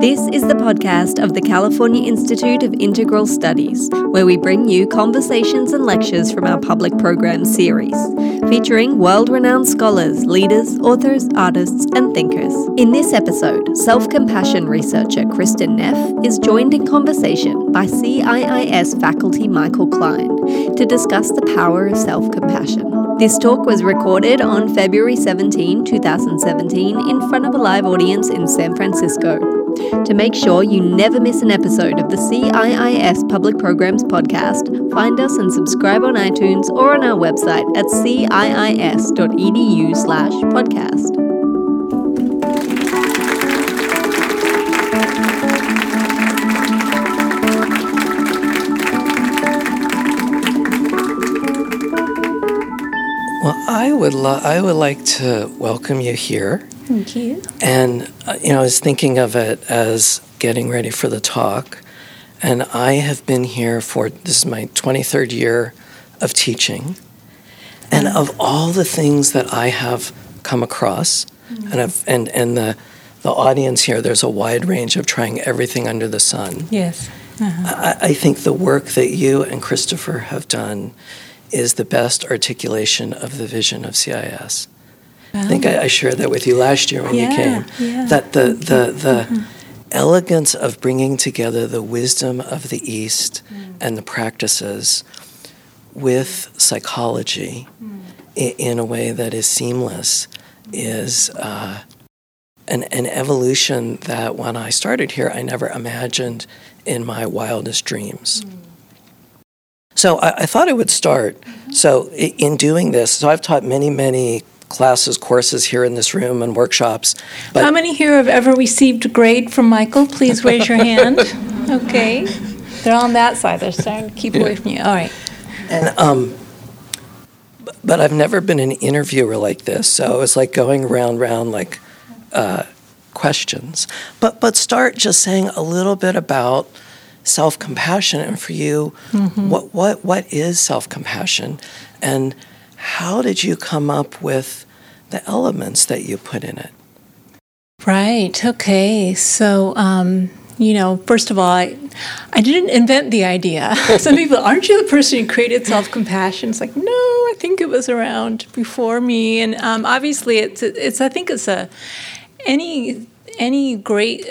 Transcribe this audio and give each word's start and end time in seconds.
This 0.00 0.20
is 0.28 0.42
the 0.42 0.54
podcast 0.54 1.20
of 1.20 1.34
the 1.34 1.40
California 1.40 2.06
Institute 2.06 2.62
of 2.62 2.72
Integral 2.74 3.26
Studies, 3.26 3.90
where 3.92 4.24
we 4.24 4.36
bring 4.36 4.68
you 4.68 4.86
conversations 4.86 5.72
and 5.72 5.84
lectures 5.84 6.30
from 6.30 6.44
our 6.44 6.60
public 6.60 6.96
program 6.98 7.44
series, 7.44 7.96
featuring 8.48 8.98
world 8.98 9.28
renowned 9.28 9.66
scholars, 9.66 10.24
leaders, 10.24 10.78
authors, 10.78 11.26
artists, 11.34 11.84
and 11.96 12.14
thinkers. 12.14 12.54
In 12.76 12.92
this 12.92 13.12
episode, 13.12 13.76
self 13.76 14.08
compassion 14.08 14.68
researcher 14.68 15.22
Kristin 15.22 15.74
Neff 15.74 16.24
is 16.24 16.38
joined 16.38 16.74
in 16.74 16.86
conversation 16.86 17.72
by 17.72 17.86
CIIS 17.86 19.00
faculty 19.00 19.48
Michael 19.48 19.88
Klein 19.88 20.76
to 20.76 20.86
discuss 20.86 21.32
the 21.32 21.52
power 21.56 21.88
of 21.88 21.96
self 21.98 22.30
compassion. 22.30 22.87
This 23.18 23.36
talk 23.36 23.66
was 23.66 23.82
recorded 23.82 24.40
on 24.40 24.72
February 24.72 25.16
17, 25.16 25.84
2017, 25.84 27.10
in 27.10 27.28
front 27.28 27.46
of 27.46 27.54
a 27.54 27.58
live 27.58 27.84
audience 27.84 28.28
in 28.28 28.46
San 28.46 28.76
Francisco. 28.76 29.40
To 30.04 30.14
make 30.14 30.36
sure 30.36 30.62
you 30.62 30.80
never 30.80 31.18
miss 31.18 31.42
an 31.42 31.50
episode 31.50 31.98
of 31.98 32.10
the 32.10 32.16
CIIS 32.16 33.28
Public 33.28 33.58
Programs 33.58 34.04
podcast, 34.04 34.92
find 34.92 35.18
us 35.18 35.36
and 35.36 35.52
subscribe 35.52 36.04
on 36.04 36.14
iTunes 36.14 36.68
or 36.70 36.94
on 36.94 37.02
our 37.02 37.18
website 37.18 37.66
at 37.76 37.86
ciis.edu 37.86 38.38
I 53.70 53.92
would 53.92 54.14
lo- 54.14 54.40
I 54.42 54.60
would 54.62 54.76
like 54.76 55.04
to 55.20 55.50
welcome 55.58 56.00
you 56.00 56.14
here. 56.14 56.58
Thank 56.86 57.14
you. 57.14 57.42
And 57.60 58.10
uh, 58.26 58.38
you 58.42 58.52
know, 58.52 58.60
I 58.60 58.62
was 58.62 58.80
thinking 58.80 59.18
of 59.18 59.36
it 59.36 59.62
as 59.70 60.20
getting 60.38 60.70
ready 60.70 60.90
for 60.90 61.08
the 61.08 61.20
talk, 61.20 61.82
and 62.42 62.62
I 62.72 62.94
have 62.94 63.24
been 63.26 63.44
here 63.44 63.80
for 63.80 64.08
this 64.08 64.38
is 64.38 64.46
my 64.46 64.66
23rd 64.74 65.32
year 65.32 65.74
of 66.20 66.32
teaching, 66.32 66.96
and 67.92 68.06
Mm. 68.06 68.16
of 68.16 68.34
all 68.40 68.68
the 68.72 68.84
things 68.86 69.32
that 69.32 69.52
I 69.52 69.68
have 69.68 70.12
come 70.42 70.62
across, 70.62 71.26
Mm. 71.52 71.72
and 71.72 71.80
I've, 71.82 72.04
and 72.06 72.28
and 72.30 72.56
the 72.56 72.76
the 73.22 73.30
audience 73.30 73.82
here, 73.82 74.00
there's 74.00 74.22
a 74.22 74.28
wide 74.30 74.64
range 74.64 74.96
of 74.96 75.04
trying 75.04 75.40
everything 75.42 75.86
under 75.88 76.08
the 76.08 76.20
sun. 76.20 76.68
Yes. 76.70 77.08
Uh-huh. 77.40 77.94
I, 78.00 78.08
I 78.10 78.14
think 78.14 78.38
the 78.38 78.52
work 78.52 78.86
that 78.94 79.10
you 79.10 79.42
and 79.42 79.60
Christopher 79.60 80.18
have 80.30 80.46
done 80.48 80.92
is 81.52 81.74
the 81.74 81.84
best 81.84 82.24
articulation 82.26 83.12
of 83.12 83.38
the 83.38 83.46
vision 83.46 83.84
of 83.84 83.96
CIS. 83.96 84.68
I 85.34 85.46
think 85.46 85.66
oh. 85.66 85.70
I, 85.70 85.82
I 85.82 85.86
shared 85.86 86.14
that 86.18 86.30
with 86.30 86.46
you 86.46 86.56
last 86.56 86.90
year 86.90 87.02
when 87.02 87.14
you 87.14 87.28
came. 87.28 87.64
yeah. 87.78 88.06
That 88.06 88.32
the 88.32 88.48
the 88.48 88.92
the 88.92 89.26
mm-hmm. 89.28 89.42
elegance 89.90 90.54
of 90.54 90.80
bringing 90.80 91.16
together 91.16 91.66
the 91.66 91.82
wisdom 91.82 92.40
of 92.40 92.70
the 92.70 92.80
East 92.90 93.42
mm. 93.52 93.74
and 93.80 93.96
the 93.96 94.02
practices 94.02 95.04
with 95.94 96.50
psychology 96.56 97.66
mm. 97.82 98.00
i- 98.36 98.54
in 98.58 98.78
a 98.78 98.84
way 98.84 99.10
that 99.10 99.34
is 99.34 99.46
seamless 99.46 100.28
is 100.72 101.30
uh, 101.30 101.82
an 102.66 102.84
an 102.84 103.06
evolution 103.06 103.96
that 104.02 104.36
when 104.36 104.56
I 104.56 104.70
started 104.70 105.12
here 105.12 105.30
I 105.34 105.42
never 105.42 105.68
imagined 105.68 106.46
in 106.86 107.04
my 107.04 107.26
wildest 107.26 107.84
dreams. 107.84 108.44
Mm. 108.44 108.67
So 109.98 110.18
I, 110.18 110.42
I 110.42 110.46
thought 110.46 110.68
I 110.68 110.72
would 110.72 110.90
start. 110.90 111.36
So 111.72 112.08
in 112.12 112.56
doing 112.56 112.92
this, 112.92 113.10
so 113.10 113.28
I've 113.28 113.40
taught 113.40 113.64
many, 113.64 113.90
many 113.90 114.44
classes, 114.68 115.18
courses 115.18 115.64
here 115.64 115.82
in 115.82 115.94
this 115.94 116.14
room 116.14 116.40
and 116.40 116.54
workshops. 116.54 117.16
How 117.52 117.72
many 117.72 117.94
here 117.94 118.16
have 118.16 118.28
ever 118.28 118.52
received 118.52 119.06
a 119.06 119.08
grade 119.08 119.52
from 119.52 119.68
Michael? 119.68 120.06
Please 120.06 120.44
raise 120.44 120.68
your 120.68 120.78
hand. 120.78 121.20
Okay. 121.68 122.24
They're 122.82 122.98
on 122.98 123.12
that 123.12 123.36
side. 123.36 123.60
They're 123.60 123.72
starting 123.72 124.08
to 124.08 124.16
keep 124.16 124.34
away 124.34 124.56
from 124.56 124.70
you. 124.70 124.78
All 124.78 124.86
right. 124.86 125.12
and 125.68 125.88
um, 125.98 126.34
but 127.84 128.00
I've 128.00 128.14
never 128.14 128.40
been 128.40 128.58
an 128.58 128.72
interviewer 128.72 129.36
like 129.36 129.66
this. 129.66 129.86
So 129.86 130.22
it's 130.22 130.34
like 130.34 130.54
going 130.54 130.88
round, 130.88 131.20
round, 131.20 131.52
like 131.52 131.78
uh, 132.32 132.62
questions. 133.12 133.86
But 134.18 134.40
but 134.40 134.56
start 134.56 134.96
just 134.96 135.20
saying 135.20 135.48
a 135.48 135.60
little 135.60 135.94
bit 135.94 136.16
about 136.16 136.70
self 137.28 137.58
compassion, 137.58 138.20
and 138.20 138.40
for 138.40 138.52
you, 138.52 138.88
what 139.34 139.74
what 139.74 140.04
what 140.04 140.32
is 140.32 140.58
self 140.60 140.88
compassion, 140.88 141.60
and 142.02 142.34
how 142.76 143.22
did 143.22 143.42
you 143.42 143.56
come 143.56 143.90
up 143.90 144.20
with 144.22 144.64
the 145.10 145.24
elements 145.28 145.84
that 145.86 146.04
you 146.04 146.16
put 146.16 146.44
in 146.44 146.58
it? 146.58 146.70
Right. 147.86 148.44
Okay. 148.44 149.14
So, 149.14 149.74
um, 149.76 150.30
you 150.58 150.74
know, 150.74 150.96
first 151.06 151.30
of 151.30 151.38
all, 151.38 151.50
I, 151.50 151.76
I 152.32 152.40
didn't 152.40 152.70
invent 152.70 153.10
the 153.10 153.24
idea. 153.24 153.74
Some 153.98 154.16
people, 154.22 154.36
aren't 154.36 154.68
you 154.68 154.82
the 154.82 154.90
person 154.90 155.20
who 155.20 155.26
created 155.26 155.66
self 155.66 155.90
compassion? 155.90 156.50
It's 156.50 156.60
like, 156.60 156.76
no, 156.76 156.82
I 156.82 157.34
think 157.38 157.60
it 157.60 157.68
was 157.68 157.88
around 157.88 158.46
before 158.52 159.00
me. 159.00 159.40
And 159.40 159.54
um, 159.56 159.86
obviously, 159.86 160.38
it's 160.38 160.62
it's. 160.62 161.00
I 161.00 161.08
think 161.08 161.30
it's 161.30 161.48
a 161.48 161.68
any 162.46 163.06
any 163.38 163.76
great. 163.76 164.28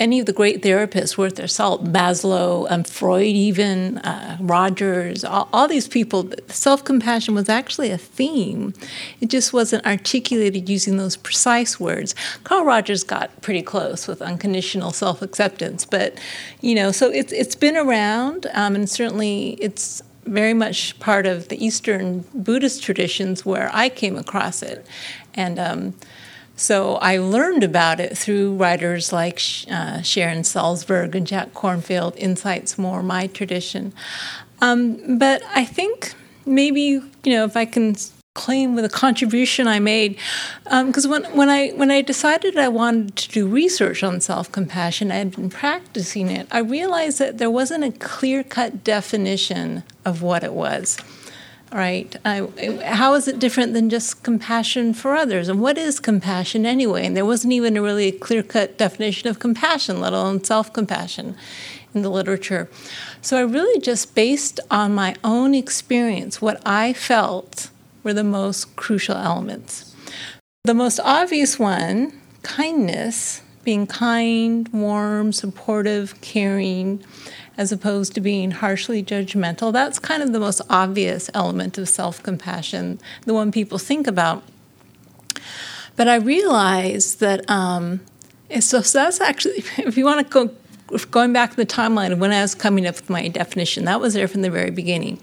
Any 0.00 0.18
of 0.18 0.24
the 0.24 0.32
great 0.32 0.62
therapists 0.62 1.18
worth 1.18 1.36
their 1.36 1.46
salt, 1.46 1.84
Maslow, 1.84 2.66
um, 2.70 2.84
Freud, 2.84 3.26
even 3.26 3.98
uh, 3.98 4.38
Rogers, 4.40 5.24
all, 5.24 5.50
all 5.52 5.68
these 5.68 5.86
people, 5.88 6.30
self 6.48 6.82
compassion 6.82 7.34
was 7.34 7.50
actually 7.50 7.90
a 7.90 7.98
theme. 7.98 8.72
It 9.20 9.28
just 9.28 9.52
wasn't 9.52 9.84
articulated 9.84 10.70
using 10.70 10.96
those 10.96 11.18
precise 11.18 11.78
words. 11.78 12.14
Carl 12.44 12.64
Rogers 12.64 13.04
got 13.04 13.42
pretty 13.42 13.60
close 13.60 14.08
with 14.08 14.22
unconditional 14.22 14.92
self 14.92 15.20
acceptance, 15.20 15.84
but 15.84 16.18
you 16.62 16.74
know, 16.74 16.92
so 16.92 17.10
it's 17.10 17.32
it's 17.34 17.54
been 17.54 17.76
around, 17.76 18.46
um, 18.54 18.74
and 18.74 18.88
certainly 18.88 19.58
it's 19.60 20.02
very 20.24 20.54
much 20.54 20.98
part 20.98 21.26
of 21.26 21.48
the 21.48 21.62
Eastern 21.62 22.24
Buddhist 22.32 22.82
traditions 22.82 23.44
where 23.44 23.68
I 23.74 23.90
came 23.90 24.16
across 24.16 24.62
it, 24.62 24.86
and. 25.34 25.58
Um, 25.58 25.94
so 26.60 26.96
I 26.96 27.16
learned 27.16 27.64
about 27.64 28.00
it 28.00 28.18
through 28.18 28.54
writers 28.54 29.14
like 29.14 29.40
uh, 29.70 30.02
Sharon 30.02 30.42
Salzberg 30.42 31.14
and 31.14 31.26
Jack 31.26 31.54
Kornfield. 31.54 32.16
Insights 32.16 32.76
more 32.76 33.02
my 33.02 33.28
tradition, 33.28 33.94
um, 34.60 35.18
but 35.18 35.42
I 35.54 35.64
think 35.64 36.12
maybe 36.44 36.80
you 36.80 37.02
know 37.24 37.44
if 37.44 37.56
I 37.56 37.64
can 37.64 37.96
claim 38.34 38.74
with 38.74 38.84
a 38.84 38.90
contribution 38.90 39.66
I 39.66 39.80
made, 39.80 40.18
because 40.64 41.06
um, 41.06 41.10
when 41.10 41.24
when 41.36 41.48
I 41.48 41.70
when 41.70 41.90
I 41.90 42.02
decided 42.02 42.58
I 42.58 42.68
wanted 42.68 43.16
to 43.16 43.28
do 43.30 43.46
research 43.46 44.02
on 44.02 44.20
self 44.20 44.52
compassion, 44.52 45.10
I 45.10 45.16
had 45.16 45.34
been 45.34 45.48
practicing 45.48 46.28
it. 46.28 46.46
I 46.50 46.58
realized 46.58 47.18
that 47.20 47.38
there 47.38 47.50
wasn't 47.50 47.84
a 47.84 47.92
clear 47.92 48.44
cut 48.44 48.84
definition 48.84 49.82
of 50.04 50.20
what 50.20 50.44
it 50.44 50.52
was 50.52 50.98
right? 51.72 52.14
Uh, 52.24 52.46
how 52.84 53.14
is 53.14 53.28
it 53.28 53.38
different 53.38 53.74
than 53.74 53.90
just 53.90 54.22
compassion 54.22 54.92
for 54.94 55.14
others? 55.14 55.48
And 55.48 55.60
what 55.60 55.78
is 55.78 56.00
compassion 56.00 56.66
anyway? 56.66 57.06
And 57.06 57.16
there 57.16 57.24
wasn't 57.24 57.52
even 57.52 57.76
a 57.76 57.82
really 57.82 58.12
clear 58.12 58.42
cut 58.42 58.78
definition 58.78 59.28
of 59.28 59.38
compassion, 59.38 60.00
let 60.00 60.12
alone 60.12 60.42
self 60.42 60.72
compassion 60.72 61.36
in 61.94 62.02
the 62.02 62.10
literature. 62.10 62.68
So 63.20 63.36
I 63.36 63.42
really 63.42 63.80
just 63.80 64.14
based 64.14 64.60
on 64.70 64.94
my 64.94 65.14
own 65.24 65.54
experience 65.54 66.40
what 66.40 66.60
I 66.64 66.92
felt 66.92 67.70
were 68.02 68.14
the 68.14 68.24
most 68.24 68.76
crucial 68.76 69.16
elements. 69.16 69.94
The 70.64 70.74
most 70.74 71.00
obvious 71.00 71.58
one, 71.58 72.12
kindness, 72.42 73.42
being 73.64 73.86
kind, 73.86 74.68
warm, 74.68 75.32
supportive, 75.32 76.20
caring 76.20 77.04
as 77.60 77.70
opposed 77.70 78.14
to 78.14 78.22
being 78.22 78.52
harshly 78.52 79.02
judgmental. 79.02 79.70
That's 79.70 79.98
kind 79.98 80.22
of 80.22 80.32
the 80.32 80.40
most 80.40 80.62
obvious 80.70 81.28
element 81.34 81.76
of 81.76 81.90
self 81.90 82.22
compassion, 82.22 82.98
the 83.26 83.34
one 83.34 83.52
people 83.52 83.76
think 83.76 84.06
about. 84.06 84.42
But 85.94 86.08
I 86.08 86.14
realized 86.14 87.20
that, 87.20 87.48
um, 87.50 88.00
so, 88.60 88.80
so 88.80 89.00
that's 89.00 89.20
actually, 89.20 89.58
if 89.76 89.98
you 89.98 90.06
want 90.06 90.26
to 90.26 90.32
go 90.32 90.54
going 91.10 91.32
back 91.32 91.50
to 91.50 91.56
the 91.56 91.66
timeline 91.66 92.12
of 92.12 92.18
when 92.18 92.32
I 92.32 92.42
was 92.42 92.54
coming 92.54 92.86
up 92.86 92.96
with 92.96 93.10
my 93.10 93.28
definition, 93.28 93.84
that 93.84 94.00
was 94.00 94.14
there 94.14 94.28
from 94.28 94.42
the 94.42 94.50
very 94.50 94.70
beginning. 94.70 95.18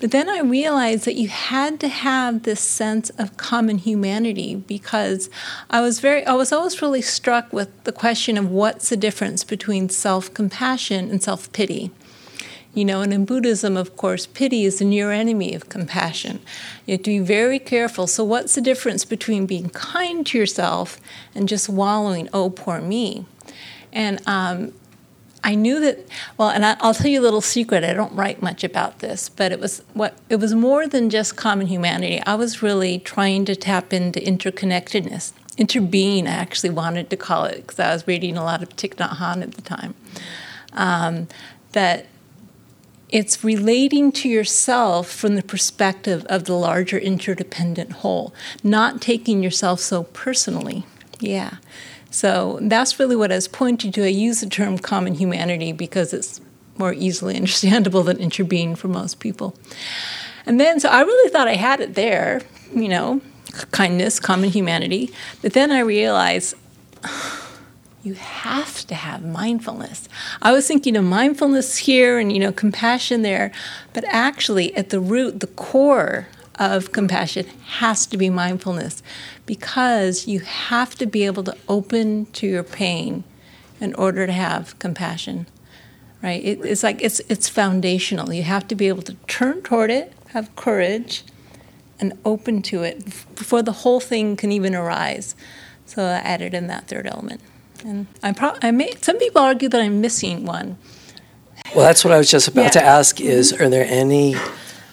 But 0.00 0.10
then 0.10 0.28
I 0.28 0.40
realized 0.40 1.04
that 1.04 1.14
you 1.14 1.28
had 1.28 1.80
to 1.80 1.88
have 1.88 2.44
this 2.44 2.60
sense 2.60 3.10
of 3.10 3.36
common 3.36 3.78
humanity 3.78 4.54
because 4.54 5.28
I 5.68 5.80
was 5.80 6.00
very 6.00 6.24
I 6.24 6.34
was 6.34 6.52
always 6.52 6.80
really 6.80 7.02
struck 7.02 7.52
with 7.52 7.84
the 7.84 7.92
question 7.92 8.38
of 8.38 8.50
what's 8.50 8.88
the 8.88 8.96
difference 8.96 9.44
between 9.44 9.88
self-compassion 9.88 11.10
and 11.10 11.22
self-pity. 11.22 11.90
You 12.72 12.84
know, 12.84 13.02
and 13.02 13.12
in 13.12 13.24
Buddhism, 13.24 13.76
of 13.76 13.96
course, 13.96 14.26
pity 14.26 14.64
is 14.64 14.78
the 14.78 14.84
near 14.84 15.10
enemy 15.10 15.54
of 15.54 15.68
compassion. 15.68 16.38
You 16.86 16.92
have 16.92 17.02
to 17.02 17.10
be 17.10 17.18
very 17.18 17.58
careful. 17.58 18.06
So, 18.06 18.22
what's 18.22 18.54
the 18.54 18.60
difference 18.60 19.04
between 19.04 19.44
being 19.44 19.70
kind 19.70 20.24
to 20.26 20.38
yourself 20.38 21.00
and 21.34 21.48
just 21.48 21.68
wallowing, 21.68 22.28
oh, 22.32 22.48
poor 22.48 22.80
me? 22.80 23.26
And 23.92 24.20
um, 24.24 24.72
I 25.42 25.54
knew 25.54 25.80
that. 25.80 26.06
Well, 26.36 26.50
and 26.50 26.64
I, 26.64 26.76
will 26.82 26.94
tell 26.94 27.10
you 27.10 27.20
a 27.20 27.22
little 27.22 27.40
secret. 27.40 27.84
I 27.84 27.92
don't 27.92 28.14
write 28.14 28.42
much 28.42 28.64
about 28.64 28.98
this, 28.98 29.28
but 29.28 29.52
it 29.52 29.60
was 29.60 29.82
what 29.94 30.16
it 30.28 30.36
was 30.36 30.54
more 30.54 30.86
than 30.86 31.10
just 31.10 31.36
common 31.36 31.66
humanity. 31.66 32.22
I 32.26 32.34
was 32.34 32.62
really 32.62 32.98
trying 32.98 33.44
to 33.46 33.56
tap 33.56 33.92
into 33.92 34.20
interconnectedness. 34.20 35.32
interbeing, 35.56 36.26
I 36.26 36.30
actually 36.30 36.70
wanted 36.70 37.10
to 37.10 37.16
call 37.16 37.44
it 37.44 37.66
because 37.66 37.80
I 37.80 37.92
was 37.92 38.06
reading 38.06 38.36
a 38.36 38.44
lot 38.44 38.62
of 38.62 38.70
Thich 38.70 38.94
Nhat 38.96 39.16
Hanh 39.16 39.42
at 39.42 39.54
the 39.54 39.62
time. 39.62 39.94
Um, 40.72 41.28
that 41.72 42.06
it's 43.08 43.42
relating 43.42 44.12
to 44.12 44.28
yourself 44.28 45.10
from 45.10 45.34
the 45.34 45.42
perspective 45.42 46.24
of 46.28 46.44
the 46.44 46.54
larger 46.54 46.98
interdependent 46.98 47.92
whole, 47.92 48.32
not 48.62 49.00
taking 49.00 49.42
yourself 49.42 49.80
so 49.80 50.04
personally. 50.04 50.84
Yeah. 51.18 51.56
So 52.10 52.58
that's 52.62 52.98
really 52.98 53.16
what 53.16 53.30
I 53.30 53.36
was 53.36 53.48
pointing 53.48 53.92
to. 53.92 54.04
I 54.04 54.08
use 54.08 54.40
the 54.40 54.48
term 54.48 54.78
common 54.78 55.14
humanity 55.14 55.72
because 55.72 56.12
it's 56.12 56.40
more 56.76 56.92
easily 56.92 57.36
understandable 57.36 58.02
than 58.02 58.18
interbeing 58.18 58.76
for 58.76 58.88
most 58.88 59.20
people. 59.20 59.54
And 60.46 60.58
then, 60.58 60.80
so 60.80 60.88
I 60.88 61.02
really 61.02 61.30
thought 61.30 61.48
I 61.48 61.54
had 61.54 61.80
it 61.80 61.94
there, 61.94 62.42
you 62.74 62.88
know, 62.88 63.20
kindness, 63.70 64.18
common 64.18 64.50
humanity. 64.50 65.12
But 65.42 65.52
then 65.52 65.70
I 65.70 65.80
realized 65.80 66.56
you 68.02 68.14
have 68.14 68.86
to 68.86 68.94
have 68.94 69.24
mindfulness. 69.24 70.08
I 70.40 70.52
was 70.52 70.66
thinking 70.66 70.96
of 70.96 71.04
mindfulness 71.04 71.76
here 71.76 72.18
and, 72.18 72.32
you 72.32 72.40
know, 72.40 72.52
compassion 72.52 73.22
there, 73.22 73.52
but 73.92 74.04
actually 74.08 74.74
at 74.74 74.90
the 74.90 75.00
root, 75.00 75.40
the 75.40 75.46
core 75.46 76.28
of 76.60 76.92
compassion 76.92 77.46
has 77.80 78.06
to 78.06 78.16
be 78.16 78.30
mindfulness 78.30 79.02
because 79.46 80.28
you 80.28 80.38
have 80.40 80.94
to 80.94 81.06
be 81.06 81.26
able 81.26 81.42
to 81.42 81.56
open 81.68 82.26
to 82.26 82.46
your 82.46 82.62
pain 82.62 83.24
in 83.80 83.94
order 83.94 84.26
to 84.26 84.32
have 84.32 84.78
compassion 84.78 85.46
right? 86.22 86.44
It, 86.44 86.60
it's 86.64 86.82
like 86.82 87.00
it's 87.02 87.20
it's 87.30 87.48
foundational. 87.48 88.30
You 88.32 88.42
have 88.42 88.68
to 88.68 88.74
be 88.74 88.88
able 88.88 89.00
to 89.02 89.14
turn 89.26 89.62
toward 89.62 89.90
it 89.90 90.12
have 90.28 90.54
courage 90.54 91.24
and 91.98 92.12
open 92.24 92.62
to 92.62 92.82
it 92.82 93.04
before 93.34 93.62
the 93.62 93.72
whole 93.72 94.00
thing 94.00 94.36
can 94.36 94.52
even 94.52 94.74
arise. 94.74 95.34
So 95.86 96.04
i 96.04 96.18
added 96.18 96.54
in 96.54 96.66
that 96.68 96.86
third 96.88 97.06
element. 97.06 97.40
And 97.84 98.06
i 98.22 98.32
pro- 98.32 98.56
i 98.62 98.70
may 98.70 98.92
some 99.00 99.18
people 99.18 99.40
argue 99.40 99.68
that 99.70 99.80
i'm 99.80 100.00
missing 100.00 100.44
one. 100.44 100.76
Well 101.74 101.84
that's 101.86 102.04
what 102.04 102.12
i 102.12 102.18
was 102.18 102.30
just 102.30 102.48
about 102.48 102.64
Yeah. 102.64 102.68
to 102.80 102.82
ask 102.82 103.20
is 103.20 103.52
are 103.52 103.68
there 103.70 103.86
any 103.88 104.36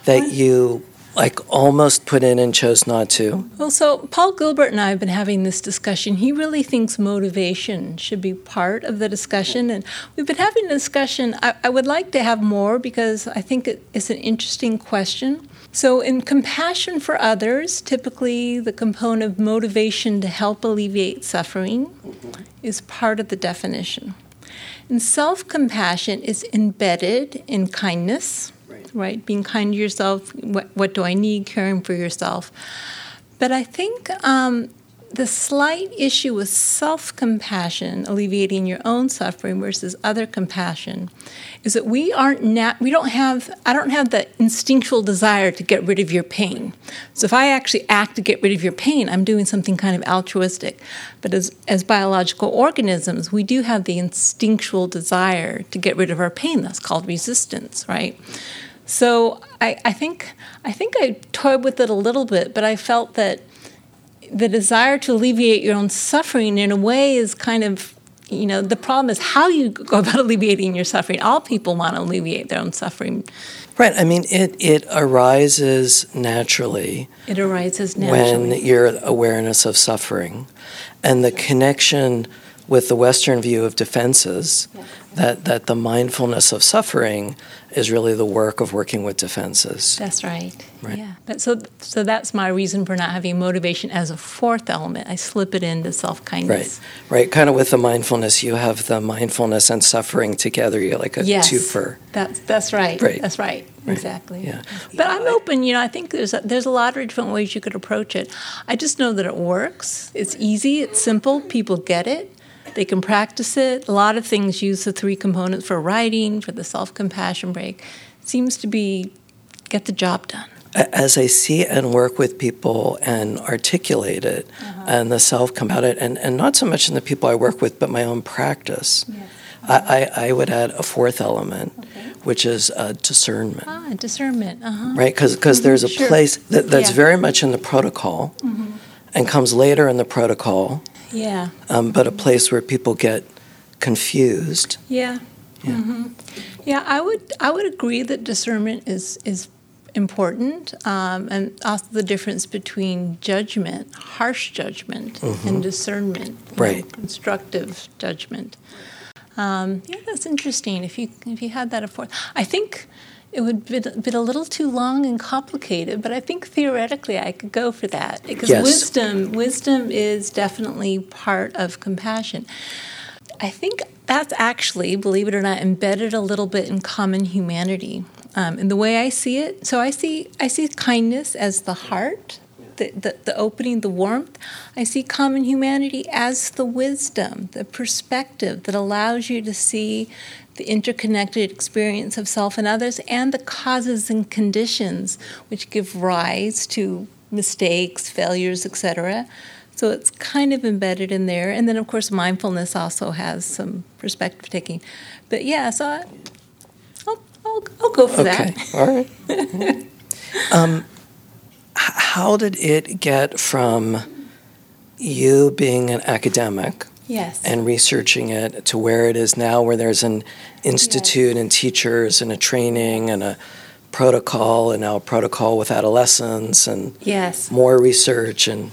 that 0.05 0.31
you 0.31 0.83
like 1.17 1.39
almost 1.51 2.05
put 2.05 2.23
in 2.23 2.37
and 2.37 2.53
chose 2.53 2.85
not 2.85 3.09
to 3.09 3.49
Well, 3.57 3.71
so 3.71 4.07
Paul 4.11 4.33
Gilbert 4.33 4.71
and 4.71 4.79
I 4.79 4.89
have 4.89 4.99
been 4.99 5.09
having 5.09 5.43
this 5.43 5.59
discussion. 5.59 6.17
He 6.17 6.31
really 6.31 6.61
thinks 6.61 6.99
motivation 6.99 7.97
should 7.97 8.21
be 8.21 8.35
part 8.35 8.83
of 8.83 8.99
the 8.99 9.09
discussion. 9.09 9.71
And 9.71 9.83
we've 10.15 10.27
been 10.27 10.37
having 10.37 10.67
a 10.67 10.69
discussion. 10.69 11.35
I, 11.41 11.55
I 11.63 11.69
would 11.69 11.87
like 11.87 12.11
to 12.11 12.21
have 12.21 12.41
more 12.43 12.77
because 12.77 13.27
I 13.27 13.41
think 13.41 13.67
it, 13.67 13.83
it's 13.93 14.11
an 14.11 14.17
interesting 14.17 14.77
question. 14.77 15.49
So, 15.71 16.01
in 16.01 16.21
compassion 16.21 16.99
for 16.99 17.19
others, 17.21 17.81
typically 17.81 18.59
the 18.59 18.73
component 18.73 19.23
of 19.23 19.39
motivation 19.39 20.21
to 20.21 20.27
help 20.27 20.63
alleviate 20.63 21.25
suffering 21.25 21.93
is 22.63 22.81
part 22.81 23.19
of 23.19 23.27
the 23.29 23.35
definition. 23.35 24.13
And 24.89 25.01
self 25.01 25.47
compassion 25.47 26.21
is 26.21 26.45
embedded 26.53 27.43
in 27.47 27.67
kindness, 27.67 28.51
right? 28.93 29.25
Being 29.25 29.43
kind 29.43 29.73
to 29.73 29.77
yourself. 29.77 30.33
What, 30.35 30.69
what 30.73 30.93
do 30.93 31.03
I 31.03 31.13
need? 31.13 31.45
Caring 31.45 31.81
for 31.81 31.93
yourself. 31.93 32.51
But 33.39 33.51
I 33.51 33.63
think 33.63 34.09
um, 34.25 34.69
the 35.11 35.27
slight 35.27 35.89
issue 35.97 36.33
with 36.33 36.49
self 36.49 37.15
compassion, 37.15 38.05
alleviating 38.07 38.65
your 38.65 38.79
own 38.83 39.09
suffering 39.09 39.59
versus 39.61 39.95
other 40.03 40.25
compassion, 40.25 41.09
is 41.63 41.73
that 41.73 41.85
we 41.85 42.11
aren't 42.11 42.43
nat- 42.43 42.79
we 42.79 42.91
don't 42.91 43.09
have 43.09 43.49
I 43.65 43.73
don't 43.73 43.89
have 43.89 44.09
the 44.09 44.27
instinctual 44.37 45.03
desire 45.03 45.51
to 45.51 45.63
get 45.63 45.83
rid 45.83 45.99
of 45.99 46.11
your 46.11 46.23
pain. 46.23 46.73
So 47.13 47.25
if 47.25 47.33
I 47.33 47.49
actually 47.49 47.87
act 47.89 48.15
to 48.17 48.21
get 48.21 48.41
rid 48.41 48.51
of 48.51 48.63
your 48.63 48.73
pain, 48.73 49.07
I'm 49.07 49.23
doing 49.23 49.45
something 49.45 49.77
kind 49.77 49.95
of 49.95 50.07
altruistic. 50.07 50.79
But 51.21 51.33
as 51.33 51.55
as 51.67 51.83
biological 51.83 52.49
organisms, 52.49 53.31
we 53.31 53.43
do 53.43 53.61
have 53.61 53.85
the 53.85 53.99
instinctual 53.99 54.87
desire 54.87 55.63
to 55.63 55.77
get 55.77 55.95
rid 55.95 56.09
of 56.09 56.19
our 56.19 56.31
pain. 56.31 56.61
That's 56.61 56.79
called 56.79 57.07
resistance, 57.07 57.87
right? 57.87 58.19
So 58.87 59.41
I, 59.59 59.77
I 59.85 59.93
think 59.93 60.33
I 60.65 60.71
think 60.71 60.95
I 60.97 61.17
toyed 61.33 61.63
with 61.63 61.79
it 61.79 61.89
a 61.89 61.93
little 61.93 62.25
bit, 62.25 62.53
but 62.53 62.63
I 62.63 62.75
felt 62.75 63.13
that 63.13 63.41
the 64.31 64.47
desire 64.47 64.97
to 64.99 65.13
alleviate 65.13 65.61
your 65.61 65.75
own 65.75 65.89
suffering 65.89 66.57
in 66.57 66.71
a 66.71 66.75
way 66.75 67.15
is 67.15 67.35
kind 67.35 67.63
of 67.63 67.93
you 68.29 68.45
know 68.45 68.61
the 68.61 68.75
problem 68.75 69.09
is 69.09 69.19
how 69.19 69.47
you 69.49 69.69
go 69.69 69.99
about 70.03 70.15
alleviating 70.15 70.73
your 70.73 70.85
suffering. 70.85 71.21
All 71.21 71.41
people 71.41 71.75
want 71.75 71.95
to 71.95 72.01
alleviate 72.01 72.47
their 72.49 72.59
own 72.59 72.71
suffering. 72.71 73.25
Right. 73.77 73.93
I 73.95 74.05
mean 74.05 74.23
it 74.31 74.55
it 74.57 74.85
arises 74.89 76.13
naturally 76.15 77.09
it 77.27 77.37
arises 77.37 77.97
naturally. 77.97 78.49
when 78.49 78.65
your 78.65 78.97
awareness 79.03 79.65
of 79.65 79.77
suffering 79.77 80.47
and 81.03 81.23
the 81.25 81.31
connection 81.31 82.25
with 82.67 82.89
the 82.89 82.95
Western 82.95 83.41
view 83.41 83.63
of 83.63 83.75
defenses, 83.75 84.67
that, 85.17 85.45
that 85.45 85.65
the 85.65 85.75
mindfulness 85.75 86.51
of 86.51 86.63
suffering 86.63 87.35
is 87.71 87.91
really 87.91 88.13
the 88.13 88.25
work 88.25 88.61
of 88.61 88.71
working 88.73 89.03
with 89.03 89.17
defenses. 89.17 89.97
that's 89.97 90.23
right, 90.23 90.55
Right. 90.81 90.97
yeah 90.97 91.13
that, 91.25 91.41
so 91.41 91.59
so 91.79 92.03
that's 92.03 92.33
my 92.33 92.47
reason 92.47 92.85
for 92.85 92.95
not 92.95 93.09
having 93.11 93.37
motivation 93.39 93.89
as 93.91 94.09
a 94.11 94.17
fourth 94.17 94.69
element 94.69 95.07
i 95.09 95.15
slip 95.15 95.53
it 95.55 95.63
into 95.63 95.89
Right, 95.89 95.95
self-kindness 95.95 96.79
right. 97.09 97.17
Right. 97.17 97.31
Kind 97.31 97.49
of 97.49 97.55
with 97.55 97.69
the 97.71 97.77
mindfulness, 97.77 98.43
you 98.43 98.55
have 98.55 98.87
the 98.87 98.99
mindfulness 99.01 99.69
and 99.69 99.83
suffering 99.83 100.35
together. 100.35 100.79
You're 100.79 100.99
like 100.99 101.17
a 101.17 101.23
yes 101.23 101.49
twofer. 101.51 101.97
that's 102.11 102.39
that's 102.41 102.71
right 102.73 103.01
Right. 103.01 103.21
that's 103.21 103.37
right, 103.39 103.67
exactly 103.87 104.41
Yeah. 104.45 104.61
But 104.93 105.07
I'm 105.07 105.25
open. 105.37 105.63
You 105.63 105.73
know, 105.73 105.81
I 105.81 105.87
think 105.87 106.09
there's 106.11 106.33
a, 106.33 106.41
there's 106.43 106.65
a 106.65 106.69
lot 106.81 106.95
of 106.97 107.07
different 107.07 107.31
ways 107.31 107.53
you 107.55 107.61
could 107.61 107.75
approach 107.75 108.15
it. 108.15 108.27
I 108.67 108.75
just 108.75 108.99
know 108.99 109.11
that 109.13 109.25
it 109.25 109.35
works. 109.35 110.11
It's 110.13 110.35
easy. 110.39 110.81
It's 110.85 110.99
simple. 111.01 111.41
People 111.41 111.77
get 111.77 112.05
it. 112.07 112.25
They 112.77 112.85
can 112.85 113.01
practice 113.01 113.57
it. 113.57 113.87
A 113.87 113.91
lot 113.91 114.17
of 114.17 114.23
things 114.27 114.61
use 114.61 114.83
the 114.83 114.93
three 114.93 115.15
components 115.15 115.65
for 115.65 115.81
writing, 115.81 116.41
for 116.41 116.51
the 116.51 116.63
self 116.63 116.93
compassion 116.93 117.51
break. 117.51 117.81
It 118.21 118.27
seems 118.29 118.55
to 118.57 118.67
be 118.67 119.11
get 119.69 119.85
the 119.85 119.91
job 119.91 120.27
done. 120.27 120.45
As 120.93 121.17
I 121.17 121.25
see 121.25 121.65
and 121.65 121.91
work 121.91 122.19
with 122.19 122.37
people 122.37 122.99
and 123.01 123.39
articulate 123.39 124.23
it 124.25 124.45
Uh-huh. 124.61 124.83
and 124.95 125.11
the 125.11 125.17
self 125.19 125.55
come 125.55 125.71
out 125.71 125.83
it, 125.83 125.97
and, 125.97 126.19
and 126.19 126.37
not 126.37 126.55
so 126.55 126.67
much 126.67 126.87
in 126.87 126.93
the 126.93 127.01
people 127.01 127.27
I 127.27 127.33
work 127.33 127.61
with, 127.63 127.79
but 127.79 127.89
my 127.89 128.03
own 128.03 128.21
practice, 128.21 129.05
I, 129.67 129.77
I, 130.15 130.27
I 130.27 130.31
would 130.33 130.51
add 130.51 130.69
a 130.77 130.83
fourth 130.83 131.19
element, 131.19 131.71
which 132.25 132.45
is 132.45 132.69
uh, 132.77 132.93
discernment. 133.01 133.63
Ah, 133.65 133.89
discernment. 133.97 134.63
Uh 134.63 134.71
huh. 134.71 134.93
right? 134.95 135.15
Because 135.15 135.61
there's 135.63 135.83
a 135.83 135.87
Sure. 135.89 136.07
place 136.07 136.37
that, 136.53 136.69
that's 136.69 136.73
Yeah. 136.73 136.79
Mm-hmm. 136.89 136.95
very 137.05 137.17
much 137.17 137.41
in 137.41 137.51
the 137.51 137.57
protocol 137.71 138.35
and 139.15 139.27
comes 139.27 139.51
later 139.53 139.87
in 139.89 139.97
the 139.97 140.05
protocol, 140.05 140.83
Yeah. 141.11 141.49
um, 141.69 141.91
but 141.91 142.07
a 142.07 142.11
place 142.11 142.51
where 142.51 142.61
people 142.61 142.93
get 142.95 143.23
confused. 143.79 144.77
Yeah. 144.89 145.19
Yeah. 145.63 145.75
hmm 145.81 146.03
Yeah, 146.65 146.83
I 146.85 146.99
would 147.01 147.21
I 147.39 147.49
would 147.51 147.65
agree 147.73 148.03
that 148.03 148.23
discernment 148.23 148.83
is 148.87 149.17
is 149.25 149.47
important, 149.95 150.73
um, 150.85 151.27
and 151.31 151.51
also 151.65 151.85
the 151.91 152.03
difference 152.03 152.45
between 152.45 153.17
judgment, 153.21 153.87
harsh 153.95 154.51
judgment, 154.51 155.23
and 155.23 155.63
discernment, 155.63 156.27
you 156.27 156.33
know, 156.33 156.53
Mm-hmm. 156.53 156.61
Right. 156.61 156.93
constructive 156.93 157.89
judgment. 157.97 158.57
Um, 159.37 159.81
yeah, 159.87 160.01
that's 160.05 160.25
interesting. 160.25 160.83
If 160.83 160.97
you 160.99 161.07
if 161.25 161.41
you 161.41 161.49
had 161.49 161.69
that 161.71 161.83
afore, 161.83 162.07
I 162.35 162.43
think 162.43 162.87
it 163.31 163.41
would 163.41 163.65
be, 163.65 163.79
be 163.79 164.11
a 164.11 164.21
little 164.21 164.45
too 164.45 164.69
long 164.69 165.05
and 165.05 165.19
complicated. 165.19 166.01
But 166.01 166.11
I 166.11 166.19
think 166.19 166.47
theoretically 166.47 167.19
I 167.19 167.31
could 167.31 167.51
go 167.51 167.71
for 167.71 167.87
that 167.87 168.23
because 168.23 168.49
Yes. 168.49 168.63
wisdom 168.63 169.31
wisdom 169.33 169.91
is 169.91 170.29
definitely 170.29 170.99
part 170.99 171.55
of 171.55 171.79
compassion. 171.79 172.45
I 173.39 173.49
think 173.49 173.81
that's 174.07 174.33
actually, 174.37 174.95
believe 174.95 175.27
it 175.27 175.35
or 175.35 175.41
not, 175.41 175.59
embedded 175.59 176.13
a 176.13 176.21
little 176.21 176.47
bit 176.47 176.69
in 176.69 176.79
common 176.81 177.25
humanity. 177.25 178.03
Um, 178.35 178.59
in 178.59 178.67
the 178.67 178.75
way 178.75 178.99
I 179.01 179.09
see 179.09 179.39
it, 179.39 179.65
so 179.65 179.79
I 179.79 179.89
see 179.89 180.29
I 180.39 180.47
see 180.47 180.67
kindness 180.67 181.35
as 181.35 181.61
the 181.61 181.73
heart, 181.73 182.39
the, 182.75 182.91
the, 182.91 183.15
the 183.25 183.35
opening, 183.35 183.81
the 183.81 183.89
warmth. 183.89 184.37
I 184.75 184.83
see 184.83 185.01
common 185.01 185.43
humanity 185.43 186.05
as 186.11 186.51
the 186.51 186.65
wisdom, 186.65 187.49
the 187.53 187.65
perspective 187.65 188.63
that 188.63 188.75
allows 188.75 189.29
you 189.31 189.41
to 189.41 189.53
see 189.55 190.07
the 190.57 190.65
interconnected 190.65 191.51
experience 191.51 192.17
of 192.17 192.27
self 192.27 192.57
and 192.57 192.67
others 192.67 192.99
and 193.07 193.33
the 193.33 193.39
causes 193.39 194.09
and 194.09 194.29
conditions 194.29 195.17
which 195.49 195.69
give 195.69 195.95
rise 196.01 196.67
to 196.67 197.07
mistakes, 197.31 198.09
failures, 198.09 198.65
etc. 198.65 199.27
So 199.75 199.91
it's 199.91 200.09
kind 200.11 200.53
of 200.53 200.65
embedded 200.65 201.11
in 201.11 201.25
there. 201.27 201.51
And 201.51 201.67
then, 201.69 201.77
of 201.77 201.87
course, 201.87 202.09
mindfulness 202.11 202.75
also 202.75 203.11
has 203.11 203.45
some 203.45 203.83
perspective 203.99 204.49
taking. 204.49 204.81
But 205.29 205.45
yeah, 205.45 205.69
so 205.69 205.85
I, 205.85 206.03
I'll, 207.07 207.21
I'll, 207.45 207.63
I'll 207.81 207.91
go 207.91 208.07
for 208.07 208.21
Okay, 208.21 208.51
that. 208.55 208.71
all 208.73 208.87
right. 208.87 209.87
um, 210.51 210.85
how 211.75 212.37
did 212.37 212.55
it 212.57 212.99
get 212.99 213.39
from 213.39 213.97
you 214.97 215.51
being 215.51 215.89
an 215.91 216.01
academic 216.05 216.85
Yes. 217.07 217.43
and 217.43 217.65
researching 217.65 218.29
it 218.29 218.65
to 218.65 218.77
where 218.77 219.09
it 219.09 219.15
is 219.15 219.37
now, 219.37 219.61
where 219.61 219.77
there's 219.77 220.03
an 220.03 220.23
institute 220.63 221.37
and 221.37 221.51
teachers 221.51 222.21
and 222.21 222.31
a 222.31 222.37
training 222.37 223.09
and 223.09 223.23
a 223.23 223.37
protocol 223.91 224.71
and 224.71 224.81
now 224.81 224.97
a 224.97 224.99
protocol 224.99 225.57
with 225.57 225.71
adolescents 225.71 226.67
and 226.67 226.95
yes. 227.01 227.49
more 227.49 227.81
research 227.81 228.47
and 228.47 228.71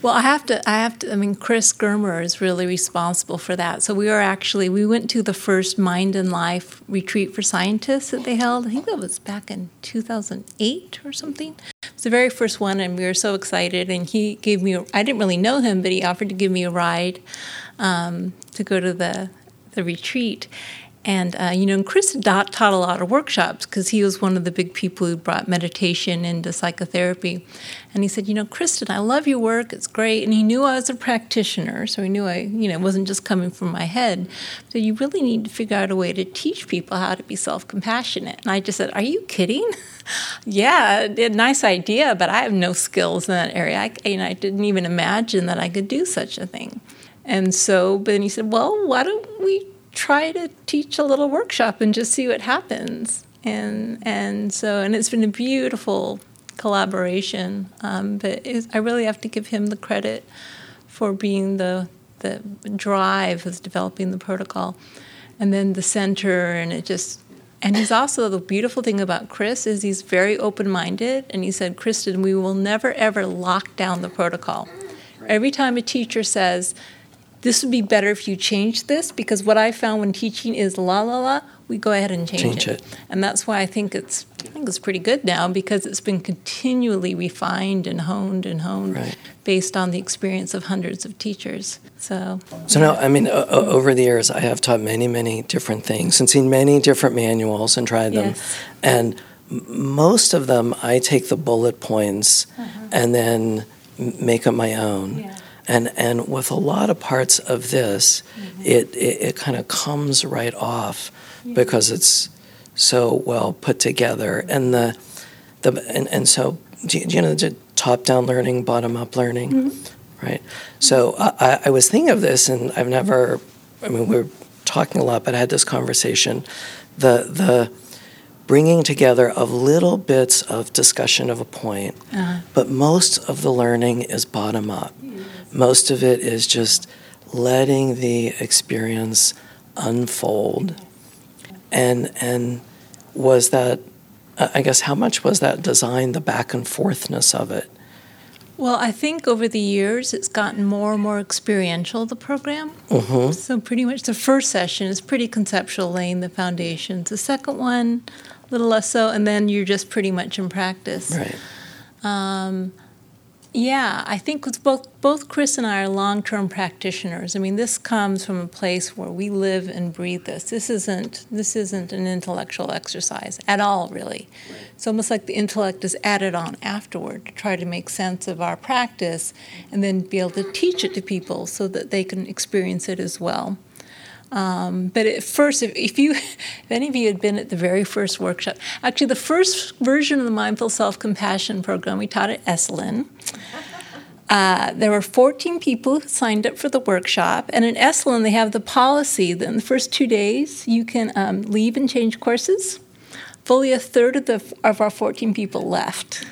Well, 0.00 0.14
I 0.14 0.22
have 0.22 0.46
to. 0.46 0.68
I 0.68 0.78
have 0.78 0.98
to. 1.00 1.12
I 1.12 1.16
mean, 1.16 1.34
Chris 1.34 1.72
Germer 1.72 2.22
is 2.22 2.40
really 2.40 2.66
responsible 2.66 3.38
for 3.38 3.56
that. 3.56 3.82
So 3.82 3.94
we 3.94 4.06
were 4.06 4.20
actually 4.20 4.68
we 4.68 4.86
went 4.86 5.10
to 5.10 5.22
the 5.22 5.34
first 5.34 5.76
Mind 5.78 6.14
and 6.16 6.30
Life 6.30 6.82
retreat 6.88 7.34
for 7.34 7.42
scientists 7.42 8.10
that 8.12 8.24
they 8.24 8.36
held. 8.36 8.66
I 8.66 8.70
think 8.70 8.86
that 8.86 8.98
was 8.98 9.18
back 9.18 9.50
in 9.50 9.70
2008 9.82 11.00
or 11.04 11.12
something. 11.12 11.56
Was 11.98 12.04
the 12.04 12.10
very 12.10 12.30
first 12.30 12.60
one, 12.60 12.78
and 12.78 12.96
we 12.96 13.04
were 13.04 13.12
so 13.12 13.34
excited. 13.34 13.90
And 13.90 14.08
he 14.08 14.36
gave 14.36 14.62
me. 14.62 14.76
I 14.94 15.02
didn't 15.02 15.18
really 15.18 15.36
know 15.36 15.58
him, 15.58 15.82
but 15.82 15.90
he 15.90 16.04
offered 16.04 16.28
to 16.28 16.34
give 16.36 16.52
me 16.52 16.62
a 16.62 16.70
ride 16.70 17.20
um, 17.76 18.34
to 18.52 18.62
go 18.62 18.78
to 18.78 18.92
the 18.92 19.30
the 19.72 19.82
retreat. 19.82 20.46
And, 21.04 21.36
uh, 21.36 21.52
you 21.54 21.64
know, 21.64 21.74
and 21.74 21.86
Chris 21.86 22.14
taught, 22.20 22.52
taught 22.52 22.72
a 22.72 22.76
lot 22.76 23.00
of 23.00 23.10
workshops 23.10 23.64
because 23.64 23.88
he 23.90 24.02
was 24.02 24.20
one 24.20 24.36
of 24.36 24.44
the 24.44 24.50
big 24.50 24.74
people 24.74 25.06
who 25.06 25.16
brought 25.16 25.48
meditation 25.48 26.24
into 26.24 26.52
psychotherapy. 26.52 27.46
And 27.94 28.02
he 28.02 28.08
said, 28.08 28.28
you 28.28 28.34
know, 28.34 28.44
Kristin, 28.44 28.90
I 28.90 28.98
love 28.98 29.26
your 29.26 29.38
work. 29.38 29.72
It's 29.72 29.86
great. 29.86 30.24
And 30.24 30.34
he 30.34 30.42
knew 30.42 30.64
I 30.64 30.74
was 30.74 30.90
a 30.90 30.94
practitioner, 30.94 31.86
so 31.86 32.02
he 32.02 32.08
knew 32.08 32.26
I, 32.26 32.40
you 32.40 32.68
know, 32.68 32.78
wasn't 32.78 33.06
just 33.06 33.24
coming 33.24 33.50
from 33.50 33.70
my 33.70 33.84
head. 33.84 34.28
So 34.70 34.78
you 34.78 34.94
really 34.94 35.22
need 35.22 35.44
to 35.44 35.50
figure 35.50 35.76
out 35.76 35.90
a 35.90 35.96
way 35.96 36.12
to 36.12 36.24
teach 36.24 36.68
people 36.68 36.96
how 36.98 37.14
to 37.14 37.22
be 37.22 37.36
self-compassionate. 37.36 38.40
And 38.42 38.50
I 38.50 38.60
just 38.60 38.76
said, 38.76 38.92
are 38.92 39.02
you 39.02 39.22
kidding? 39.22 39.68
yeah, 40.44 41.06
nice 41.30 41.64
idea, 41.64 42.16
but 42.16 42.28
I 42.28 42.42
have 42.42 42.52
no 42.52 42.72
skills 42.72 43.28
in 43.28 43.34
that 43.34 43.54
area. 43.54 43.78
I, 43.78 43.92
you 44.08 44.18
know, 44.18 44.26
I 44.26 44.34
didn't 44.34 44.64
even 44.64 44.84
imagine 44.84 45.46
that 45.46 45.58
I 45.58 45.68
could 45.68 45.88
do 45.88 46.04
such 46.04 46.38
a 46.38 46.46
thing. 46.46 46.80
And 47.24 47.54
so, 47.54 47.98
but 47.98 48.12
then 48.12 48.22
he 48.22 48.28
said, 48.28 48.52
well, 48.52 48.86
why 48.86 49.04
don't 49.04 49.26
we 49.40 49.66
try 49.98 50.30
to 50.30 50.48
teach 50.66 50.96
a 50.96 51.02
little 51.02 51.28
workshop 51.28 51.80
and 51.80 51.92
just 51.92 52.12
see 52.12 52.28
what 52.28 52.40
happens. 52.40 53.24
And 53.42 53.98
and 54.02 54.52
so 54.52 54.80
and 54.80 54.94
it's 54.94 55.10
been 55.10 55.24
a 55.24 55.28
beautiful 55.28 56.20
collaboration. 56.56 57.68
Um, 57.80 58.18
but 58.18 58.46
I 58.72 58.78
really 58.78 59.04
have 59.04 59.20
to 59.22 59.28
give 59.28 59.48
him 59.48 59.66
the 59.66 59.76
credit 59.76 60.24
for 60.86 61.12
being 61.12 61.56
the 61.56 61.88
the 62.20 62.40
drive 62.74 63.46
of 63.46 63.62
developing 63.62 64.10
the 64.10 64.18
protocol, 64.18 64.76
and 65.38 65.52
then 65.52 65.74
the 65.74 65.82
center, 65.82 66.52
and 66.52 66.72
it 66.72 66.84
just. 66.84 67.20
And 67.60 67.76
he's 67.76 67.90
also 67.90 68.28
the 68.28 68.38
beautiful 68.38 68.84
thing 68.84 69.00
about 69.00 69.28
Chris 69.28 69.66
is 69.66 69.82
he's 69.82 70.02
very 70.02 70.38
open-minded, 70.38 71.24
and 71.30 71.42
he 71.42 71.50
said, 71.50 71.76
"Kristin, 71.76 72.22
we 72.22 72.32
will 72.32 72.54
never 72.54 72.92
ever 72.92 73.26
lock 73.26 73.74
down 73.74 74.00
the 74.00 74.08
protocol. 74.08 74.68
Every 75.26 75.50
time 75.50 75.76
a 75.76 75.82
teacher 75.82 76.22
says, 76.22 76.72
this 77.42 77.62
would 77.62 77.70
be 77.70 77.82
better 77.82 78.08
if 78.08 78.26
you 78.26 78.36
change 78.36 78.86
this 78.86 79.12
because 79.12 79.44
what 79.44 79.56
I 79.56 79.70
found 79.70 80.00
when 80.00 80.12
teaching 80.12 80.54
is 80.54 80.76
la 80.76 81.02
la 81.02 81.20
la, 81.20 81.40
we 81.68 81.78
go 81.78 81.92
ahead 81.92 82.10
and 82.10 82.26
change, 82.26 82.42
change 82.42 82.68
it. 82.68 82.80
it. 82.80 82.98
And 83.08 83.22
that's 83.22 83.46
why 83.46 83.60
I 83.60 83.66
think 83.66 83.94
it's 83.94 84.26
I 84.40 84.48
think 84.48 84.68
it's 84.68 84.78
pretty 84.78 84.98
good 84.98 85.24
now 85.24 85.46
because 85.48 85.86
it's 85.86 86.00
been 86.00 86.20
continually 86.20 87.14
refined 87.14 87.86
and 87.86 88.02
honed 88.02 88.46
and 88.46 88.62
honed 88.62 88.96
right. 88.96 89.16
based 89.44 89.76
on 89.76 89.90
the 89.90 89.98
experience 89.98 90.54
of 90.54 90.64
hundreds 90.64 91.04
of 91.04 91.18
teachers. 91.18 91.78
So 91.98 92.40
So 92.66 92.80
no, 92.80 92.94
I 92.94 93.08
mean 93.08 93.28
o- 93.28 93.44
over 93.44 93.94
the 93.94 94.02
years 94.02 94.30
I 94.30 94.40
have 94.40 94.60
taught 94.60 94.80
many 94.80 95.06
many 95.06 95.42
different 95.42 95.84
things 95.84 96.20
and 96.20 96.28
seen 96.28 96.50
many 96.50 96.80
different 96.80 97.14
manuals 97.14 97.76
and 97.76 97.86
tried 97.86 98.14
them. 98.14 98.28
Yes. 98.28 98.58
And 98.82 99.20
most 99.50 100.34
of 100.34 100.46
them 100.46 100.74
I 100.82 100.98
take 100.98 101.28
the 101.28 101.36
bullet 101.36 101.80
points 101.80 102.46
uh-huh. 102.58 102.88
and 102.92 103.14
then 103.14 103.64
make 103.98 104.46
up 104.46 104.54
my 104.54 104.74
own. 104.74 105.18
Yeah. 105.18 105.36
And, 105.68 105.92
and 105.96 106.26
with 106.28 106.50
a 106.50 106.54
lot 106.54 106.88
of 106.88 106.98
parts 106.98 107.38
of 107.38 107.70
this, 107.70 108.22
mm-hmm. 108.40 108.62
it, 108.62 108.96
it, 108.96 109.20
it 109.20 109.36
kind 109.36 109.56
of 109.56 109.68
comes 109.68 110.24
right 110.24 110.54
off 110.54 111.12
because 111.52 111.90
it's 111.90 112.30
so 112.74 113.22
well 113.26 113.52
put 113.52 113.78
together. 113.78 114.44
And 114.48 114.72
the, 114.72 114.96
the 115.62 115.84
and, 115.94 116.08
and 116.08 116.28
so 116.28 116.58
do 116.86 116.98
you, 116.98 117.06
do 117.06 117.16
you 117.16 117.22
know 117.22 117.34
the 117.34 117.54
top 117.76 118.04
down 118.04 118.26
learning, 118.26 118.64
bottom 118.64 118.96
up 118.96 119.16
learning, 119.16 119.50
mm-hmm. 119.50 120.26
right? 120.26 120.42
So 120.80 121.14
I, 121.18 121.32
I- 121.40 121.60
I 121.66 121.70
was 121.70 121.88
thinking 121.88 122.10
of 122.10 122.20
this, 122.20 122.48
and 122.48 122.72
I've 122.72 122.88
never. 122.88 123.40
I 123.82 123.88
mean, 123.88 124.08
we're 124.08 124.26
talking 124.64 125.00
a 125.00 125.04
lot, 125.04 125.24
but 125.24 125.34
I 125.34 125.38
had 125.38 125.50
this 125.50 125.64
conversation. 125.64 126.44
The 126.96 127.24
the 127.28 127.72
bringing 128.48 128.82
together 128.82 129.30
of 129.30 129.52
little 129.52 129.96
bits 129.96 130.42
of 130.42 130.72
discussion 130.72 131.30
of 131.30 131.40
a 131.40 131.44
point, 131.44 131.94
Uh-huh. 132.12 132.40
but 132.54 132.68
most 132.68 133.18
of 133.28 133.42
the 133.42 133.52
learning 133.52 134.02
is 134.02 134.24
bottom 134.24 134.70
up. 134.70 134.92
Most 135.52 135.90
of 135.92 136.02
it 136.02 136.18
is 136.20 136.46
just 136.48 136.88
letting 137.32 137.96
the 137.96 138.28
experience 138.40 139.34
unfold. 139.76 140.74
And 141.70 142.10
and 142.20 142.60
was 143.14 143.50
that 143.50 143.80
I 144.38 144.62
guess 144.62 144.80
how 144.82 144.94
much 144.94 145.24
was 145.24 145.40
that 145.40 145.62
design, 145.62 146.12
the 146.12 146.20
back 146.20 146.54
and 146.54 146.64
forthness 146.64 147.34
of 147.34 147.50
it? 147.50 147.68
Well, 148.56 148.76
I 148.76 148.90
think 148.92 149.28
over 149.28 149.46
the 149.48 149.60
years 149.60 150.12
it's 150.14 150.26
gotten 150.28 150.64
more 150.64 150.92
and 150.94 151.02
more 151.02 151.20
experiential, 151.20 152.06
the 152.06 152.16
program. 152.16 152.70
Mm-hmm. 152.90 153.32
So, 153.32 153.60
pretty 153.60 153.84
much 153.84 154.02
the 154.02 154.14
first 154.14 154.50
session 154.50 154.88
is 154.88 155.00
pretty 155.00 155.28
conceptual, 155.28 155.92
laying 155.92 156.20
the 156.20 156.28
foundations. 156.28 157.08
The 157.10 157.16
second 157.16 157.58
one, 157.58 158.02
little 158.50 158.68
less 158.68 158.90
so, 158.90 159.10
and 159.10 159.26
then 159.26 159.48
you're 159.48 159.64
just 159.64 159.90
pretty 159.90 160.10
much 160.10 160.38
in 160.38 160.48
practice. 160.48 161.16
Right. 161.16 161.36
Um, 162.02 162.72
yeah, 163.54 164.04
I 164.06 164.18
think 164.18 164.44
with 164.44 164.62
both 164.62 164.88
both 165.00 165.28
Chris 165.28 165.56
and 165.56 165.66
I 165.66 165.82
are 165.82 165.88
long 165.88 166.22
term 166.22 166.48
practitioners. 166.48 167.34
I 167.34 167.38
mean, 167.38 167.56
this 167.56 167.78
comes 167.78 168.24
from 168.24 168.38
a 168.38 168.46
place 168.46 168.96
where 168.96 169.08
we 169.08 169.30
live 169.30 169.68
and 169.68 169.92
breathe 169.92 170.26
this. 170.26 170.44
This 170.50 170.68
isn't 170.68 171.26
this 171.30 171.56
isn't 171.56 171.92
an 171.92 172.06
intellectual 172.06 172.70
exercise 172.70 173.40
at 173.48 173.58
all, 173.58 173.88
really. 173.88 174.28
It's 174.74 174.86
almost 174.86 175.10
like 175.10 175.26
the 175.26 175.34
intellect 175.34 175.82
is 175.82 175.96
added 176.04 176.34
on 176.34 176.56
afterward 176.62 177.24
to 177.24 177.32
try 177.32 177.56
to 177.56 177.64
make 177.64 177.88
sense 177.88 178.28
of 178.28 178.40
our 178.40 178.56
practice, 178.56 179.32
and 179.72 179.82
then 179.82 180.00
be 180.00 180.20
able 180.20 180.30
to 180.30 180.52
teach 180.52 180.84
it 180.84 180.92
to 180.94 181.02
people 181.02 181.46
so 181.46 181.66
that 181.68 181.90
they 181.90 182.04
can 182.04 182.26
experience 182.26 182.88
it 182.88 183.00
as 183.00 183.18
well. 183.18 183.56
Um, 184.30 184.88
but 184.88 185.06
at 185.06 185.22
first, 185.22 185.62
if, 185.62 185.74
if 185.74 185.98
you, 185.98 186.10
if 186.12 186.70
any 186.70 186.88
of 186.88 186.96
you 186.96 187.06
had 187.06 187.20
been 187.20 187.38
at 187.38 187.48
the 187.50 187.56
very 187.56 187.84
first 187.84 188.20
workshop, 188.20 188.56
actually 188.82 189.06
the 189.06 189.16
first 189.16 189.76
version 189.78 190.18
of 190.18 190.24
the 190.24 190.30
Mindful 190.30 190.68
Self 190.68 190.98
Compassion 190.98 191.62
program 191.62 191.98
we 191.98 192.06
taught 192.06 192.30
at 192.30 192.44
Esalen, 192.44 193.06
uh, 194.30 194.72
there 194.74 194.90
were 194.90 195.00
14 195.00 195.58
people 195.58 196.00
who 196.00 196.08
signed 196.08 196.46
up 196.46 196.58
for 196.58 196.68
the 196.68 196.80
workshop, 196.80 197.48
and 197.52 197.64
in 197.64 197.74
Esalen 197.76 198.22
they 198.22 198.30
have 198.30 198.52
the 198.52 198.60
policy 198.60 199.32
that 199.32 199.48
in 199.48 199.56
the 199.56 199.62
first 199.62 199.92
two 199.92 200.06
days 200.06 200.68
you 200.68 200.84
can 200.84 201.12
um, 201.16 201.42
leave 201.42 201.76
and 201.76 201.88
change 201.88 202.20
courses. 202.20 202.80
Fully 203.48 203.72
a 203.72 203.78
third 203.78 204.14
of 204.14 204.26
the 204.26 204.42
of 204.62 204.82
our 204.82 204.90
14 204.90 205.32
people 205.32 205.66
left. 205.66 206.26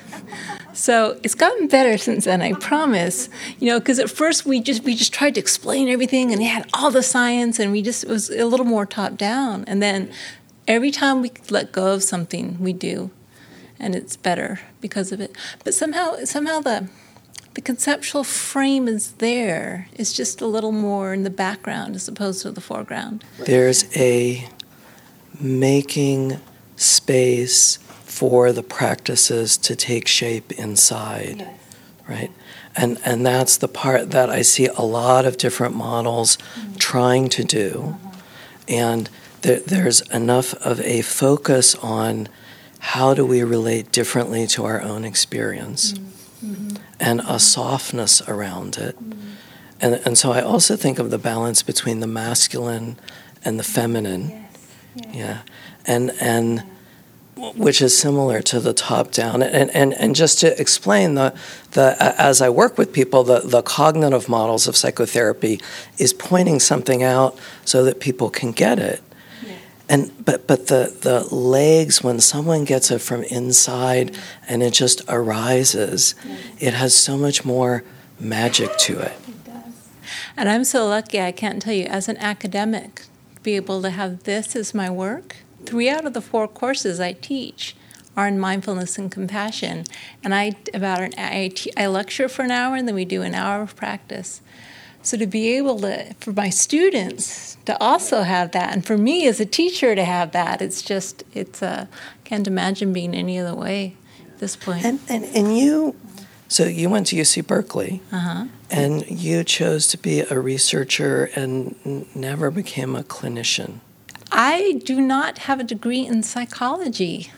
So 0.73 1.19
it's 1.23 1.33
gotten 1.33 1.67
better 1.67 1.97
since 1.97 2.25
then, 2.25 2.43
I 2.43 2.53
promise. 2.53 3.27
You 3.59 3.71
know, 3.71 3.79
because 3.79 3.97
at 3.97 4.11
first 4.11 4.45
we 4.45 4.59
just 4.59 4.83
we 4.83 4.93
just 4.93 5.11
tried 5.11 5.33
to 5.33 5.39
explain 5.39 5.89
everything, 5.89 6.31
and 6.31 6.39
it 6.43 6.45
had 6.45 6.69
all 6.75 6.91
the 6.91 7.01
science, 7.01 7.57
and 7.57 7.71
we 7.71 7.81
just 7.81 8.03
it 8.03 8.09
was 8.11 8.29
a 8.29 8.45
little 8.45 8.67
more 8.67 8.85
top 8.85 9.17
down. 9.17 9.65
And 9.65 9.81
then 9.81 10.11
every 10.67 10.91
time 10.91 11.23
we 11.23 11.31
let 11.49 11.71
go 11.71 11.95
of 11.95 12.03
something, 12.03 12.59
we 12.59 12.71
do, 12.71 13.09
and 13.79 13.95
it's 13.95 14.15
better 14.15 14.59
because 14.79 15.11
of 15.11 15.19
it. 15.19 15.35
But 15.63 15.73
somehow, 15.73 16.23
somehow 16.23 16.59
the 16.59 16.87
the 17.55 17.61
conceptual 17.61 18.23
frame 18.23 18.87
is 18.87 19.13
there. 19.13 19.89
It's 19.95 20.13
just 20.13 20.39
a 20.39 20.45
little 20.45 20.71
more 20.71 21.15
in 21.15 21.23
the 21.23 21.31
background 21.31 21.95
as 21.95 22.07
opposed 22.07 22.43
to 22.43 22.51
the 22.51 22.61
foreground. 22.61 23.25
There's 23.39 23.85
a 23.97 24.47
making 25.41 26.39
space 26.77 27.77
for 28.05 28.51
the 28.53 28.63
practices 28.63 29.57
to 29.57 29.75
take 29.75 30.07
shape 30.07 30.51
inside, 30.53 31.47
right? 32.07 32.31
And 32.75 32.99
and 33.03 33.25
that's 33.25 33.57
the 33.57 33.67
part 33.67 34.11
that 34.11 34.29
I 34.29 34.43
see 34.43 34.67
a 34.67 34.81
lot 34.81 35.25
of 35.25 35.37
different 35.37 35.75
models 35.75 36.37
mm-hmm. 36.37 36.75
trying 36.75 37.29
to 37.29 37.43
do, 37.43 37.97
uh-huh. 37.97 38.21
and 38.69 39.09
there, 39.41 39.59
there's 39.59 40.01
enough 40.11 40.53
of 40.55 40.79
a 40.81 41.01
focus 41.01 41.75
on 41.75 42.29
how 42.79 43.13
do 43.13 43.25
we 43.25 43.43
relate 43.43 43.91
differently 43.91 44.47
to 44.47 44.65
our 44.65 44.81
own 44.81 45.03
experience, 45.03 45.93
mm-hmm. 45.93 46.51
Mm-hmm. 46.51 46.75
and 46.99 47.21
a 47.27 47.39
softness 47.39 48.21
around 48.27 48.77
it. 48.77 48.95
And, 49.79 50.01
and 50.05 50.17
so 50.17 50.31
I 50.31 50.41
also 50.41 50.75
think 50.75 50.99
of 50.99 51.11
the 51.11 51.17
balance 51.17 51.61
between 51.61 51.99
the 51.99 52.07
masculine 52.07 52.97
and 53.43 53.59
the 53.59 53.63
feminine. 53.63 54.47
Yeah. 55.13 55.41
And 55.87 56.11
and 56.19 56.63
which 57.55 57.81
is 57.81 57.97
similar 57.97 58.41
to 58.41 58.59
the 58.59 58.73
top 58.73 59.11
down. 59.11 59.41
And 59.41 59.71
and, 59.71 59.93
and 59.93 60.15
just 60.15 60.39
to 60.39 60.59
explain 60.59 61.15
the 61.15 61.33
the 61.71 61.95
as 61.99 62.41
I 62.41 62.49
work 62.49 62.77
with 62.77 62.93
people, 62.93 63.23
the, 63.23 63.39
the 63.39 63.61
cognitive 63.61 64.27
models 64.27 64.67
of 64.67 64.75
psychotherapy 64.75 65.59
is 65.97 66.13
pointing 66.13 66.59
something 66.59 67.03
out 67.03 67.37
so 67.65 67.83
that 67.83 67.99
people 67.99 68.29
can 68.29 68.51
get 68.51 68.79
it. 68.79 69.01
And 69.89 70.11
but 70.25 70.47
but 70.47 70.67
the, 70.67 70.93
the 71.01 71.33
legs 71.33 72.03
when 72.03 72.19
someone 72.19 72.65
gets 72.65 72.91
it 72.91 72.99
from 72.99 73.23
inside 73.23 74.17
and 74.47 74.61
it 74.61 74.73
just 74.73 75.01
arises, 75.07 76.13
it 76.59 76.73
has 76.73 76.93
so 76.93 77.17
much 77.17 77.45
more 77.45 77.83
magic 78.19 78.75
to 78.79 78.99
it. 78.99 79.13
And 80.35 80.49
I'm 80.49 80.65
so 80.65 80.87
lucky, 80.87 81.19
I 81.21 81.31
can't 81.31 81.61
tell 81.61 81.73
you, 81.73 81.85
as 81.85 82.07
an 82.07 82.17
academic, 82.17 83.03
to 83.35 83.41
be 83.41 83.55
able 83.55 83.81
to 83.81 83.89
have 83.89 84.23
this 84.23 84.55
as 84.55 84.73
my 84.73 84.89
work. 84.89 85.37
Three 85.67 85.89
out 85.89 86.05
of 86.05 86.13
the 86.13 86.21
four 86.21 86.47
courses 86.47 87.01
I 87.01 87.11
teach 87.11 87.75
are 88.15 88.25
in 88.25 88.39
mindfulness 88.39 88.97
and 88.97 89.11
compassion. 89.11 89.83
And 90.23 90.33
I 90.33 90.55
about 90.73 91.01
an 91.01 91.13
I, 91.17 91.51
I 91.75 91.87
lecture 91.87 92.29
for 92.29 92.43
an 92.43 92.51
hour, 92.51 92.77
and 92.77 92.87
then 92.87 92.95
we 92.95 93.03
do 93.03 93.21
an 93.21 93.35
hour 93.35 93.61
of 93.61 93.75
practice. 93.75 94.39
So 95.03 95.17
to 95.17 95.27
be 95.27 95.55
able 95.57 95.79
to, 95.81 96.13
for 96.21 96.31
my 96.31 96.49
students 96.49 97.57
to 97.65 97.81
also 97.81 98.23
have 98.23 98.53
that, 98.53 98.73
and 98.73 98.85
for 98.85 98.97
me 98.97 99.27
as 99.27 99.41
a 99.41 99.45
teacher 99.45 99.93
to 99.93 100.05
have 100.05 100.31
that, 100.31 100.61
it's 100.61 100.81
just, 100.81 101.25
it's, 101.33 101.61
uh, 101.61 101.87
can't 102.23 102.47
imagine 102.47 102.93
being 102.93 103.13
any 103.13 103.37
other 103.37 103.53
way 103.53 103.95
at 104.25 104.39
this 104.39 104.55
point. 104.55 104.85
And, 104.85 104.99
and, 105.09 105.25
and 105.35 105.57
you, 105.57 105.95
so 106.47 106.63
you 106.63 106.89
went 106.89 107.07
to 107.07 107.15
UC 107.17 107.45
Berkeley, 107.45 108.01
uh-huh. 108.11 108.45
and 108.71 109.05
you 109.09 109.43
chose 109.43 109.87
to 109.87 109.97
be 109.97 110.21
a 110.21 110.39
researcher 110.39 111.29
and 111.35 111.75
n- 111.85 112.05
never 112.15 112.51
became 112.51 112.95
a 112.95 113.03
clinician. 113.03 113.79
I 114.31 114.81
do 114.85 114.99
not 115.01 115.39
have 115.39 115.59
a 115.59 115.63
degree 115.63 116.05
in 116.05 116.23
psychology. 116.23 117.31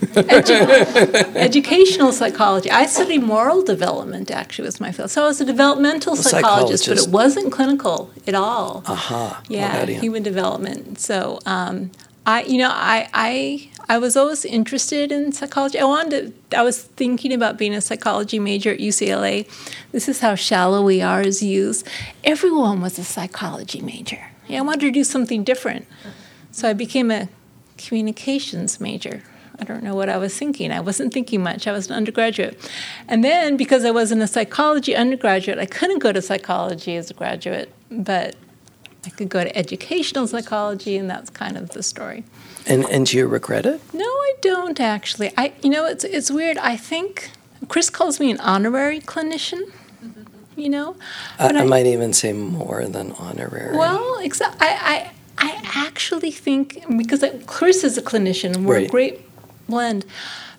Edu- 0.00 1.36
educational 1.36 2.12
psychology. 2.12 2.70
I 2.70 2.86
studied 2.86 3.22
moral 3.22 3.62
development, 3.62 4.30
actually, 4.30 4.66
was 4.66 4.80
my 4.80 4.92
field. 4.92 5.10
So 5.10 5.24
I 5.24 5.26
was 5.26 5.40
a 5.40 5.44
developmental 5.44 6.16
psychologist, 6.16 6.88
but 6.88 6.98
it 6.98 7.08
wasn't 7.08 7.52
clinical 7.52 8.10
at 8.26 8.34
all. 8.34 8.82
Aha. 8.86 9.26
Uh-huh. 9.32 9.42
Yeah, 9.48 9.84
human 9.86 10.22
development. 10.22 10.98
So 10.98 11.38
um, 11.46 11.90
I, 12.26 12.42
you 12.42 12.58
know, 12.58 12.70
I, 12.70 13.08
I, 13.14 13.70
I 13.88 13.98
was 13.98 14.16
always 14.16 14.44
interested 14.44 15.12
in 15.12 15.32
psychology. 15.32 15.78
I 15.78 15.84
wanted 15.84 16.34
to, 16.50 16.58
I 16.58 16.62
was 16.62 16.82
thinking 16.82 17.32
about 17.32 17.56
being 17.58 17.74
a 17.74 17.80
psychology 17.80 18.38
major 18.38 18.72
at 18.72 18.78
UCLA. 18.80 19.46
This 19.92 20.08
is 20.08 20.20
how 20.20 20.34
shallow 20.34 20.82
we 20.84 21.00
are 21.02 21.20
as 21.20 21.42
youth. 21.42 21.84
Everyone 22.24 22.80
was 22.80 22.98
a 22.98 23.04
psychology 23.04 23.80
major. 23.80 24.30
Yeah, 24.48 24.58
I 24.58 24.62
wanted 24.62 24.80
to 24.80 24.90
do 24.90 25.04
something 25.04 25.44
different. 25.44 25.86
So 26.50 26.68
I 26.68 26.72
became 26.72 27.10
a 27.10 27.28
communications 27.78 28.80
major. 28.80 29.22
I 29.58 29.64
don't 29.64 29.82
know 29.82 29.94
what 29.94 30.08
I 30.08 30.16
was 30.16 30.36
thinking. 30.36 30.72
I 30.72 30.80
wasn't 30.80 31.14
thinking 31.14 31.42
much. 31.42 31.66
I 31.66 31.72
was 31.72 31.88
an 31.88 31.94
undergraduate. 31.94 32.58
And 33.08 33.22
then 33.22 33.56
because 33.56 33.84
I 33.84 33.90
wasn't 33.90 34.22
a 34.22 34.26
psychology 34.26 34.96
undergraduate, 34.96 35.58
I 35.58 35.66
couldn't 35.66 36.00
go 36.00 36.12
to 36.12 36.20
psychology 36.20 36.96
as 36.96 37.10
a 37.10 37.14
graduate, 37.14 37.72
but 37.90 38.34
I 39.06 39.10
could 39.10 39.28
go 39.28 39.44
to 39.44 39.56
educational 39.56 40.26
psychology, 40.26 40.96
and 40.96 41.08
that's 41.10 41.30
kind 41.30 41.56
of 41.56 41.70
the 41.70 41.82
story. 41.82 42.24
And 42.66 42.84
and 42.86 43.06
do 43.06 43.18
you 43.18 43.26
regret 43.26 43.66
it? 43.66 43.80
No, 43.92 44.04
I 44.04 44.34
don't 44.40 44.80
actually. 44.80 45.32
I 45.36 45.52
you 45.62 45.70
know 45.70 45.84
it's 45.86 46.04
it's 46.04 46.30
weird. 46.30 46.56
I 46.58 46.76
think 46.76 47.30
Chris 47.68 47.90
calls 47.90 48.18
me 48.18 48.30
an 48.30 48.40
honorary 48.40 49.00
clinician. 49.00 49.70
You 50.56 50.68
know, 50.68 50.96
I, 51.38 51.48
I, 51.48 51.60
I, 51.60 51.64
might 51.64 51.86
even 51.86 52.12
say 52.12 52.32
more 52.32 52.84
than 52.86 53.12
honorary. 53.12 53.76
Well, 53.76 54.18
exa- 54.20 54.54
I, 54.60 55.10
I 55.38 55.48
I 55.50 55.60
actually 55.74 56.30
think 56.30 56.84
because 56.96 57.24
Chris 57.46 57.84
is 57.84 57.98
a 57.98 58.02
clinician, 58.02 58.54
and 58.54 58.66
we're 58.66 58.76
right. 58.76 58.86
a 58.86 58.90
great 58.90 59.20
blend, 59.68 60.04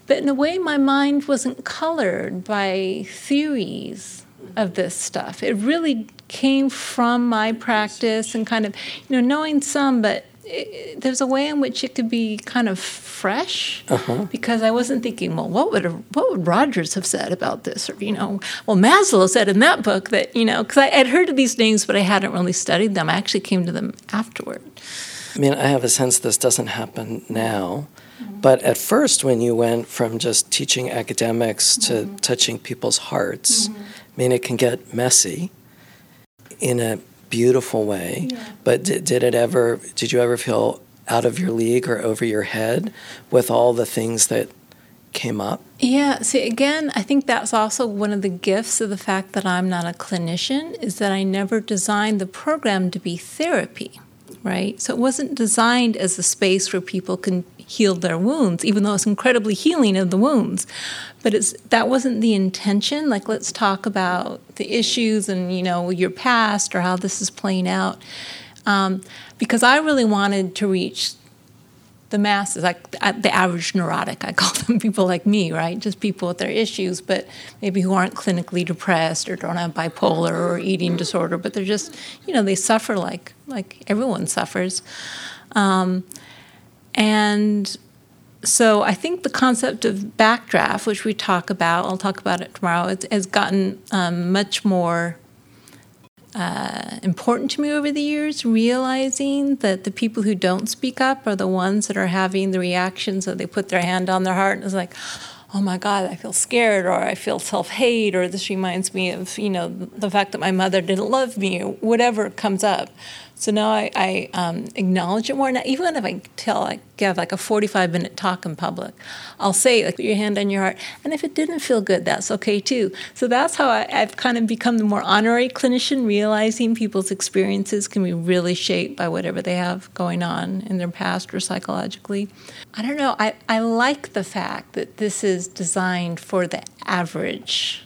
but 0.08 0.18
in 0.18 0.30
a 0.30 0.34
way, 0.34 0.58
my 0.58 0.78
mind 0.78 1.28
wasn't 1.28 1.64
colored 1.64 2.44
by 2.44 3.06
theories 3.08 4.26
of 4.56 4.76
this 4.76 4.96
stuff. 4.96 5.42
It 5.42 5.54
really 5.54 6.08
came 6.28 6.70
from 6.70 7.28
my 7.28 7.52
practice 7.52 8.36
and 8.36 8.46
kind 8.46 8.66
of, 8.66 8.76
you 9.08 9.20
know, 9.20 9.26
knowing 9.26 9.62
some, 9.62 10.02
but 10.02 10.26
it, 10.46 11.02
there's 11.02 11.22
a 11.22 11.28
way 11.28 11.48
in 11.48 11.60
which 11.60 11.84
it 11.84 11.96
could 11.96 12.10
be 12.10 12.38
kind 12.38 12.70
of 12.70 12.80
fresh 12.80 13.84
uh-huh. 13.90 14.26
because 14.32 14.62
I 14.62 14.72
wasn't 14.72 15.04
thinking, 15.04 15.36
well, 15.36 15.50
what 15.50 15.72
would 15.72 15.86
what 16.16 16.32
would 16.32 16.48
Rogers 16.48 16.94
have 16.94 17.06
said 17.06 17.32
about 17.32 17.64
this, 17.64 17.90
or 17.90 17.96
you 17.96 18.12
know, 18.12 18.40
well, 18.66 18.78
Maslow 18.78 19.30
said 19.30 19.48
in 19.48 19.60
that 19.60 19.84
book 19.84 20.10
that 20.10 20.36
you 20.36 20.46
know, 20.46 20.64
because 20.64 20.78
I 20.78 20.88
had 20.88 21.08
heard 21.08 21.30
of 21.30 21.36
these 21.36 21.58
names, 21.58 21.86
but 21.86 21.96
I 21.96 22.00
hadn't 22.00 22.32
really 22.32 22.54
studied 22.54 22.96
them. 22.96 23.10
I 23.10 23.14
actually 23.14 23.42
came 23.42 23.66
to 23.66 23.72
them 23.72 23.94
afterward. 24.12 24.62
I 25.36 25.40
mean, 25.40 25.54
I 25.54 25.68
have 25.68 25.84
a 25.84 25.90
sense 25.90 26.20
this 26.20 26.38
doesn't 26.38 26.68
happen 26.68 27.26
now. 27.28 27.88
Mm-hmm. 28.22 28.40
But 28.40 28.64
at 28.64 28.78
first, 28.78 29.24
when 29.24 29.42
you 29.42 29.54
went 29.56 29.88
from 29.88 30.18
just 30.18 30.50
teaching 30.52 30.90
academics 30.90 31.76
to 31.78 31.94
mm-hmm. 31.94 32.16
touching 32.18 32.58
people's 32.60 32.98
hearts, 32.98 33.68
mm-hmm. 33.68 33.82
I 33.82 34.18
mean, 34.18 34.32
it 34.32 34.44
can 34.44 34.56
get 34.56 34.94
messy 34.94 35.52
in 36.60 36.80
a 36.80 37.00
beautiful 37.36 37.84
way. 37.86 38.28
Yeah. 38.32 38.46
But 38.64 38.84
did, 38.84 39.04
did 39.04 39.22
it 39.24 39.36
ever, 39.36 39.80
did 39.96 40.12
you 40.12 40.20
ever 40.22 40.38
feel 40.38 40.82
out 41.08 41.26
of 41.26 41.38
your 41.40 41.52
league 41.52 41.88
or 41.88 42.00
over 42.02 42.26
your 42.26 42.44
head 42.44 42.94
with 43.30 43.52
all 43.52 43.74
the 43.74 43.86
things 43.86 44.28
that 44.28 44.50
came 45.12 45.42
up? 45.42 45.62
Yeah, 45.80 46.20
see, 46.20 46.48
again, 46.48 46.92
I 46.96 47.02
think 47.02 47.26
that's 47.26 47.54
also 47.54 47.86
one 47.86 48.14
of 48.14 48.22
the 48.22 48.30
gifts 48.30 48.82
of 48.82 48.90
the 48.90 48.98
fact 48.98 49.34
that 49.34 49.46
I'm 49.46 49.70
not 49.70 49.86
a 49.86 49.98
clinician 49.98 50.82
is 50.82 50.98
that 51.00 51.12
I 51.12 51.24
never 51.24 51.60
designed 51.60 52.22
the 52.22 52.26
program 52.26 52.92
to 52.92 53.00
be 53.00 53.18
therapy, 53.18 54.00
right? 54.44 54.80
So 54.82 54.94
it 54.94 55.00
wasn't 55.00 55.36
designed 55.36 55.98
as 55.98 56.18
a 56.18 56.24
space 56.24 56.72
where 56.72 56.82
people 56.82 57.18
can 57.18 57.44
heal 57.66 57.96
their 57.96 58.18
wounds, 58.18 58.64
even 58.64 58.84
though 58.84 58.94
it's 58.94 59.06
incredibly 59.06 59.54
healing 59.54 59.98
of 59.98 60.12
the 60.12 60.18
wounds. 60.18 60.68
But 61.24 61.34
it's 61.34 61.54
that 61.70 61.88
wasn't 61.88 62.22
the 62.22 62.34
intention. 62.34 63.10
Like, 63.10 63.28
let's 63.28 63.52
talk 63.52 63.86
about 63.86 64.42
the 64.56 64.72
issues 64.72 65.28
and 65.30 65.56
you 65.56 65.64
know 65.64 65.90
your 65.90 66.10
past 66.10 66.76
or 66.76 66.82
how 66.82 66.96
this 66.96 67.22
is 67.22 67.30
playing 67.30 67.68
out, 67.68 67.98
um, 68.66 69.02
because 69.38 69.64
I 69.64 69.78
really 69.78 70.06
wanted 70.06 70.56
to 70.56 70.68
reach 70.68 71.14
the 72.12 72.20
masses, 72.20 72.64
like 72.64 72.92
the 72.92 73.34
average 73.34 73.74
neurotic. 73.74 74.24
I 74.24 74.32
call 74.32 74.54
them 74.68 74.80
people 74.80 75.06
like 75.06 75.26
me, 75.26 75.52
right? 75.52 75.78
Just 75.78 76.00
people 76.00 76.28
with 76.28 76.38
their 76.38 76.50
issues, 76.50 77.02
but 77.02 77.28
maybe 77.62 77.82
who 77.82 77.94
aren't 77.94 78.14
clinically 78.14 78.64
depressed 78.64 79.28
or 79.28 79.36
don't 79.36 79.58
have 79.58 79.74
bipolar 79.74 80.32
or 80.32 80.58
eating 80.60 80.96
disorder, 80.96 81.38
but 81.38 81.54
they're 81.54 81.66
just, 81.66 81.96
you 82.28 82.34
know, 82.34 82.44
they 82.44 82.56
suffer 82.56 82.96
like 82.96 83.34
like 83.48 83.84
everyone 83.88 84.28
suffers. 84.28 84.82
Um, 85.56 86.04
and 86.96 87.78
so 88.44 88.84
I 88.84 88.94
think 88.94 89.24
the 89.24 89.30
concept 89.30 89.86
of 89.86 90.14
backdraft, 90.18 90.86
which 90.86 91.04
we 91.04 91.14
talk 91.14 91.50
about, 91.50 91.86
I'll 91.86 91.98
talk 91.98 92.20
about 92.20 92.42
it 92.42 92.56
tomorrow, 92.56 92.96
has 93.12 93.26
gotten 93.26 93.82
um, 93.92 94.32
much 94.32 94.64
more 94.64 95.18
uh, 96.34 97.00
important 97.02 97.52
to 97.52 97.62
me 97.62 97.72
over 97.72 97.92
the 97.92 98.02
years, 98.02 98.46
realizing 98.46 99.56
that 99.58 99.84
the 99.84 99.92
people 99.92 100.24
who 100.24 100.36
don't 100.36 100.68
speak 100.68 101.02
up 101.02 101.26
are 101.26 101.36
the 101.36 101.48
ones 101.48 101.88
that 101.88 101.98
are 101.98 102.08
having 102.08 102.52
the 102.52 102.60
reactions 102.60 103.26
that 103.26 103.38
they 103.38 103.46
put 103.46 103.70
their 103.70 103.82
hand 103.82 104.10
on 104.10 104.24
their 104.24 104.34
heart 104.34 104.58
and 104.58 104.64
it's 104.66 104.74
like, 104.74 104.94
oh 105.54 105.62
my 105.62 105.78
God, 105.78 106.10
I 106.10 106.16
feel 106.16 106.34
scared, 106.34 106.86
or 106.86 106.94
I 106.94 107.16
feel 107.16 107.40
self 107.40 107.70
hate, 107.70 108.14
or 108.14 108.28
this 108.28 108.50
reminds 108.50 108.94
me 108.94 109.12
of, 109.12 109.38
you 109.38 109.50
know, 109.50 109.70
the 109.70 110.12
fact 110.12 110.34
that 110.34 110.40
my 110.40 110.52
mother 110.52 110.82
didn't 110.82 111.10
love 111.10 111.38
me, 111.38 111.64
or 111.64 111.72
whatever 111.74 112.30
comes 112.30 112.64
up. 112.64 112.90
So 113.46 113.52
now 113.52 113.70
I, 113.70 113.92
I 113.96 114.30
um, 114.34 114.66
acknowledge 114.74 115.30
it 115.30 115.36
more. 115.36 115.52
Now, 115.52 115.62
even 115.68 115.96
if 115.96 116.04
I 116.04 116.20
tell, 116.36 116.64
I 116.64 116.80
give 116.98 117.16
like 117.16 117.32
a 117.32 117.38
45 117.38 117.92
minute 117.92 118.18
talk 118.18 118.44
in 118.44 118.56
public, 118.56 118.96
I'll 119.40 119.54
say, 119.54 119.86
like, 119.86 119.98
put 119.98 120.06
your 120.06 120.16
hand 120.16 120.40
on 120.40 120.50
your 120.50 120.64
heart. 120.64 120.78
And 121.04 121.14
if 121.14 121.24
it 121.24 121.36
didn't 121.36 121.60
feel 121.60 121.80
good, 121.80 122.06
that's 122.06 122.32
okay 122.32 122.60
too. 122.60 122.92
So 123.14 123.28
that's 123.28 123.54
how 123.54 123.70
I, 123.70 123.86
have 123.92 124.18
kind 124.18 124.40
of 124.40 124.48
become 124.48 124.80
the 124.80 124.84
more 124.84 125.04
honorary 125.04 125.48
clinician, 125.48 126.08
realizing 126.08 126.74
people's 126.74 127.12
experiences 127.12 127.88
can 127.88 128.04
be 128.04 128.14
really 128.14 128.56
shaped 128.56 128.98
by 128.98 129.10
whatever 129.10 129.44
they 129.44 129.58
have 129.58 129.94
going 129.94 130.24
on 130.24 130.62
in 130.62 130.80
their 130.80 130.88
past 130.88 131.32
or 131.32 131.40
psychologically. 131.40 132.28
I 132.74 132.82
don't 132.82 132.98
know. 132.98 133.16
I, 133.20 133.36
I 133.48 133.60
like 133.60 134.14
the 134.14 134.24
fact 134.24 134.74
that 134.74 134.98
this 134.98 135.24
is 135.24 135.48
designed 135.48 136.20
for 136.20 136.48
the 136.48 136.64
average 136.88 137.86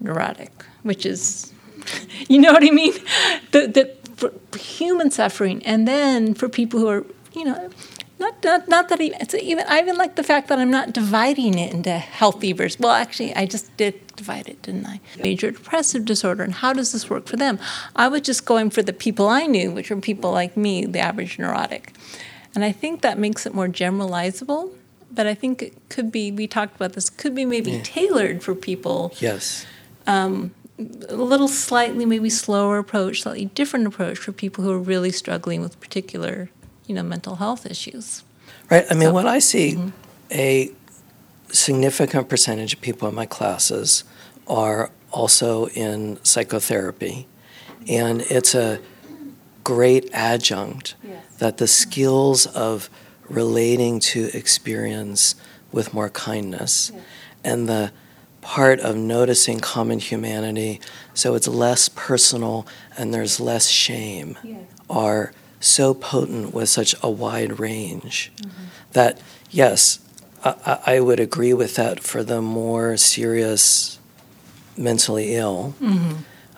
neurotic, 0.00 0.64
which 0.82 1.04
is, 1.04 1.52
you 2.26 2.38
know 2.40 2.54
what 2.54 2.64
I 2.64 2.70
mean? 2.70 2.94
The, 3.50 3.94
for 4.16 4.32
human 4.58 5.10
suffering, 5.10 5.64
and 5.64 5.86
then 5.86 6.34
for 6.34 6.48
people 6.48 6.80
who 6.80 6.88
are, 6.88 7.04
you 7.32 7.44
know, 7.44 7.70
not 8.18 8.44
not, 8.44 8.68
not 8.68 8.88
that 8.88 9.00
even, 9.00 9.20
it's 9.20 9.34
even 9.34 9.64
I 9.68 9.80
even 9.80 9.96
like 9.96 10.14
the 10.14 10.22
fact 10.22 10.48
that 10.48 10.58
I'm 10.58 10.70
not 10.70 10.92
dividing 10.92 11.58
it 11.58 11.72
into 11.72 11.92
healthy 11.92 12.52
versus. 12.52 12.78
Well, 12.78 12.92
actually, 12.92 13.34
I 13.34 13.46
just 13.46 13.76
did 13.76 13.94
divide 14.16 14.48
it, 14.48 14.62
didn't 14.62 14.86
I? 14.86 15.00
Major 15.18 15.50
depressive 15.50 16.04
disorder, 16.04 16.44
and 16.44 16.54
how 16.54 16.72
does 16.72 16.92
this 16.92 17.10
work 17.10 17.26
for 17.26 17.36
them? 17.36 17.58
I 17.96 18.08
was 18.08 18.22
just 18.22 18.44
going 18.44 18.70
for 18.70 18.82
the 18.82 18.92
people 18.92 19.28
I 19.28 19.46
knew, 19.46 19.70
which 19.72 19.90
were 19.90 19.96
people 19.96 20.30
like 20.30 20.56
me, 20.56 20.86
the 20.86 21.00
average 21.00 21.38
neurotic, 21.38 21.92
and 22.54 22.64
I 22.64 22.72
think 22.72 23.02
that 23.02 23.18
makes 23.18 23.46
it 23.46 23.54
more 23.54 23.68
generalizable. 23.68 24.72
But 25.12 25.28
I 25.28 25.34
think 25.34 25.62
it 25.62 25.88
could 25.90 26.10
be. 26.10 26.32
We 26.32 26.46
talked 26.46 26.74
about 26.74 26.94
this. 26.94 27.08
Could 27.08 27.34
be 27.34 27.44
maybe 27.44 27.72
yeah. 27.72 27.82
tailored 27.84 28.42
for 28.42 28.54
people. 28.54 29.12
Yes. 29.18 29.64
Um, 30.06 30.52
a 30.78 31.14
little 31.14 31.48
slightly 31.48 32.04
maybe 32.04 32.30
slower 32.30 32.78
approach, 32.78 33.22
slightly 33.22 33.46
different 33.46 33.86
approach 33.86 34.18
for 34.18 34.32
people 34.32 34.64
who 34.64 34.72
are 34.72 34.78
really 34.78 35.10
struggling 35.10 35.60
with 35.60 35.78
particular, 35.80 36.50
you 36.86 36.94
know, 36.94 37.02
mental 37.02 37.36
health 37.36 37.66
issues. 37.66 38.24
Right. 38.70 38.84
I 38.90 38.94
mean, 38.94 39.08
so, 39.08 39.12
what 39.12 39.26
I 39.26 39.38
see 39.38 39.72
mm-hmm. 39.72 39.90
a 40.32 40.72
significant 41.50 42.28
percentage 42.28 42.74
of 42.74 42.80
people 42.80 43.08
in 43.08 43.14
my 43.14 43.26
classes 43.26 44.04
are 44.48 44.90
also 45.12 45.68
in 45.68 46.18
psychotherapy, 46.24 47.28
and 47.88 48.22
it's 48.22 48.54
a 48.54 48.80
great 49.62 50.10
adjunct 50.12 50.96
yes. 51.02 51.24
that 51.38 51.58
the 51.58 51.68
skills 51.68 52.46
of 52.46 52.90
relating 53.28 54.00
to 54.00 54.28
experience 54.34 55.36
with 55.72 55.94
more 55.94 56.10
kindness 56.10 56.90
yes. 56.92 57.04
and 57.42 57.68
the 57.68 57.92
part 58.44 58.78
of 58.80 58.94
noticing 58.94 59.58
common 59.58 59.98
humanity 59.98 60.80
so 61.14 61.34
it's 61.34 61.48
less 61.48 61.88
personal 61.88 62.66
and 62.96 63.12
there's 63.12 63.40
less 63.40 63.68
shame 63.68 64.38
yes. 64.44 64.60
are 64.88 65.32
so 65.60 65.94
potent 65.94 66.52
with 66.52 66.68
such 66.68 66.94
a 67.02 67.10
wide 67.10 67.58
range 67.58 68.30
mm-hmm. 68.36 68.64
that 68.92 69.18
yes 69.50 69.98
I, 70.44 70.78
I 70.86 71.00
would 71.00 71.20
agree 71.20 71.54
with 71.54 71.74
that 71.76 72.00
for 72.00 72.22
the 72.22 72.42
more 72.42 72.96
serious 72.96 73.98
mentally 74.76 75.34
ill. 75.34 75.74
Mm-hmm. 75.80 76.14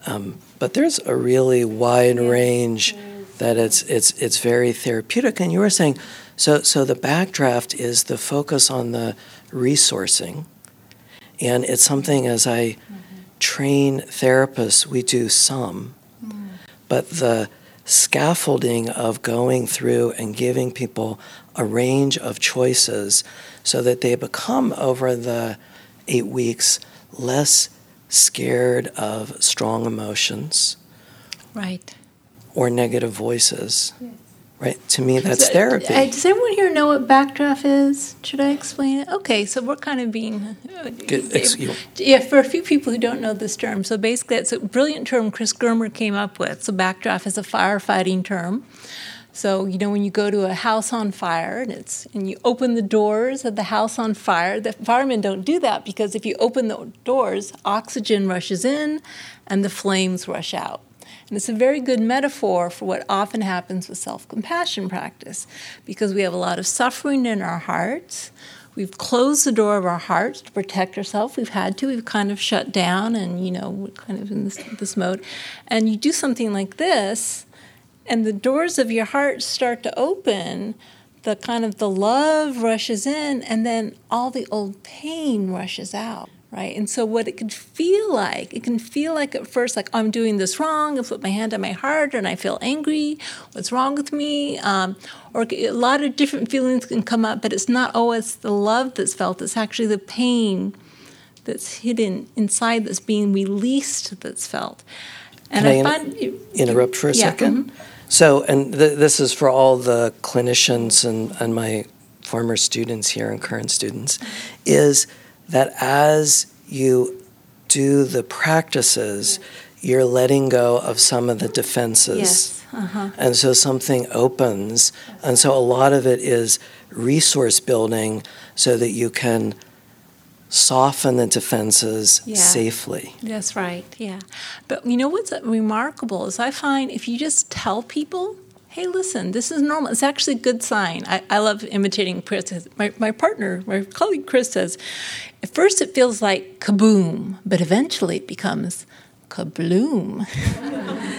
Um, 0.07 0.39
but 0.59 0.75
there's 0.75 0.99
a 1.01 1.15
really 1.15 1.65
wide 1.65 2.19
range 2.19 2.97
that 3.39 3.57
it's 3.57 3.83
it's 3.83 4.13
it's 4.23 4.39
very 4.39 4.73
therapeutic. 4.73 5.41
And 5.41 5.53
you 5.53 5.61
were 5.61 5.71
saying, 5.71 5.99
so 6.37 6.63
so 6.63 6.85
the 6.85 6.95
backdraft 6.95 7.79
is 7.79 8.05
the 8.05 8.19
focus 8.19 8.71
on 8.71 8.93
the 8.93 9.15
resourcing, 9.51 10.47
and 11.41 11.65
it's 11.65 11.83
something 11.83 12.27
as 12.27 12.47
I 12.47 12.71
mm-hmm. 12.71 13.17
train 13.39 14.01
therapists, 14.01 14.87
we 14.87 15.03
do 15.03 15.29
some, 15.29 15.95
mm. 16.25 16.49
but 16.89 17.11
the 17.11 17.49
scaffolding 17.85 18.89
of 18.91 19.23
going 19.23 19.67
through 19.67 20.13
and 20.13 20.37
giving 20.37 20.73
people 20.73 21.21
a 21.55 21.65
range 21.65 22.19
of 22.19 22.41
choices 22.41 23.23
so 23.63 23.81
that 23.83 24.01
they 24.01 24.15
become 24.15 24.73
over 24.77 25.15
the 25.15 25.57
eight 26.09 26.27
weeks 26.27 26.81
less 27.13 27.69
scared 28.09 28.89
of 28.97 29.43
strong 29.43 29.87
emotions 29.87 30.77
Right. 31.55 31.95
or 32.55 32.69
negative 32.71 33.13
voices. 33.13 33.93
Right? 34.59 34.79
To 34.91 35.03
me, 35.03 35.21
that's 35.21 35.51
therapy. 35.51 35.93
Uh, 35.93 36.07
does 36.07 36.25
everyone 36.25 36.53
here 36.53 36.73
know 36.73 36.87
what 36.87 37.07
backdraft 37.07 37.65
is? 37.67 38.17
Should 38.23 38.41
I 38.41 38.51
explain 38.53 39.01
it? 39.01 39.09
Okay, 39.09 39.45
so 39.45 39.61
we're 39.61 39.77
kind 39.77 40.01
of 40.01 40.11
being. 40.11 40.57
uh, 40.75 40.91
Good, 41.07 41.37
ex- 41.37 41.57
Yeah, 41.97 42.21
for 42.21 42.39
a 42.39 42.45
few 42.45 42.63
people 42.63 42.91
who 42.91 42.99
don't 42.99 43.21
know 43.21 43.35
this 43.35 43.55
term, 43.57 43.85
so 43.85 43.99
basically 43.99 44.37
it's 44.37 44.53
a 44.53 44.61
brilliant 44.61 45.07
term 45.07 45.31
Chris 45.31 45.53
Germer 45.53 45.93
came 45.93 46.15
up 46.15 46.39
with. 46.39 46.63
So 46.63 46.73
backdraft 46.73 47.27
is 47.27 47.37
a 47.37 47.43
firefighting 47.43 48.25
term. 48.25 48.65
So 49.33 49.67
you 49.67 49.77
know 49.77 49.91
when 49.91 50.03
you 50.03 50.11
go 50.11 50.31
to 50.31 50.47
a 50.47 50.55
house 50.55 50.95
on 50.95 51.13
fire 51.13 51.61
and 51.61 51.71
it's 51.71 52.07
and 52.15 52.27
you 52.31 52.39
open 52.43 52.75
the 52.75 52.81
doors 52.81 53.45
of 53.45 53.55
the 53.57 53.65
house 53.65 53.99
on 53.99 54.15
fire, 54.15 54.59
the 54.59 54.73
firemen 54.73 55.21
don't 55.21 55.43
do 55.45 55.61
that 55.61 55.85
because 55.85 56.15
if 56.15 56.25
you 56.25 56.35
open 56.39 56.69
the 56.69 56.91
doors, 57.05 57.53
oxygen 57.67 58.27
rushes 58.27 58.65
in 58.65 59.03
and 59.47 59.63
the 59.63 59.69
flames 59.69 60.27
rush 60.27 60.55
out. 60.55 60.81
And 61.29 61.37
it's 61.37 61.49
a 61.49 61.55
very 61.55 61.81
good 61.81 62.01
metaphor 62.01 62.71
for 62.71 62.85
what 62.85 63.05
often 63.09 63.41
happens 63.41 63.89
with 63.89 63.99
self 63.99 64.29
compassion 64.29 64.89
practice 64.89 65.47
because 65.85 66.15
we 66.15 66.23
have 66.23 66.33
a 66.33 66.39
lot 66.39 66.59
of 66.59 66.67
suffering 66.67 67.27
in 67.27 67.43
our 67.43 67.59
hearts. 67.59 68.31
We've 68.77 68.97
closed 68.97 69.47
the 69.47 69.53
door 69.53 69.79
of 69.79 69.87
our 69.87 69.99
hearts 69.99 70.43
to 70.43 70.53
protect 70.53 70.99
ourselves. 70.99 71.37
We've 71.37 71.49
had 71.49 71.79
to. 71.79 71.89
We've 71.89 72.05
kind 72.05 72.31
of 72.31 72.39
shut 72.39 72.73
down 72.73 73.17
and, 73.17 73.45
you 73.45 73.51
know, 73.51 73.71
we're 73.71 73.89
kind 73.89 74.21
of 74.21 74.31
in 74.31 74.45
this, 74.45 74.57
this 74.79 74.97
mode. 74.97 75.25
And 75.67 75.89
you 75.89 75.97
do 75.97 76.13
something 76.13 76.53
like 76.53 76.77
this, 76.77 77.47
and 78.05 78.25
the 78.25 78.35
doors 78.35 78.79
of 78.79 78.91
your 78.91 79.07
heart 79.07 79.43
start 79.43 79.83
to 79.83 79.99
open. 79.99 80.75
The 81.23 81.35
kind 81.35 81.65
of 81.65 81.79
the 81.79 81.91
love 81.91 82.63
rushes 82.63 83.05
in, 83.05 83.43
and 83.43 83.67
then 83.67 83.97
all 84.11 84.31
the 84.31 84.47
old 84.53 84.85
pain 84.85 85.51
rushes 85.51 85.93
out 85.93 86.31
right? 86.57 86.75
And 86.75 86.89
so 86.89 87.05
what 87.05 87.29
it 87.29 87.37
can 87.37 87.51
feel 87.51 88.13
like, 88.13 88.55
it 88.55 88.65
can 88.65 88.79
feel 88.79 89.15
like 89.15 89.35
at 89.35 89.47
first 89.47 89.77
like 89.77 89.91
I'm 89.93 90.11
doing 90.11 90.39
this 90.39 90.59
wrong. 90.59 90.99
I 90.99 91.03
put 91.03 91.23
my 91.23 91.29
hand 91.29 91.53
on 91.53 91.61
my 91.61 91.73
heart 91.73 92.15
and 92.15 92.27
I 92.27 92.35
feel 92.35 92.59
angry. 92.63 93.19
What's 93.53 93.71
wrong 93.71 93.95
with 93.95 94.13
me? 94.13 94.59
Um, 94.59 94.97
or 95.35 95.47
a 95.51 95.71
lot 95.71 96.03
of 96.03 96.17
different 96.17 96.51
feelings 96.51 96.87
can 96.87 97.03
come 97.03 97.25
up, 97.27 97.43
but 97.43 97.53
it's 97.53 97.69
not 97.69 97.95
always 97.95 98.37
the 98.37 98.51
love 98.51 98.95
that's 98.95 99.13
felt. 99.15 99.43
It's 99.43 99.57
actually 99.57 99.89
the 99.89 99.99
pain 99.99 100.75
that's 101.45 101.79
hidden 101.79 102.27
inside 102.37 102.87
that's 102.87 103.01
being 103.01 103.33
released 103.33 104.19
that's 104.21 104.47
felt. 104.47 104.83
And 105.51 105.65
Can 105.65 105.67
I, 105.67 105.71
I, 105.71 105.75
in- 105.75 105.85
find 105.85 106.15
interrupt 106.55 106.97
for 106.97 107.11
a 107.11 107.15
yeah, 107.15 107.31
second? 107.31 107.71
mhm. 107.71 107.75
So, 108.09 108.45
and 108.45 108.73
th- 108.73 108.99
this 108.99 109.21
is 109.21 109.33
for 109.33 109.49
all 109.49 109.77
the 109.77 110.15
clinicians 110.23 111.05
and, 111.05 111.33
and 111.41 111.55
my 111.55 111.85
former 112.23 112.57
students 112.57 113.11
here 113.11 113.31
and 113.31 113.41
current 113.43 113.71
students, 113.71 114.19
is 114.65 115.07
that 115.49 115.73
as 115.81 116.47
you 116.69 117.23
do 117.69 118.05
the 118.05 118.23
practices, 118.23 119.39
you're 119.81 120.05
letting 120.05 120.49
go 120.49 120.79
of 120.79 120.99
some 120.99 121.29
of 121.31 121.39
the 121.39 121.49
defenses. 121.49 122.19
Yes. 122.19 122.65
Uh-huh. 122.73 123.11
And 123.17 123.37
so 123.37 123.53
something 123.53 124.07
opens. 124.11 124.93
And 125.23 125.39
so 125.39 125.57
a 125.57 125.61
lot 125.61 125.93
of 125.93 126.07
it 126.07 126.21
is 126.21 126.59
resource 126.91 127.61
building 127.61 128.23
so 128.55 128.77
that 128.77 128.91
you 128.91 129.11
can 129.11 129.55
soften 130.49 131.17
the 131.17 131.27
defenses 131.27 132.23
Yeah. 132.25 132.37
safely. 132.37 133.15
That's 133.23 133.57
right, 133.57 133.85
yeah. 133.99 134.21
But 134.69 134.87
you 134.87 134.97
know 134.97 135.09
what's 135.09 135.33
remarkable 135.43 136.27
is 136.27 136.39
I 136.39 136.51
find 136.51 136.91
if 136.91 137.09
you 137.09 137.19
just 137.19 137.51
tell 137.51 137.83
people, 137.83 138.37
hey, 138.77 138.87
listen, 138.87 139.33
this 139.33 139.51
is 139.51 139.63
normal, 139.63 139.91
it's 139.91 140.03
actually 140.03 140.35
a 140.35 140.39
good 140.39 140.63
sign. 140.63 141.03
I, 141.07 141.23
I 141.31 141.39
love 141.39 141.65
imitating 141.65 142.21
Chris. 142.21 142.69
My, 142.77 142.93
my 142.99 143.11
partner, 143.11 143.63
my 143.67 143.85
colleague 143.85 144.27
Chris 144.27 144.53
says, 144.53 144.77
at 145.43 145.49
first 145.49 145.81
it 145.81 145.95
feels 145.95 146.21
like 146.21 146.61
kaboom, 146.61 147.39
but 147.47 147.63
eventually 147.63 148.17
it 148.17 148.29
becomes 148.29 148.85
kabloom. 149.31 150.27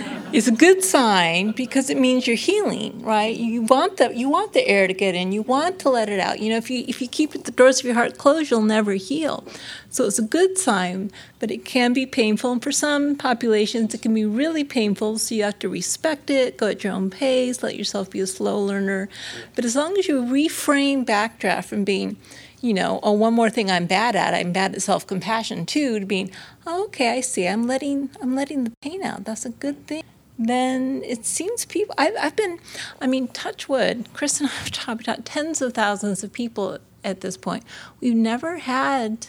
it's 0.34 0.48
a 0.48 0.52
good 0.52 0.84
sign 0.84 1.52
because 1.52 1.90
it 1.90 1.98
means 1.98 2.28
you're 2.28 2.36
healing, 2.36 3.02
right? 3.02 3.36
You 3.36 3.62
want 3.62 3.98
the 3.98 4.13
you 4.16 4.30
want 4.30 4.54
the 4.54 4.68
air 4.68 4.86
to 4.88 4.94
get 4.94 5.16
in. 5.16 5.32
You 5.32 5.42
want 5.42 5.80
to 5.80 5.90
let 5.90 6.10
it 6.10 6.20
out. 6.20 6.40
You 6.40 6.50
know, 6.50 6.58
if 6.58 6.70
you 6.70 6.84
if 6.88 7.02
you 7.02 7.08
keep 7.08 7.32
the 7.32 7.52
doors 7.52 7.80
of 7.80 7.86
your 7.86 7.94
heart 7.94 8.18
closed, 8.18 8.52
you'll 8.52 8.62
never 8.62 8.94
heal. 8.94 9.46
So 9.90 10.06
it's 10.06 10.20
a 10.20 10.24
good 10.24 10.58
sign, 10.58 11.12
but 11.40 11.50
it 11.50 11.63
can 11.63 11.94
be 11.94 12.06
painful. 12.06 12.52
And 12.52 12.62
for 12.62 12.74
some 12.74 13.16
populations, 13.16 13.94
it 13.94 14.02
can 14.02 14.13
be 14.13 14.26
really 14.26 14.63
painful. 14.63 15.18
So 15.18 15.34
you 15.34 15.44
have 15.44 15.60
to 15.60 15.70
respect 15.70 16.30
it, 16.30 16.58
go 16.58 16.68
at 16.68 16.84
your 16.84 16.94
own 16.94 17.10
pace, 17.10 17.63
let 17.63 17.76
yourself 17.76 18.10
be 18.12 18.20
a 18.20 18.28
slow 18.28 18.60
learner. 18.60 19.08
But 19.56 19.63
as 19.63 19.76
long 19.76 19.98
as 19.98 20.08
you 20.08 20.22
reframe 20.22 21.06
backdraft 21.06 21.66
from 21.66 21.84
being 21.84 22.18
you 22.60 22.74
know, 22.74 23.00
oh, 23.04 23.12
one 23.12 23.36
more 23.36 23.52
thing 23.52 23.70
I'm 23.70 23.86
bad 23.86 24.16
at. 24.16 24.34
I'm 24.34 24.52
bad 24.52 24.74
at 24.74 24.82
self-compassion 24.82 25.68
too. 25.68 26.00
To 26.00 26.06
being, 26.08 26.32
oh, 26.66 26.86
okay, 26.86 27.16
I 27.16 27.22
see. 27.22 27.48
I'm 27.48 27.68
letting, 27.68 28.10
I'm 28.20 28.34
letting 28.34 28.63
the 28.63 28.72
pain 28.82 29.04
out. 29.04 29.26
That's 29.26 29.46
a 29.46 29.52
good 29.52 29.86
thing. 29.86 30.04
Then 30.39 31.02
it 31.04 31.26
seems 31.26 31.65
people. 31.65 31.95
I've, 31.97 32.13
I've 32.19 32.36
been, 32.36 32.60
I 33.02 33.08
mean, 33.08 33.28
touch 33.30 33.67
wood. 33.67 34.08
Chris 34.13 34.39
and 34.39 34.50
I 34.50 34.54
have 34.54 34.71
talked 34.71 35.02
about 35.02 35.26
tens 35.26 35.62
of 35.62 35.73
thousands 35.73 36.23
of 36.23 36.32
people 36.32 36.78
at 37.04 37.21
this 37.21 37.38
point. 37.38 37.63
We've 38.00 38.15
never 38.15 38.58
had 38.58 39.28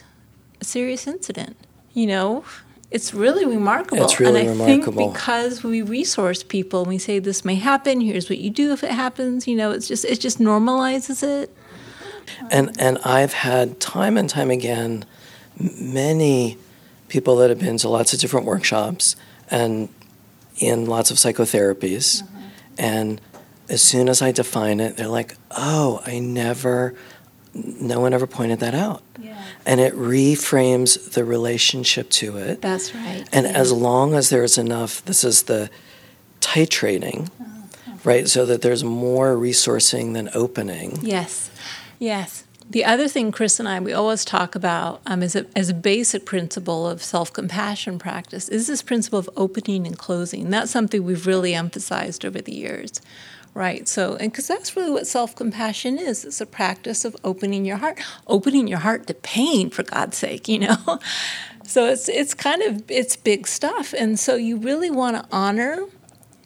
a 0.61 0.65
serious 0.65 1.07
incident. 1.07 1.57
You 1.93 2.07
know, 2.07 2.45
it's 2.91 3.13
really 3.13 3.45
remarkable. 3.45 4.03
It's 4.03 4.19
really 4.19 4.41
and 4.41 4.61
I 4.61 4.65
remarkable. 4.65 4.97
think 4.97 5.13
because 5.13 5.63
we 5.63 5.81
resource 5.81 6.43
people, 6.43 6.85
we 6.85 6.97
say 6.97 7.19
this 7.19 7.45
may 7.45 7.55
happen. 7.55 8.01
Here's 8.01 8.29
what 8.29 8.39
you 8.39 8.49
do 8.49 8.71
if 8.71 8.83
it 8.83 8.91
happens. 8.91 9.47
You 9.47 9.55
know, 9.55 9.71
it's 9.71 9.87
just 9.87 10.05
it 10.05 10.19
just 10.19 10.39
normalizes 10.39 11.23
it. 11.23 11.55
And 12.51 12.75
and 12.79 12.99
I've 13.03 13.33
had 13.33 13.79
time 13.79 14.17
and 14.17 14.29
time 14.29 14.51
again 14.51 15.05
many 15.59 16.57
people 17.09 17.35
that 17.37 17.49
have 17.49 17.59
been 17.59 17.77
to 17.79 17.89
lots 17.89 18.13
of 18.13 18.19
different 18.19 18.45
workshops 18.45 19.15
and 19.51 19.89
in 20.59 20.85
lots 20.85 21.11
of 21.11 21.17
psychotherapies 21.17 22.21
mm-hmm. 22.21 22.37
and 22.77 23.21
as 23.69 23.81
soon 23.81 24.09
as 24.09 24.21
I 24.21 24.31
define 24.31 24.79
it 24.79 24.97
they're 24.97 25.07
like, 25.07 25.35
"Oh, 25.51 26.01
I 26.05 26.19
never 26.19 26.95
no 27.53 27.99
one 27.99 28.13
ever 28.13 28.27
pointed 28.27 28.59
that 28.59 28.73
out." 28.73 29.03
Yeah. 29.19 29.41
And 29.65 29.79
it 29.79 29.93
reframes 29.93 31.13
the 31.13 31.23
relationship 31.23 32.09
to 32.11 32.37
it. 32.37 32.61
That's 32.61 32.95
right. 32.95 33.27
And 33.31 33.45
yeah. 33.45 33.53
as 33.53 33.71
long 33.71 34.13
as 34.15 34.29
there's 34.29 34.57
enough, 34.57 35.03
this 35.05 35.23
is 35.23 35.43
the 35.43 35.69
titrating, 36.41 37.27
uh-huh. 37.27 37.91
right? 38.03 38.27
So 38.27 38.45
that 38.45 38.61
there's 38.61 38.83
more 38.83 39.35
resourcing 39.35 40.13
than 40.13 40.29
opening. 40.33 40.99
Yes, 41.01 41.51
yes. 41.99 42.45
The 42.69 42.85
other 42.85 43.07
thing 43.07 43.31
Chris 43.31 43.59
and 43.59 43.67
I 43.67 43.79
we 43.79 43.93
always 43.93 44.23
talk 44.23 44.53
about 44.53 45.01
um, 45.07 45.23
as 45.23 45.35
a 45.35 45.45
as 45.55 45.69
a 45.69 45.73
basic 45.73 46.25
principle 46.25 46.87
of 46.87 47.01
self 47.01 47.33
compassion 47.33 47.97
practice 47.97 48.47
is 48.47 48.67
this 48.67 48.83
principle 48.83 49.17
of 49.17 49.29
opening 49.35 49.87
and 49.87 49.97
closing. 49.97 50.51
That's 50.51 50.69
something 50.69 51.03
we've 51.03 51.25
really 51.25 51.55
emphasized 51.55 52.23
over 52.23 52.41
the 52.41 52.53
years, 52.53 53.01
right? 53.55 53.87
So, 53.87 54.17
and 54.17 54.31
because 54.31 54.47
that's 54.47 54.75
really 54.75 54.91
what 54.91 55.07
self 55.07 55.35
compassion 55.35 55.97
is. 55.97 56.23
It's 56.23 56.41
a 56.41 56.45
practice 56.45 57.05
of 57.05 57.17
opening 57.23 57.65
your 57.65 57.77
heart, 57.77 57.99
opening 58.27 58.67
your 58.67 58.79
heart 58.79 59.07
to 59.07 59.15
pain, 59.15 59.71
for 59.71 59.81
God's 59.81 60.17
sake, 60.17 60.47
you 60.47 60.59
know. 60.59 60.99
So 61.65 61.85
it's 61.85 62.09
it's 62.09 62.33
kind 62.33 62.63
of 62.63 62.89
it's 62.89 63.15
big 63.15 63.45
stuff, 63.45 63.93
and 63.93 64.19
so 64.19 64.35
you 64.35 64.57
really 64.57 64.89
want 64.89 65.17
to 65.17 65.25
honor 65.31 65.85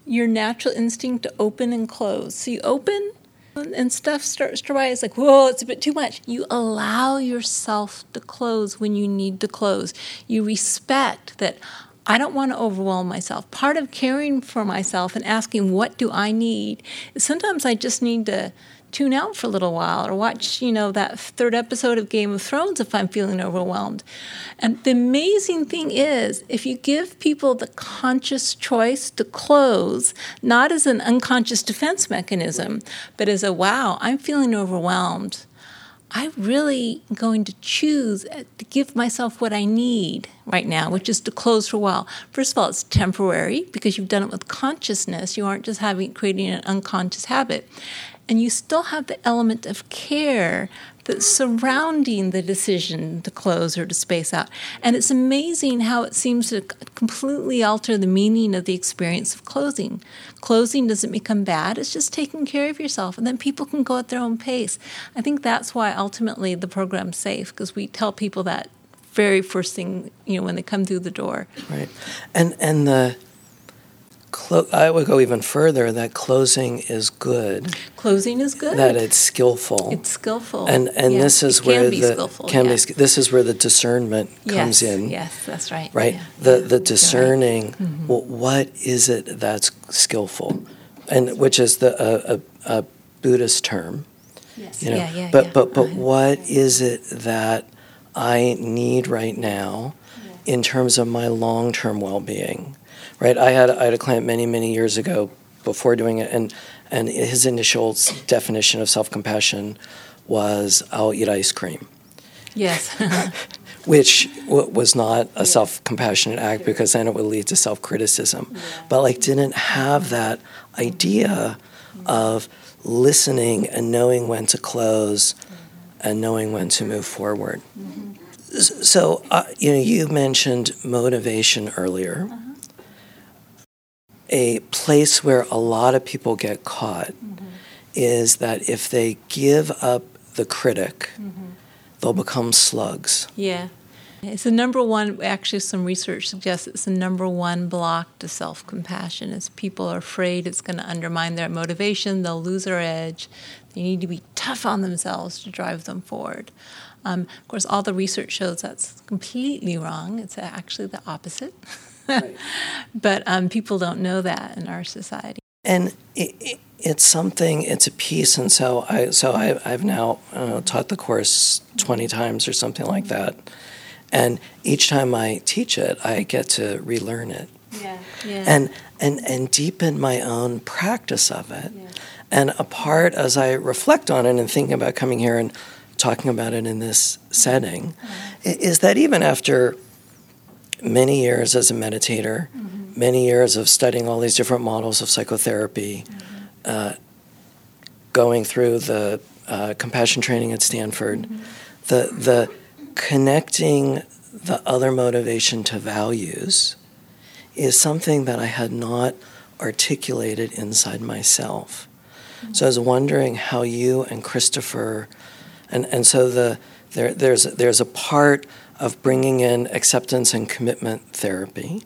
your 0.05 0.27
natural 0.27 0.73
instinct 0.73 1.23
to 1.23 1.33
open 1.39 1.71
and 1.71 1.87
close. 1.87 2.35
So 2.35 2.51
you 2.51 2.59
open 2.61 3.13
and 3.55 3.91
stuff 3.91 4.21
starts 4.21 4.61
to 4.61 4.73
rise 4.73 5.01
like, 5.01 5.17
whoa, 5.17 5.47
it's 5.47 5.61
a 5.61 5.65
bit 5.65 5.81
too 5.81 5.93
much. 5.93 6.21
You 6.25 6.45
allow 6.49 7.17
yourself 7.17 8.03
to 8.13 8.19
close 8.19 8.79
when 8.79 8.95
you 8.95 9.07
need 9.07 9.39
to 9.41 9.47
close. 9.47 9.93
You 10.27 10.43
respect 10.43 11.37
that 11.37 11.57
I 12.05 12.17
don't 12.17 12.33
want 12.33 12.51
to 12.51 12.59
overwhelm 12.59 13.07
myself. 13.07 13.49
Part 13.51 13.77
of 13.77 13.91
caring 13.91 14.41
for 14.41 14.65
myself 14.65 15.15
and 15.15 15.23
asking, 15.25 15.71
what 15.71 15.97
do 15.97 16.11
I 16.11 16.31
need? 16.31 16.83
Sometimes 17.17 17.65
I 17.65 17.75
just 17.75 18.01
need 18.01 18.25
to 18.25 18.51
tune 18.93 19.13
out 19.13 19.35
for 19.35 19.47
a 19.47 19.49
little 19.49 19.73
while 19.73 20.07
or 20.07 20.13
watch, 20.13 20.61
you 20.61 20.71
know, 20.71 20.91
that 20.91 21.19
third 21.19 21.55
episode 21.55 21.97
of 21.97 22.09
Game 22.09 22.31
of 22.31 22.41
Thrones 22.41 22.79
if 22.79 22.93
I'm 22.93 23.07
feeling 23.07 23.41
overwhelmed. 23.41 24.03
And 24.59 24.81
the 24.83 24.91
amazing 24.91 25.65
thing 25.65 25.91
is, 25.91 26.43
if 26.47 26.65
you 26.65 26.77
give 26.77 27.19
people 27.19 27.55
the 27.55 27.67
conscious 27.67 28.55
choice 28.55 29.09
to 29.11 29.23
close, 29.23 30.13
not 30.41 30.71
as 30.71 30.85
an 30.85 31.01
unconscious 31.01 31.63
defense 31.63 32.09
mechanism, 32.09 32.79
but 33.17 33.27
as 33.27 33.43
a 33.43 33.51
wow, 33.51 33.97
I'm 33.99 34.17
feeling 34.17 34.55
overwhelmed. 34.55 35.45
I'm 36.15 36.31
really 36.37 37.01
going 37.15 37.43
to 37.45 37.55
choose 37.59 38.23
uh, 38.25 38.43
to 38.59 38.65
give 38.65 38.95
myself 38.95 39.41
what 39.41 39.51
I 39.51 39.65
need 39.65 40.27
right 40.45 40.67
now, 40.67 40.91
which 40.91 41.09
is 41.09 41.19
to 41.21 41.31
close 41.31 41.67
for 41.67 41.77
a 41.77 41.79
while. 41.79 42.07
First 42.29 42.51
of 42.51 42.59
all, 42.59 42.69
it's 42.69 42.83
temporary 42.83 43.65
because 43.71 43.97
you've 43.97 44.09
done 44.09 44.21
it 44.21 44.29
with 44.29 44.47
consciousness. 44.47 45.37
You 45.37 45.47
aren't 45.47 45.65
just 45.65 45.79
having 45.79 46.13
creating 46.13 46.49
an 46.49 46.61
unconscious 46.65 47.25
habit. 47.25 47.67
And 48.29 48.41
you 48.41 48.49
still 48.49 48.83
have 48.83 49.07
the 49.07 49.25
element 49.27 49.65
of 49.65 49.87
care 49.89 50.69
that's 51.05 51.27
surrounding 51.27 52.31
the 52.31 52.41
decision 52.41 53.21
to 53.21 53.31
close 53.31 53.77
or 53.77 53.85
to 53.85 53.93
space 53.93 54.33
out. 54.33 54.49
And 54.81 54.95
it's 54.95 55.11
amazing 55.11 55.81
how 55.81 56.03
it 56.03 56.15
seems 56.15 56.49
to 56.49 56.61
completely 56.95 57.61
alter 57.61 57.97
the 57.97 58.07
meaning 58.07 58.55
of 58.55 58.65
the 58.65 58.73
experience 58.73 59.35
of 59.35 59.43
closing. 59.43 60.01
Closing 60.39 60.87
doesn't 60.87 61.11
become 61.11 61.43
bad, 61.43 61.77
it's 61.77 61.91
just 61.91 62.13
taking 62.13 62.45
care 62.45 62.69
of 62.69 62.79
yourself, 62.79 63.17
and 63.17 63.27
then 63.27 63.37
people 63.37 63.65
can 63.65 63.83
go 63.83 63.97
at 63.97 64.07
their 64.07 64.21
own 64.21 64.37
pace. 64.37 64.79
I 65.15 65.21
think 65.21 65.41
that's 65.41 65.75
why 65.75 65.91
ultimately 65.93 66.55
the 66.55 66.67
program's 66.67 67.17
safe, 67.17 67.53
because 67.53 67.75
we 67.75 67.87
tell 67.87 68.13
people 68.13 68.43
that 68.43 68.69
very 69.11 69.41
first 69.41 69.75
thing, 69.75 70.09
you 70.25 70.37
know, 70.37 70.43
when 70.43 70.55
they 70.55 70.63
come 70.63 70.85
through 70.85 70.99
the 70.99 71.11
door. 71.11 71.47
Right. 71.69 71.89
And 72.33 72.55
and 72.59 72.87
the 72.87 73.15
Clo- 74.47 74.67
I 74.73 74.91
would 74.91 75.07
go 75.07 75.19
even 75.21 75.41
further 75.41 75.91
that 75.93 76.13
closing 76.13 76.79
is 76.79 77.09
good. 77.09 77.75
Closing 77.95 78.41
is 78.41 78.55
good. 78.55 78.77
That 78.77 78.95
it's 78.97 79.15
skillful. 79.15 79.89
It's 79.91 80.09
skillful. 80.09 80.67
And 80.67 80.89
and 80.89 81.13
yeah. 81.13 81.21
this 81.21 81.43
is 81.43 81.59
it 81.59 81.65
where 81.65 81.81
can 81.83 81.91
be 81.91 82.01
the 82.01 82.11
skillful, 82.13 82.49
can 82.49 82.65
yeah. 82.65 82.75
be 82.85 82.93
this 82.93 83.17
is 83.17 83.31
where 83.31 83.43
the 83.43 83.53
discernment 83.53 84.29
comes 84.47 84.81
yes, 84.81 84.83
in. 84.83 85.09
Yes, 85.09 85.45
that's 85.45 85.71
right. 85.71 85.89
Right. 85.93 86.15
Yeah, 86.15 86.23
The 86.39 86.51
the 86.51 86.67
you're 86.69 86.79
right. 86.79 86.83
discerning. 86.85 87.71
Mhm. 87.73 88.07
Well, 88.07 88.23
what 88.23 88.69
is 88.83 89.07
it 89.07 89.39
that's 89.39 89.71
skillful, 89.89 90.63
and 91.07 91.37
which 91.39 91.57
is 91.59 91.77
the 91.77 91.91
a, 92.01 92.35
a, 92.35 92.79
a 92.79 92.85
Buddhist 93.21 93.63
term. 93.63 94.05
Yes. 94.57 94.83
You 94.83 94.91
know, 94.91 94.97
yeah, 94.97 95.11
yeah, 95.13 95.29
but 95.31 95.53
but 95.53 95.73
but 95.73 95.85
Uh-huh. 95.85 95.95
what 95.95 96.39
is 96.49 96.81
it 96.81 97.01
that 97.09 97.65
I 98.13 98.57
need 98.59 99.07
right 99.07 99.37
now 99.37 99.95
in 100.45 100.61
terms 100.61 100.97
of 100.97 101.07
my 101.07 101.27
long 101.27 101.71
term 101.71 102.01
well 102.01 102.19
being? 102.19 102.75
Right. 103.19 103.37
I 103.37 103.51
had 103.51 103.69
I 103.69 103.85
had 103.85 103.93
a 103.93 103.97
client 103.97 104.25
many 104.25 104.45
many 104.45 104.73
years 104.73 104.97
ago 104.97 105.29
before 105.63 105.95
doing 105.95 106.17
it, 106.17 106.29
and 106.31 106.53
and 106.91 107.07
his 107.07 107.45
initial 107.45 107.95
definition 108.27 108.81
of 108.81 108.89
self 108.89 109.09
compassion 109.09 109.77
was 110.27 110.83
I'll 110.91 111.13
eat 111.13 111.29
ice 111.29 111.51
cream, 111.51 111.87
Yes. 112.55 112.89
which 113.85 114.29
w- 114.45 114.69
was 114.69 114.95
not 114.95 115.29
a 115.35 115.45
self 115.45 115.83
compassionate 115.83 116.39
act 116.39 116.65
because 116.65 116.91
then 116.93 117.07
it 117.07 117.13
would 117.13 117.25
lead 117.25 117.47
to 117.47 117.55
self 117.55 117.81
criticism, 117.81 118.53
but 118.89 119.01
like 119.01 119.19
didn't 119.19 119.55
have 119.55 120.09
that 120.09 120.39
idea 120.77 121.57
of 122.05 122.49
listening 122.83 123.67
and 123.67 123.89
knowing 123.91 124.27
when 124.27 124.45
to 124.47 124.57
close 124.57 125.35
and 126.01 126.19
knowing 126.19 126.51
when 126.51 126.67
to 126.69 126.83
move 126.83 127.05
forward. 127.05 127.61
S- 128.53 128.87
So, 128.89 129.23
uh, 129.31 129.43
you 129.57 129.71
know, 129.71 129.79
you 129.79 130.07
mentioned 130.09 130.71
motivation 130.83 131.69
earlier. 131.77 132.29
A 134.33 134.59
place 134.71 135.23
where 135.23 135.45
a 135.51 135.57
lot 135.57 135.93
of 135.93 136.03
people 136.03 136.35
get 136.35 136.63
caught 136.63 137.13
is 137.93 138.37
that 138.37 138.67
if 138.67 138.89
they 138.89 139.17
give 139.29 139.71
up 139.81 140.03
the 140.33 140.43
critic, 140.43 141.11
they'll 141.99 142.13
become 142.13 142.51
slugs. 142.51 143.27
Yeah. 143.35 143.67
It's 144.23 144.43
the 144.43 144.51
number 144.51 144.81
one, 144.81 145.21
actually, 145.21 145.59
some 145.59 145.83
research 145.83 146.29
suggests 146.29 146.65
it's 146.65 146.85
the 146.85 146.91
number 146.91 147.27
one 147.27 147.67
block 147.67 148.17
to 148.19 148.27
self 148.29 148.65
compassion. 148.65 149.31
Is 149.31 149.49
people 149.49 149.87
are 149.87 149.97
afraid 149.97 150.47
it's 150.47 150.61
going 150.61 150.77
to 150.77 150.89
undermine 150.89 151.35
their 151.35 151.49
motivation, 151.49 152.21
they'll 152.21 152.41
lose 152.41 152.63
their 152.63 152.79
edge. 152.79 153.27
They 153.73 153.83
need 153.83 154.01
to 154.01 154.07
be 154.07 154.21
tough 154.33 154.65
on 154.65 154.81
themselves 154.81 155.43
to 155.43 155.49
drive 155.49 155.83
them 155.83 156.01
forward. 156.01 156.51
Um, 157.03 157.27
of 157.41 157.47
course, 157.49 157.65
all 157.65 157.83
the 157.83 157.93
research 157.93 158.31
shows 158.31 158.61
that's 158.61 159.01
completely 159.01 159.77
wrong. 159.77 160.19
It's 160.19 160.37
actually 160.37 160.87
the 160.87 161.01
opposite. 161.05 161.53
but 162.95 163.23
um, 163.25 163.49
people 163.49 163.77
don't 163.77 163.99
know 164.01 164.21
that 164.21 164.57
in 164.57 164.67
our 164.67 164.83
society. 164.83 165.39
and 165.63 165.93
it, 166.15 166.35
it, 166.39 166.59
it's 166.79 167.03
something 167.03 167.63
it's 167.63 167.87
a 167.87 167.91
piece 167.91 168.37
and 168.37 168.51
so 168.51 168.85
i 168.89 169.09
so 169.09 169.31
I, 169.31 169.59
i've 169.65 169.83
now 169.85 170.19
know, 170.33 170.61
taught 170.61 170.89
the 170.89 170.97
course 170.97 171.61
20 171.77 172.07
times 172.07 172.47
or 172.47 172.53
something 172.53 172.85
like 172.85 173.07
that 173.07 173.35
and 174.11 174.39
each 174.63 174.89
time 174.89 175.15
i 175.15 175.41
teach 175.45 175.77
it 175.77 175.97
i 176.03 176.23
get 176.23 176.49
to 176.49 176.79
relearn 176.83 177.31
it 177.31 177.47
Yeah. 177.81 177.97
Yeah. 178.25 178.43
and 178.47 178.69
and 178.99 179.19
and 179.27 179.49
deepen 179.49 179.99
my 179.99 180.19
own 180.21 180.59
practice 180.59 181.31
of 181.31 181.51
it 181.51 181.71
and 182.31 182.53
a 182.59 182.63
part 182.65 183.13
as 183.13 183.37
i 183.37 183.53
reflect 183.53 184.11
on 184.11 184.25
it 184.25 184.37
and 184.37 184.51
thinking 184.51 184.73
about 184.73 184.95
coming 184.95 185.19
here 185.19 185.37
and 185.39 185.53
talking 185.97 186.29
about 186.29 186.51
it 186.53 186.65
in 186.67 186.79
this 186.79 187.17
setting 187.31 187.93
i- 188.45 188.57
is 188.59 188.79
that 188.79 188.97
even 188.97 189.23
after 189.23 189.77
many 190.83 191.21
years 191.21 191.55
as 191.55 191.71
a 191.71 191.73
meditator 191.73 192.47
many 192.95 193.25
years 193.25 193.55
of 193.55 193.67
studying 193.67 194.07
all 194.07 194.19
these 194.19 194.35
different 194.35 194.63
models 194.63 195.01
of 195.01 195.09
psychotherapy 195.09 196.03
uh, 196.65 196.93
going 198.11 198.43
through 198.43 198.77
the 198.77 199.19
uh, 199.47 199.73
compassion 199.77 200.21
training 200.21 200.51
at 200.51 200.61
stanford 200.61 201.27
the 201.87 202.09
the 202.13 202.51
connecting 202.95 204.01
the 204.33 204.61
other 204.65 204.91
motivation 204.91 205.63
to 205.63 205.79
values 205.79 206.75
is 207.55 207.79
something 207.79 208.25
that 208.25 208.39
I 208.39 208.45
had 208.45 208.71
not 208.71 209.15
articulated 209.59 210.51
inside 210.53 211.01
myself. 211.01 211.87
So 212.51 212.65
I 212.65 212.69
was 212.69 212.79
wondering 212.79 213.35
how 213.35 213.61
you 213.61 214.03
and 214.03 214.23
Christopher, 214.23 215.07
and, 215.69 215.85
and 215.85 216.05
so 216.05 216.29
the 216.29 216.59
there 216.91 217.13
there's 217.13 217.43
there's 217.43 217.79
a 217.79 217.85
part 217.85 218.45
of 218.83 219.01
bringing 219.01 219.39
in 219.39 219.67
acceptance 219.67 220.33
and 220.33 220.49
commitment 220.49 221.01
therapy, 221.13 221.83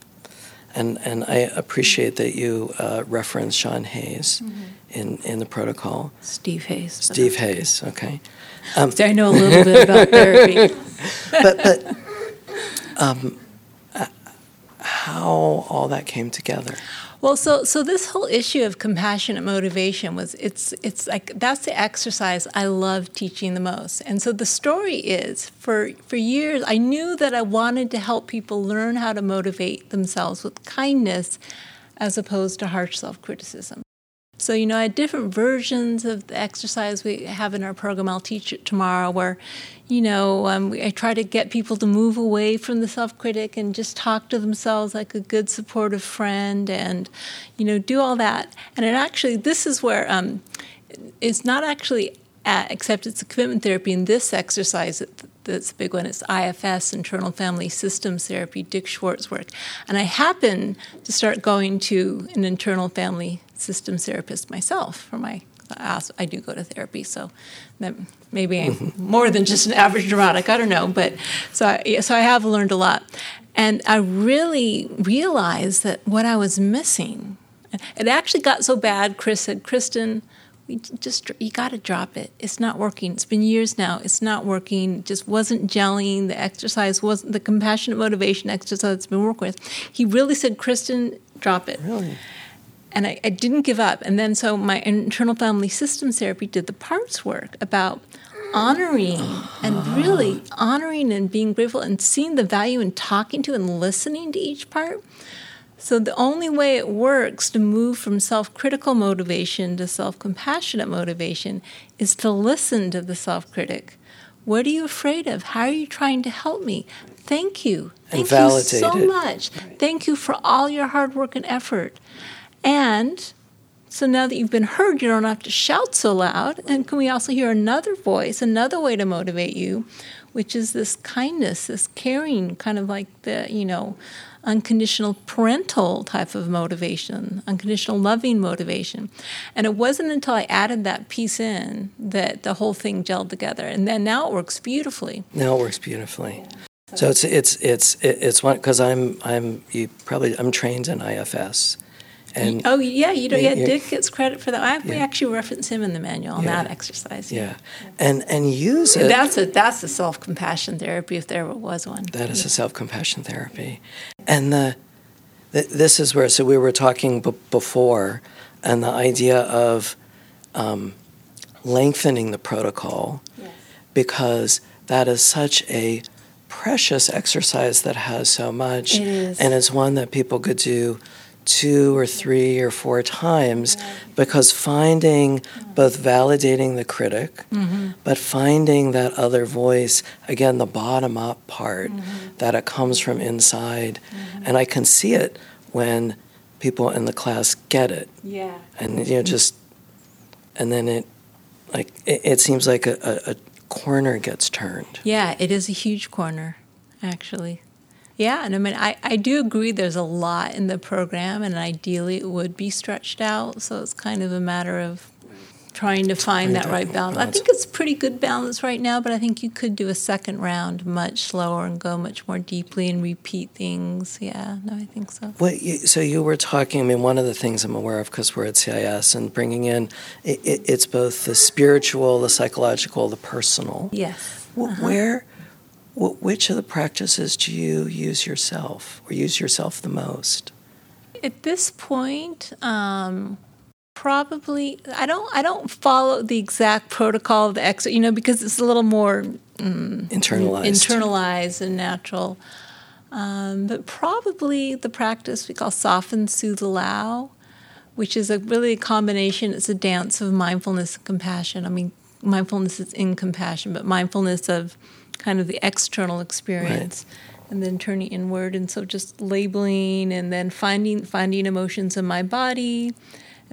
and 0.76 0.98
and 1.06 1.24
I 1.26 1.38
appreciate 1.62 2.16
that 2.16 2.34
you 2.36 2.74
uh, 2.80 3.04
referenced 3.08 3.58
Sean 3.58 3.84
Hayes 3.84 4.42
in 4.90 5.18
in 5.24 5.40
the 5.40 5.46
protocol. 5.46 6.12
Steve 6.22 6.66
Hayes. 6.66 6.94
Steve 6.94 7.36
Hayes, 7.36 7.84
okay, 7.84 8.20
So 8.90 9.06
I 9.06 9.12
know 9.14 9.30
a 9.30 9.36
little 9.44 9.64
bit 9.64 9.84
about 9.90 10.10
therapy. 10.18 10.74
but 11.32 11.56
but 11.58 11.96
um, 12.98 13.38
uh, 13.94 14.08
how 14.80 15.30
all 15.70 15.88
that 15.90 16.06
came 16.06 16.30
together. 16.32 16.76
Well, 17.20 17.36
so 17.36 17.64
so 17.64 17.82
this 17.82 18.12
whole 18.12 18.26
issue 18.26 18.64
of 18.64 18.78
compassionate 18.78 19.44
motivation 19.44 20.16
was 20.16 20.36
it's 20.36 20.74
it's 20.84 21.08
like 21.08 21.32
that's 21.36 21.66
the 21.66 21.78
exercise 21.78 22.48
I 22.54 22.66
love 22.68 23.12
teaching 23.14 23.56
the 23.56 23.60
most. 23.60 24.02
And 24.02 24.22
so 24.22 24.32
the 24.32 24.46
story 24.46 24.98
is 24.98 25.50
for 25.50 25.90
for 26.06 26.16
years 26.16 26.64
I 26.68 26.78
knew 26.78 27.16
that 27.18 27.34
I 27.34 27.42
wanted 27.42 27.90
to 27.92 28.00
help 28.00 28.28
people 28.28 28.64
learn 28.64 28.98
how 28.98 29.14
to 29.14 29.24
motivate 29.24 29.90
themselves 29.90 30.44
with 30.44 30.64
kindness 30.64 31.40
as 31.98 32.20
opposed 32.20 32.60
to 32.60 32.68
harsh 32.68 33.00
self-criticism. 33.00 33.82
So, 34.40 34.54
you 34.54 34.68
know, 34.68 34.78
I 34.78 34.84
had 34.84 34.96
different 34.96 35.34
versions 35.34 36.06
of 36.06 36.28
the 36.28 36.38
exercise 36.38 37.04
we 37.04 37.24
have 37.24 37.56
in 37.56 37.64
our 37.64 37.74
program. 37.74 38.08
I'll 38.08 38.20
teach 38.20 38.54
it 38.54 38.66
tomorrow, 38.66 39.10
where, 39.10 39.40
you 39.88 40.00
know, 40.00 40.48
um, 40.48 40.74
I 40.74 40.92
try 40.92 41.16
to 41.16 41.24
get 41.24 41.50
people 41.50 41.76
to 41.78 41.88
move 41.88 42.18
away 42.18 42.58
from 42.58 42.80
the 42.80 42.88
self 42.88 43.18
critic 43.18 43.58
and 43.58 43.74
just 43.74 43.98
talk 43.98 44.30
to 44.30 44.38
themselves 44.38 44.94
like 44.94 45.16
a 45.16 45.20
good, 45.20 45.50
supportive 45.50 46.04
friend 46.04 46.70
and, 46.70 47.10
you 47.58 47.66
know, 47.66 47.80
do 47.80 48.00
all 48.00 48.16
that. 48.18 48.56
And 48.76 48.86
it 48.86 48.94
actually, 48.94 49.38
this 49.38 49.66
is 49.66 49.82
where 49.82 50.10
um, 50.12 50.44
it's 51.20 51.44
not 51.44 51.64
actually, 51.64 52.16
at, 52.46 52.72
except 52.72 53.08
it's 53.08 53.24
a 53.24 53.26
commitment 53.26 53.64
therapy 53.64 53.92
in 53.92 54.06
this 54.06 54.34
exercise 54.34 55.00
that, 55.00 55.24
that's 55.46 55.72
a 55.72 55.76
big 55.76 55.96
one. 55.96 56.06
It's 56.06 56.22
IFS, 56.30 56.94
Internal 56.94 57.32
Family 57.32 57.70
Systems 57.70 58.28
Therapy, 58.28 58.62
Dick 58.64 58.86
Schwartz 58.86 59.32
work. 59.32 59.48
And 59.88 59.98
I 59.98 60.02
happen 60.02 60.76
to 61.06 61.12
start 61.12 61.42
going 61.42 61.80
to 61.80 62.28
an 62.36 62.44
internal 62.44 62.90
family 62.90 63.42
systems 63.58 64.06
therapist 64.06 64.50
myself 64.50 64.98
for 64.98 65.18
my 65.18 65.42
I 65.76 66.02
I 66.18 66.26
do 66.26 66.40
go 66.40 66.54
to 66.54 66.64
therapy, 66.64 67.04
so 67.04 67.32
that 67.80 67.96
maybe 68.32 68.60
I'm 68.60 68.94
more 68.98 69.30
than 69.30 69.46
just 69.46 69.68
an 69.68 69.74
average 69.74 70.12
neurotic. 70.12 70.50
I 70.50 70.58
don't 70.58 70.70
know, 70.70 70.88
but 70.88 71.14
so 71.52 71.66
I, 71.66 71.84
yeah, 71.86 72.02
so 72.02 72.16
I 72.16 72.20
have 72.20 72.46
learned 72.46 72.72
a 72.72 72.76
lot, 72.76 73.04
and 73.56 73.82
I 73.88 73.98
really 73.98 74.90
realized 74.98 75.84
that 75.84 76.08
what 76.08 76.26
I 76.26 76.36
was 76.36 76.60
missing. 76.60 77.38
It 77.98 78.08
actually 78.08 78.42
got 78.42 78.64
so 78.64 78.76
bad. 78.76 79.18
Chris 79.18 79.42
said, 79.42 79.64
"Kristin, 79.64 80.22
we 80.68 80.78
just 80.78 81.30
you 81.40 81.52
got 81.52 81.72
to 81.72 81.78
drop 81.78 82.16
it. 82.16 82.32
It's 82.40 82.60
not 82.60 82.78
working. 82.78 83.12
It's 83.12 83.26
been 83.26 83.42
years 83.42 83.78
now. 83.78 84.00
It's 84.04 84.22
not 84.22 84.46
working. 84.46 85.00
It 85.00 85.06
just 85.06 85.28
wasn't 85.28 85.70
gelling. 85.70 86.28
The 86.28 86.40
exercise 86.40 87.04
wasn't 87.04 87.34
the 87.34 87.40
compassionate 87.40 88.00
motivation 88.00 88.50
exercise 88.50 88.92
that's 88.92 89.08
been 89.08 89.24
working 89.24 89.48
with." 89.48 89.68
He 89.92 90.06
really 90.06 90.36
said, 90.36 90.58
"Kristin, 90.58 91.20
drop 91.40 91.68
it." 91.68 91.80
Really? 91.84 92.18
And 92.98 93.06
I, 93.06 93.20
I 93.24 93.30
didn't 93.30 93.62
give 93.62 93.80
up. 93.80 94.02
And 94.02 94.18
then 94.18 94.34
so 94.34 94.58
my 94.58 94.80
internal 94.80 95.36
family 95.36 95.70
systems 95.70 96.18
therapy 96.18 96.48
did 96.48 96.66
the 96.66 96.74
parts 96.74 97.24
work 97.24 97.56
about 97.62 98.02
honoring 98.56 99.22
and 99.62 99.86
really 99.90 100.42
honoring 100.54 101.14
and 101.14 101.30
being 101.30 101.54
grateful 101.54 101.82
and 101.82 102.02
seeing 102.02 102.34
the 102.34 102.44
value 102.44 102.80
in 102.80 102.92
talking 102.94 103.44
to 103.44 103.54
and 103.54 103.80
listening 103.80 104.32
to 104.32 104.40
each 104.40 104.72
part. 104.72 105.04
So 105.78 106.00
the 106.00 106.16
only 106.16 106.50
way 106.50 106.78
it 106.78 106.90
works 106.90 107.52
to 107.52 107.60
move 107.60 108.00
from 108.00 108.20
self 108.20 108.52
critical 108.56 108.96
motivation 108.96 109.78
to 109.78 109.86
self 109.88 110.18
compassionate 110.18 110.88
motivation 110.88 111.62
is 112.00 112.16
to 112.16 112.32
listen 112.32 112.90
to 112.90 113.02
the 113.02 113.16
self 113.16 113.52
critic. 113.52 114.00
What 114.44 114.66
are 114.66 114.70
you 114.70 114.86
afraid 114.86 115.28
of? 115.28 115.44
How 115.44 115.62
are 115.66 115.70
you 115.70 115.86
trying 115.86 116.24
to 116.24 116.32
help 116.32 116.64
me? 116.64 116.88
Thank 117.16 117.64
you. 117.64 117.92
And 118.12 118.26
Thank 118.28 118.54
you 118.54 118.60
so 118.62 118.96
much. 119.06 119.50
Thank 119.78 120.08
you 120.08 120.16
for 120.16 120.36
all 120.44 120.68
your 120.68 120.88
hard 120.88 121.14
work 121.14 121.36
and 121.36 121.46
effort. 121.46 122.00
And 122.68 123.32
so 123.88 124.06
now 124.06 124.28
that 124.28 124.36
you've 124.36 124.52
been 124.52 124.64
heard, 124.64 125.02
you 125.02 125.08
don't 125.08 125.24
have 125.24 125.42
to 125.44 125.50
shout 125.50 125.96
so 125.96 126.14
loud. 126.14 126.60
And 126.68 126.86
can 126.86 126.98
we 126.98 127.08
also 127.08 127.32
hear 127.32 127.50
another 127.50 127.96
voice, 127.96 128.42
another 128.42 128.78
way 128.78 128.98
to 128.98 129.06
motivate 129.06 129.56
you, 129.56 129.86
which 130.34 130.54
is 130.54 130.74
this 130.74 130.98
kindness, 130.98 131.68
this 131.68 131.88
caring, 131.88 132.58
kind 132.58 132.78
of 132.78 132.90
like 132.90 133.08
the, 133.22 133.48
you 133.50 133.64
know, 133.64 133.96
unconditional 134.44 135.14
parental 135.26 136.04
type 136.04 136.36
of 136.36 136.50
motivation, 136.50 137.42
unconditional 137.48 137.98
loving 137.98 138.38
motivation. 138.38 139.10
And 139.56 139.66
it 139.66 139.76
wasn't 139.76 140.12
until 140.12 140.34
I 140.34 140.44
added 140.50 140.84
that 140.84 141.08
piece 141.08 141.40
in 141.40 141.92
that 141.98 142.44
the 142.44 142.56
whole 142.56 142.74
thing 142.74 143.02
gelled 143.02 143.30
together. 143.30 143.66
And 143.66 143.88
then 143.88 144.04
now 144.04 144.28
it 144.28 144.34
works 144.34 144.60
beautifully. 144.60 145.24
Now 145.34 145.56
it 145.56 145.60
works 145.60 145.80
beautifully. 145.80 146.44
So 146.96 147.10
it's 147.10 147.24
it's 147.24 147.56
it's 147.58 147.96
it's 148.02 148.44
one 148.44 148.58
because 148.58 148.82
I'm 148.82 149.20
I'm 149.24 149.64
you 149.72 149.88
probably 150.04 150.38
I'm 150.38 150.52
trained 150.52 150.88
in 150.88 151.02
IFS, 151.02 151.78
and 152.38 152.62
oh 152.66 152.80
yeah, 152.80 153.12
you 153.12 153.30
know, 153.30 153.38
yeah, 153.38 153.54
Yeah. 153.54 153.66
Dick 153.66 153.90
gets 153.90 154.10
credit 154.10 154.40
for 154.42 154.52
that. 154.52 154.62
I, 154.62 154.88
We 154.88 154.96
actually 154.96 155.34
reference 155.34 155.68
him 155.70 155.82
in 155.84 155.94
the 155.94 156.00
manual 156.00 156.36
on 156.36 156.44
Yeah. 156.44 156.64
that 156.64 156.72
exercise. 156.72 157.32
yeah, 157.32 157.56
and 158.00 158.24
and 158.30 158.54
use 158.54 158.96
it. 158.96 159.08
That's 159.08 159.38
a 159.38 159.46
that's 159.46 159.84
a 159.84 159.88
self 159.88 160.20
compassion 160.20 160.78
therapy 160.80 161.16
if 161.18 161.28
there 161.28 161.46
was 161.48 161.88
one. 161.88 162.04
That 162.14 162.30
is 162.30 162.46
a 162.46 162.50
self 162.50 162.74
compassion 162.74 163.24
therapy. 163.24 163.80
And 164.28 164.52
the, 164.54 164.76
th- 165.54 165.70
this 165.70 166.00
is 166.00 166.14
where, 166.16 166.30
so 166.30 166.44
we 166.44 166.58
were 166.58 166.72
talking 166.74 167.22
b- 167.22 167.34
before, 167.52 168.22
and 168.64 168.84
the 168.84 168.90
idea 169.10 169.40
of 169.42 169.96
um, 170.54 170.94
lengthening 171.64 172.32
the 172.32 172.38
protocol 172.38 173.22
because 173.94 174.62
that 174.88 175.08
is 175.08 175.22
such 175.22 175.64
a 175.70 176.02
precious 176.50 177.10
exercise 177.10 177.82
that 177.84 177.96
has 177.96 178.30
so 178.30 178.52
much. 178.52 179.00
It. 179.00 179.40
And 179.40 179.54
it's 179.54 179.72
one 179.72 179.96
that 179.96 180.12
people 180.12 180.40
could 180.40 180.58
do 180.58 181.00
two 181.48 181.96
or 181.98 182.06
three 182.06 182.60
or 182.60 182.70
four 182.72 183.02
times 183.02 183.78
because 184.16 184.52
finding 184.52 185.42
both 185.76 185.98
validating 185.98 186.76
the 186.76 186.84
critic 186.86 187.46
Mm-hmm. 187.52 187.92
but 188.04 188.18
finding 188.18 188.92
that 188.92 189.14
other 189.14 189.46
voice 189.46 190.04
again 190.28 190.58
the 190.58 190.66
bottom 190.66 191.18
up 191.18 191.40
part 191.48 191.90
Mm-hmm. 191.92 192.38
that 192.40 192.54
it 192.54 192.66
comes 192.66 193.00
from 193.00 193.22
inside 193.22 194.00
and 194.46 194.58
i 194.58 194.66
can 194.66 194.84
see 194.86 195.14
it 195.14 195.40
when 195.72 196.16
people 196.60 196.90
in 196.90 197.06
the 197.06 197.14
class 197.14 197.56
get 197.70 197.92
it 197.92 198.10
Yeah. 198.24 198.58
and 198.80 199.08
you 199.08 199.16
know 199.16 199.24
just 199.24 199.56
and 200.58 200.72
then 200.72 200.88
it 200.90 201.06
like 201.74 201.88
it, 202.06 202.22
it 202.24 202.40
seems 202.42 202.68
like 202.68 202.86
a, 202.88 202.98
a, 203.04 203.32
a 203.32 203.36
corner 203.70 204.18
gets 204.20 204.50
turned 204.50 205.00
Yeah, 205.04 205.36
it 205.40 205.52
is 205.52 205.70
a 205.70 205.74
huge 205.74 206.10
corner, 206.10 206.58
actually. 207.04 207.62
Yeah, 208.18 208.44
and 208.44 208.56
I 208.56 208.58
mean, 208.58 208.74
I, 208.74 208.98
I 209.04 209.16
do 209.16 209.40
agree 209.40 209.72
there's 209.72 209.96
a 209.96 210.02
lot 210.02 210.56
in 210.56 210.68
the 210.68 210.80
program, 210.80 211.44
and 211.44 211.56
ideally 211.56 212.18
it 212.18 212.30
would 212.30 212.58
be 212.58 212.70
stretched 212.70 213.22
out. 213.22 213.62
So 213.62 213.82
it's 213.82 213.94
kind 213.94 214.24
of 214.24 214.32
a 214.32 214.40
matter 214.40 214.80
of 214.80 215.12
trying 215.74 216.08
to 216.08 216.16
find 216.16 216.56
that 216.56 216.66
right 216.66 216.92
balance. 216.92 217.18
I 217.20 217.28
think 217.30 217.46
it's 217.48 217.64
pretty 217.68 217.94
good 217.94 218.20
balance 218.20 218.64
right 218.64 218.82
now, 218.82 219.00
but 219.00 219.12
I 219.12 219.20
think 219.20 219.44
you 219.44 219.52
could 219.52 219.76
do 219.76 219.88
a 219.90 219.94
second 219.94 220.42
round 220.42 220.84
much 220.88 221.22
slower 221.22 221.68
and 221.68 221.80
go 221.80 221.96
much 222.00 222.28
more 222.28 222.40
deeply 222.40 222.90
and 222.90 223.04
repeat 223.04 223.52
things. 223.52 224.18
Yeah, 224.20 224.58
no, 224.64 224.74
I 224.74 224.86
think 224.86 225.12
so. 225.12 225.28
What 225.38 225.62
you, 225.62 225.78
so 225.78 226.00
you 226.00 226.24
were 226.24 226.36
talking. 226.36 226.82
I 226.82 226.84
mean, 226.84 227.04
one 227.04 227.20
of 227.20 227.26
the 227.26 227.36
things 227.36 227.64
I'm 227.64 227.76
aware 227.76 228.00
of 228.00 228.10
because 228.10 228.36
we're 228.36 228.46
at 228.46 228.56
CIIS 228.56 229.16
and 229.16 229.32
bringing 229.32 229.66
in, 229.66 229.90
it, 230.24 230.40
it, 230.44 230.62
it's 230.68 230.88
both 230.88 231.26
the 231.26 231.36
spiritual, 231.36 232.20
the 232.22 232.30
psychological, 232.30 233.08
the 233.10 233.18
personal. 233.18 233.90
Yes. 233.94 234.48
Wh- 234.56 234.62
uh-huh. 234.62 234.84
Where, 234.84 235.20
wh- 235.20 235.37
which 235.98 236.50
of 236.50 236.56
the 236.56 236.64
practices 236.64 237.36
do 237.36 237.52
you 237.52 237.86
use 237.86 238.28
yourself, 238.28 239.02
or 239.10 239.14
use 239.14 239.40
yourself 239.40 239.82
the 239.82 239.90
most? 239.90 240.52
At 241.24 241.42
this 241.42 241.72
point, 241.72 242.54
um, 242.62 243.38
probably 243.96 244.80
I 244.96 245.08
don't 245.08 245.28
I 245.36 245.42
don't 245.42 245.72
follow 245.72 246.22
the 246.22 246.38
exact 246.38 246.90
protocol 246.90 247.50
of 247.50 247.56
the 247.56 247.64
exit, 247.64 247.94
you 247.94 248.00
know, 248.00 248.12
because 248.12 248.44
it's 248.44 248.60
a 248.60 248.66
little 248.66 248.84
more 248.84 249.26
Internalized. 249.58 250.66
internalized 250.68 251.62
and 251.62 251.76
natural. 251.76 252.38
Um, 253.12 253.66
but 253.66 253.88
probably 253.88 254.76
the 254.76 254.90
practice 254.90 255.48
we 255.48 255.56
call 255.56 255.72
soften, 255.72 256.28
soothe, 256.28 256.62
allow, 256.62 257.32
which 257.96 258.16
is 258.16 258.30
a 258.30 258.38
really 258.38 258.74
a 258.74 258.78
combination. 258.78 259.54
It's 259.54 259.70
a 259.70 259.74
dance 259.74 260.22
of 260.22 260.32
mindfulness 260.32 260.98
and 260.98 261.06
compassion. 261.06 261.66
I 261.66 261.70
mean, 261.70 261.92
mindfulness 262.22 262.80
is 262.80 262.94
in 262.94 263.16
compassion, 263.16 263.74
but 263.74 263.86
mindfulness 263.86 264.48
of 264.48 264.78
kind 265.18 265.40
of 265.40 265.48
the 265.48 265.60
external 265.62 266.20
experience. 266.20 267.06
And 267.50 267.64
then 267.64 267.78
turning 267.78 268.10
inward, 268.10 268.56
and 268.56 268.70
so 268.70 268.84
just 268.84 269.22
labeling, 269.22 270.12
and 270.12 270.34
then 270.34 270.50
finding 270.50 271.06
finding 271.06 271.46
emotions 271.46 271.96
in 271.96 272.04
my 272.04 272.22
body, 272.22 272.94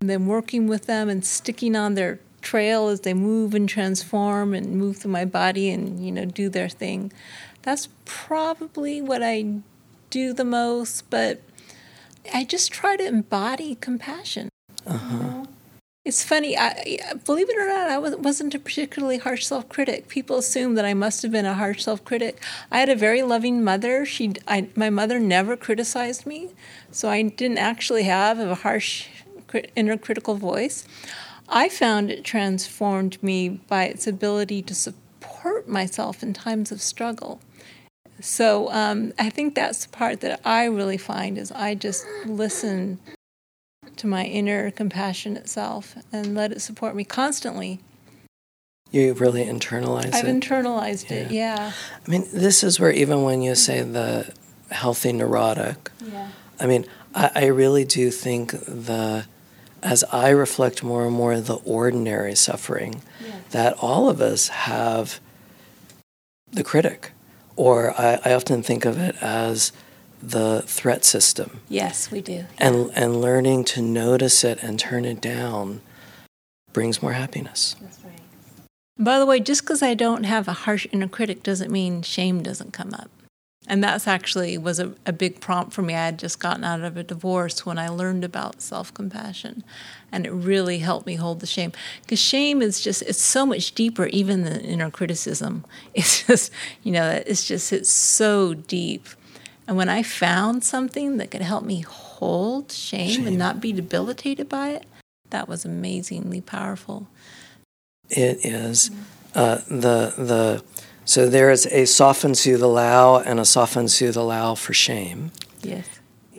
and 0.01 0.11
then 0.11 0.27
working 0.27 0.67
with 0.67 0.87
them 0.87 1.09
and 1.09 1.25
sticking 1.25 1.77
on 1.77 1.95
their 1.95 2.19
trail 2.43 2.89
as 2.89 3.03
they 3.03 3.15
move 3.15 3.55
and 3.55 3.69
transform 3.69 4.53
and 4.53 4.75
move 4.75 4.97
through 4.97 5.13
my 5.13 5.25
body 5.25 5.71
and 5.71 6.05
you 6.05 6.11
know 6.11 6.25
do 6.25 6.49
their 6.49 6.69
thing. 6.69 7.13
That's 7.63 7.89
probably 8.05 9.01
what 9.01 9.23
i 9.23 9.47
do 10.11 10.33
the 10.33 10.45
most 10.45 11.09
but 11.11 11.41
i 12.33 12.45
just 12.45 12.71
try 12.73 12.97
to 12.97 13.07
embody 13.07 13.75
compassion 13.77 14.49
uh-huh. 14.87 15.44
It's 16.05 16.23
funny 16.23 16.57
I, 16.57 17.15
believe 17.25 17.49
it 17.49 17.57
or 17.57 17.67
not 17.67 17.89
i 17.89 17.99
was- 17.99 18.17
wasn't 18.17 18.55
a 18.55 18.59
particularly 18.59 19.19
harsh 19.19 19.47
self-critic. 19.47 20.09
People 20.09 20.37
assume 20.37 20.75
that 20.75 20.85
i 20.85 20.95
must 20.95 21.23
have 21.23 21.33
been 21.33 21.47
a 21.47 21.55
harsh 21.55 21.83
self-critic. 21.83 22.43
I 22.71 22.79
had 22.81 22.89
a 22.89 22.97
very 22.97 23.23
loving 23.23 23.65
mother. 23.65 24.05
She 24.05 24.35
I, 24.47 24.69
my 24.77 24.91
mother 24.91 25.19
never 25.19 25.57
criticized 25.57 26.27
me 26.27 26.51
so 26.91 27.09
i 27.09 27.23
didn't 27.23 27.59
actually 27.59 28.05
have 28.05 28.39
a 28.39 28.55
harsh 28.55 29.09
inner 29.77 29.97
critical 29.97 30.35
voice. 30.35 30.87
I 31.49 31.69
found 31.69 32.11
it 32.11 32.25
transformed 32.25 33.23
me 33.23 33.49
by 33.49 33.85
its 33.85 34.07
ability 34.07 34.63
to 34.63 34.75
support 34.75 35.69
myself 35.69 36.23
in 36.23 36.33
times 36.33 36.73
of 36.73 36.81
struggle. 36.81 37.41
So 38.21 38.71
um, 38.73 39.13
I 39.19 39.29
think 39.31 39.55
that's 39.55 39.85
the 39.85 39.91
part 39.91 40.21
that 40.23 40.41
I 40.45 40.65
really 40.65 40.97
find 40.97 41.37
is 41.39 41.53
I 41.53 41.75
just 41.75 42.05
listen 42.27 42.99
to 43.99 44.07
my 44.07 44.25
inner 44.25 44.71
compassionate 44.71 45.49
self 45.49 45.95
and 46.13 46.35
let 46.35 46.53
it 46.53 46.61
support 46.61 46.95
me 46.95 47.05
constantly. 47.05 47.81
You 48.91 49.13
really 49.15 49.45
internalize 49.45 50.07
it. 50.07 50.15
I've 50.15 50.27
it. 50.27 50.41
internalized 50.41 51.11
it, 51.11 51.31
yeah. 51.33 51.73
I 52.07 52.11
mean, 52.11 52.27
this 52.33 52.63
is 52.63 52.79
where 52.79 52.93
even 52.93 53.23
when 53.23 53.43
you 53.43 53.55
say 53.55 53.83
the 53.83 54.33
healthy 54.71 55.13
neurotic, 55.13 55.91
Yeah. 56.01 56.29
I 56.61 56.67
mean, 56.67 56.87
I, 57.15 57.31
I 57.35 57.47
really 57.47 57.85
do 57.85 58.11
think 58.11 58.53
the 58.53 59.27
as 59.83 60.03
I 60.05 60.31
reflect 60.31 60.83
more 60.83 61.05
and 61.07 61.15
more 61.15 61.39
the 61.41 61.57
ordinary 61.57 62.35
suffering, 62.35 63.03
that 63.51 63.75
all 63.81 64.09
of 64.09 64.21
us 64.23 64.49
have 64.49 65.21
the 66.51 66.65
critic, 66.65 67.13
or 67.55 67.93
I, 68.01 68.19
I 68.25 68.33
often 68.33 68.63
think 68.63 68.87
of 68.87 68.99
it 68.99 69.15
as 69.21 69.73
the 70.31 70.63
threat 70.67 71.05
system, 71.05 71.61
Yes, 71.69 72.11
we 72.11 72.21
do. 72.21 72.45
and 72.59 72.91
and 72.95 73.21
learning 73.21 73.65
to 73.67 73.83
notice 73.83 74.45
it 74.45 74.63
and 74.63 74.79
turn 74.79 75.05
it 75.05 75.21
down 75.21 75.81
brings 76.73 77.03
more 77.03 77.13
happiness. 77.13 77.77
That's 77.81 77.99
right. 78.05 78.21
By 78.99 79.19
the 79.19 79.27
way, 79.27 79.41
just 79.41 79.63
because 79.63 79.83
I 79.83 79.95
don't 79.95 80.25
have 80.25 80.49
a 80.49 80.53
harsh 80.53 80.87
inner 80.93 81.09
critic 81.09 81.43
doesn't 81.43 81.71
mean 81.71 82.03
shame 82.03 82.43
doesn't 82.43 82.73
come 82.73 82.93
up. 82.95 83.11
And 83.67 83.83
that's 83.83 84.07
actually 84.07 84.59
was 84.59 84.79
a, 84.79 84.93
a 85.07 85.13
big 85.13 85.41
prompt 85.41 85.73
for 85.73 85.81
me. 85.81 85.95
I 85.95 86.05
had 86.05 86.19
just 86.19 86.39
gotten 86.39 86.65
out 86.65 86.83
of 86.83 86.99
a 86.99 87.03
divorce 87.03 87.65
when 87.65 87.79
I 87.79 87.89
learned 87.89 88.23
about 88.23 88.61
self-compassion, 88.61 89.65
and 90.13 90.27
it 90.27 90.31
really 90.33 90.79
helped 90.81 91.07
me 91.07 91.15
hold 91.15 91.41
the 91.41 91.47
shame. 91.47 91.73
Because 92.03 92.19
shame 92.19 92.61
is 92.61 92.81
just 92.83 93.01
it's 93.03 93.23
so 93.23 93.47
much 93.47 93.73
deeper 93.75 94.07
even 94.07 94.43
than 94.45 94.61
inner 94.61 94.91
criticism. 94.91 95.65
It's 95.95 96.27
just 96.27 96.51
you 96.83 96.93
know 96.93 97.09
it's 97.27 97.45
just 97.47 97.73
it's 97.73 97.89
so 97.91 98.53
deep. 98.55 99.07
And 99.67 99.77
when 99.77 99.89
I 99.89 100.03
found 100.03 100.63
something 100.63 101.17
that 101.17 101.31
could 101.31 101.43
help 101.43 101.65
me 101.65 101.81
hold 101.81 102.71
shame, 102.71 103.11
Shame. 103.11 103.27
and 103.27 103.39
not 103.39 103.61
be 103.61 103.73
debilitated 103.73 104.49
by 104.49 104.71
it, 104.71 104.85
that 105.31 105.49
was 105.49 105.65
amazingly 105.65 106.41
powerful. 106.41 107.09
It 108.11 108.45
is 108.45 108.91
uh, 109.35 109.57
the 109.69 110.15
the 110.17 110.63
so 111.07 111.29
there 111.29 111.51
is 111.51 111.67
a 111.67 111.85
soften, 111.87 112.35
soothe, 112.35 112.63
allow, 112.63 113.19
and 113.19 113.39
a 113.39 113.45
soften, 113.45 113.89
soothe, 113.89 114.17
allow 114.17 114.55
for 114.55 114.73
shame. 114.73 115.33
Yes. 115.63 115.87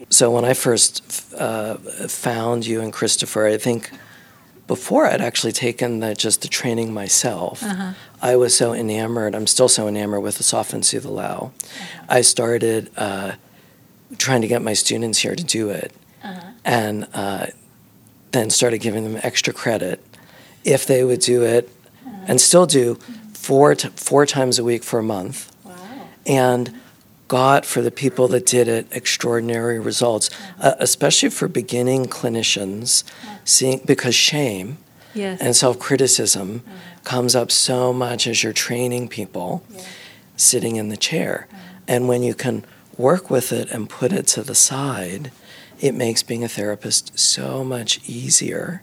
So 0.10 0.32
when 0.32 0.46
I 0.46 0.54
first 0.54 1.34
uh, 1.36 1.76
found 2.08 2.66
you 2.66 2.82
and 2.82 2.92
Christopher, 2.92 3.48
I 3.48 3.58
think 3.58 3.92
before 4.68 5.06
I'd 5.06 5.22
actually 5.22 5.52
taken 5.52 6.00
the, 6.00 6.16
just 6.16 6.42
the 6.42 6.48
training 6.48 6.94
myself, 6.94 7.62
Uh-huh. 7.64 7.94
I 8.22 8.36
was 8.36 8.56
so 8.56 8.74
enamored. 8.74 9.36
I'm 9.36 9.46
still 9.48 9.70
so 9.70 9.88
enamored 9.88 10.24
with 10.24 10.38
the 10.38 10.44
soften, 10.44 10.82
soothe, 10.82 11.06
allow. 11.06 11.52
I 12.10 12.22
started 12.22 12.90
uh, 12.98 13.34
trying 14.18 14.42
to 14.42 14.48
get 14.48 14.62
my 14.62 14.74
students 14.74 15.20
here 15.20 15.36
to 15.36 15.44
do 15.44 15.70
it, 15.70 15.92
uh-huh. 16.24 16.52
and 16.64 17.08
uh, 17.14 17.48
then 18.32 18.50
started 18.50 18.80
giving 18.80 19.04
them 19.04 19.20
extra 19.24 19.54
credit 19.54 20.04
if 20.64 20.86
they 20.88 21.04
would 21.04 21.20
do 21.20 21.44
it, 21.44 21.70
uh-huh. 22.06 22.26
and 22.28 22.42
still 22.42 22.66
do 22.66 22.96
four 23.34 23.76
t- 23.76 23.90
four 23.96 24.26
times 24.26 24.58
a 24.58 24.64
week 24.64 24.84
for 24.84 24.98
a 25.00 25.04
month, 25.04 25.52
wow. 25.64 25.76
and 26.26 26.74
got 27.28 27.66
for 27.66 27.82
the 27.82 27.92
people 27.92 28.28
that 28.30 28.46
did 28.46 28.68
it 28.68 28.88
extraordinary 28.92 29.80
results, 29.80 30.30
uh, 30.60 30.76
especially 30.80 31.30
for 31.30 31.48
beginning 31.48 32.06
clinicians, 32.06 33.04
seeing 33.44 33.82
because 33.86 34.16
shame 34.16 34.78
yes. 35.14 35.42
and 35.42 35.56
self 35.56 35.80
criticism 35.80 36.64
comes 37.04 37.36
up 37.36 37.52
so 37.52 37.92
much 37.94 38.28
as 38.28 38.44
you're 38.44 38.54
training 38.54 39.08
people 39.08 39.64
sitting 40.36 40.76
in 40.76 40.90
the 40.90 40.98
chair. 40.98 41.48
And 41.88 42.08
when 42.08 42.24
you 42.24 42.34
can 42.34 42.66
work 42.98 43.30
with 43.30 43.52
it 43.52 43.70
and 43.72 43.90
put 43.90 44.12
it 44.12 44.28
to 44.28 44.44
the 44.44 44.56
side, 44.56 45.32
it 45.80 45.94
makes 45.94 46.24
being 46.24 46.44
a 46.44 46.48
therapist 46.48 47.18
so 47.18 47.64
much 47.64 48.00
easier 48.08 48.82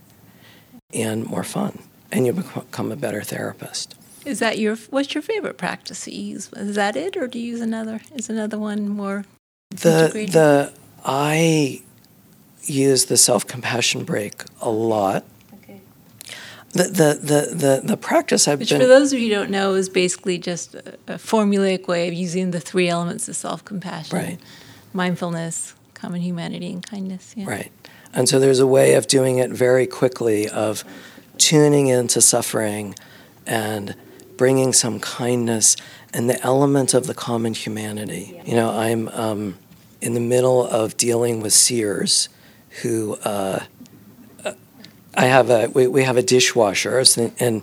and 0.92 1.24
more 1.26 1.44
fun. 1.44 1.82
And 2.10 2.26
you 2.26 2.32
become 2.32 2.92
a 2.92 2.96
better 2.96 3.22
therapist. 3.22 3.94
Is 4.24 4.38
that 4.38 4.58
your 4.58 4.76
what's 4.90 5.14
your 5.14 5.22
favorite 5.22 5.58
practice 5.58 6.04
to 6.04 6.14
use? 6.14 6.50
Is 6.52 6.76
that 6.76 6.96
it 6.96 7.16
or 7.16 7.26
do 7.26 7.38
you 7.38 7.52
use 7.52 7.60
another 7.60 8.00
is 8.14 8.30
another 8.30 8.58
one 8.58 8.88
more 8.88 9.24
the 9.70 10.04
integrated? 10.04 10.32
the 10.34 10.72
I 11.04 11.82
use 12.64 13.06
the 13.06 13.16
self 13.16 13.46
compassion 13.46 14.04
break 14.04 14.44
a 14.60 14.70
lot 14.70 15.24
the, 16.72 16.84
the, 16.84 17.18
the, 17.20 17.54
the, 17.54 17.80
the 17.84 17.96
practice 17.98 18.48
I've 18.48 18.58
Which, 18.58 18.70
been. 18.70 18.80
for 18.80 18.86
those 18.86 19.12
of 19.12 19.18
you 19.18 19.28
who 19.28 19.34
don't 19.34 19.50
know, 19.50 19.74
is 19.74 19.88
basically 19.88 20.38
just 20.38 20.74
a, 20.74 20.94
a 21.06 21.14
formulaic 21.14 21.86
way 21.86 22.08
of 22.08 22.14
using 22.14 22.50
the 22.50 22.60
three 22.60 22.88
elements 22.88 23.28
of 23.28 23.36
self 23.36 23.64
compassion 23.64 24.18
right. 24.18 24.40
mindfulness, 24.94 25.74
common 25.92 26.22
humanity, 26.22 26.72
and 26.72 26.86
kindness. 26.86 27.34
Yeah. 27.36 27.48
Right. 27.48 27.72
And 28.14 28.28
so 28.28 28.38
there's 28.38 28.58
a 28.58 28.66
way 28.66 28.94
of 28.94 29.06
doing 29.06 29.38
it 29.38 29.50
very 29.50 29.86
quickly, 29.86 30.48
of 30.48 30.84
tuning 31.36 31.88
into 31.88 32.20
suffering 32.22 32.94
and 33.46 33.94
bringing 34.42 34.72
some 34.72 34.98
kindness 34.98 35.76
and 36.12 36.28
the 36.28 36.42
element 36.42 36.94
of 36.94 37.06
the 37.06 37.14
common 37.14 37.54
humanity. 37.54 38.42
You 38.44 38.56
know, 38.56 38.70
I'm 38.70 39.06
um, 39.10 39.56
in 40.00 40.14
the 40.14 40.20
middle 40.34 40.66
of 40.66 40.96
dealing 40.96 41.40
with 41.40 41.52
Sears, 41.52 42.28
who. 42.82 43.14
Uh, 43.22 43.60
I 45.14 45.26
have 45.26 45.48
a 45.48 45.68
we, 45.68 45.86
we 45.86 46.02
have 46.02 46.16
a 46.16 46.22
dishwasher 46.22 47.04
and 47.38 47.62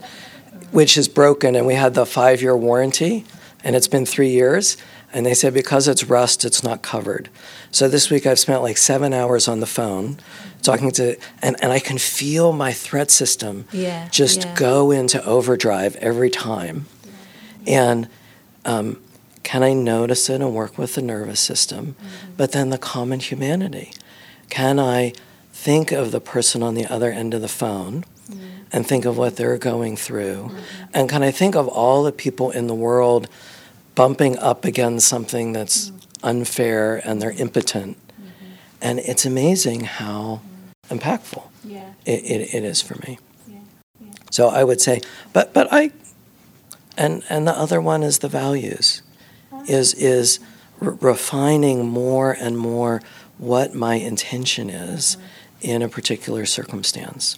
which 0.71 0.95
is 0.97 1.09
broken 1.09 1.55
and 1.55 1.67
we 1.67 1.73
had 1.73 1.95
the 1.95 2.05
five 2.05 2.41
year 2.41 2.55
warranty 2.55 3.25
and 3.61 3.75
it's 3.75 3.89
been 3.89 4.05
three 4.05 4.29
years 4.29 4.77
and 5.11 5.25
they 5.25 5.33
said 5.33 5.53
because 5.53 5.87
it's 5.87 6.05
rust 6.05 6.45
it's 6.45 6.63
not 6.63 6.81
covered. 6.81 7.27
So 7.71 7.89
this 7.89 8.09
week 8.09 8.25
I've 8.25 8.39
spent 8.39 8.61
like 8.61 8.77
seven 8.77 9.11
hours 9.13 9.49
on 9.49 9.59
the 9.59 9.65
phone 9.65 10.17
talking 10.61 10.91
to 10.91 11.17
and, 11.41 11.55
and 11.61 11.71
I 11.71 11.79
can 11.79 11.97
feel 11.97 12.51
my 12.51 12.73
threat 12.73 13.11
system 13.11 13.65
yeah, 13.71 14.07
just 14.09 14.43
yeah. 14.43 14.55
go 14.55 14.91
into 14.91 15.23
overdrive 15.25 15.95
every 15.97 16.29
time. 16.29 16.85
And 17.67 18.07
um, 18.65 19.01
can 19.43 19.63
I 19.63 19.73
notice 19.73 20.29
it 20.29 20.41
and 20.41 20.53
work 20.53 20.77
with 20.77 20.95
the 20.95 21.01
nervous 21.01 21.39
system? 21.39 21.95
Mm-hmm. 21.95 22.31
But 22.37 22.51
then 22.51 22.69
the 22.69 22.77
common 22.77 23.19
humanity. 23.19 23.93
Can 24.49 24.79
I 24.79 25.13
think 25.59 25.91
of 25.91 26.11
the 26.11 26.21
person 26.21 26.63
on 26.63 26.73
the 26.73 26.85
other 26.85 27.11
end 27.11 27.33
of 27.33 27.41
the 27.41 27.47
phone 27.49 28.05
mm-hmm. 28.29 28.47
and 28.71 28.87
think 28.87 29.03
of 29.03 29.17
what 29.17 29.35
they're 29.35 29.57
going 29.57 29.97
through. 29.97 30.45
Mm-hmm. 30.45 30.85
And 30.93 31.09
can 31.09 31.21
I 31.21 31.31
think 31.31 31.53
of 31.53 31.67
all 31.67 32.03
the 32.03 32.13
people 32.13 32.49
in 32.51 32.67
the 32.67 32.73
world 32.73 33.27
bumping 33.93 34.39
up 34.39 34.63
against 34.63 35.05
something 35.05 35.51
that's 35.51 35.89
mm-hmm. 35.89 36.27
unfair 36.27 37.05
and 37.05 37.21
they're 37.21 37.31
impotent? 37.31 37.97
Mm-hmm. 37.97 38.45
And 38.81 38.99
it's 38.99 39.25
amazing 39.25 39.81
how 39.81 40.39
impactful 40.89 41.43
yeah. 41.63 41.93
it, 42.05 42.23
it, 42.23 42.53
it 42.53 42.63
is 42.63 42.81
for 42.81 42.95
me. 43.07 43.19
Yeah. 43.47 43.59
Yeah. 43.99 44.11
So 44.31 44.49
I 44.49 44.63
would 44.63 44.81
say, 44.81 45.01
but, 45.33 45.53
but 45.53 45.67
I, 45.71 45.91
and, 46.97 47.23
and 47.29 47.47
the 47.47 47.57
other 47.57 47.79
one 47.79 48.03
is 48.03 48.19
the 48.19 48.27
values, 48.27 49.01
uh-huh. 49.51 49.63
is, 49.67 49.93
is 49.93 50.39
re- 50.79 50.97
refining 51.01 51.87
more 51.87 52.31
and 52.31 52.57
more 52.57 53.01
what 53.37 53.73
my 53.73 53.95
intention 53.95 54.69
is. 54.69 55.15
Uh-huh 55.15 55.25
in 55.61 55.81
a 55.81 55.89
particular 55.89 56.45
circumstance. 56.45 57.37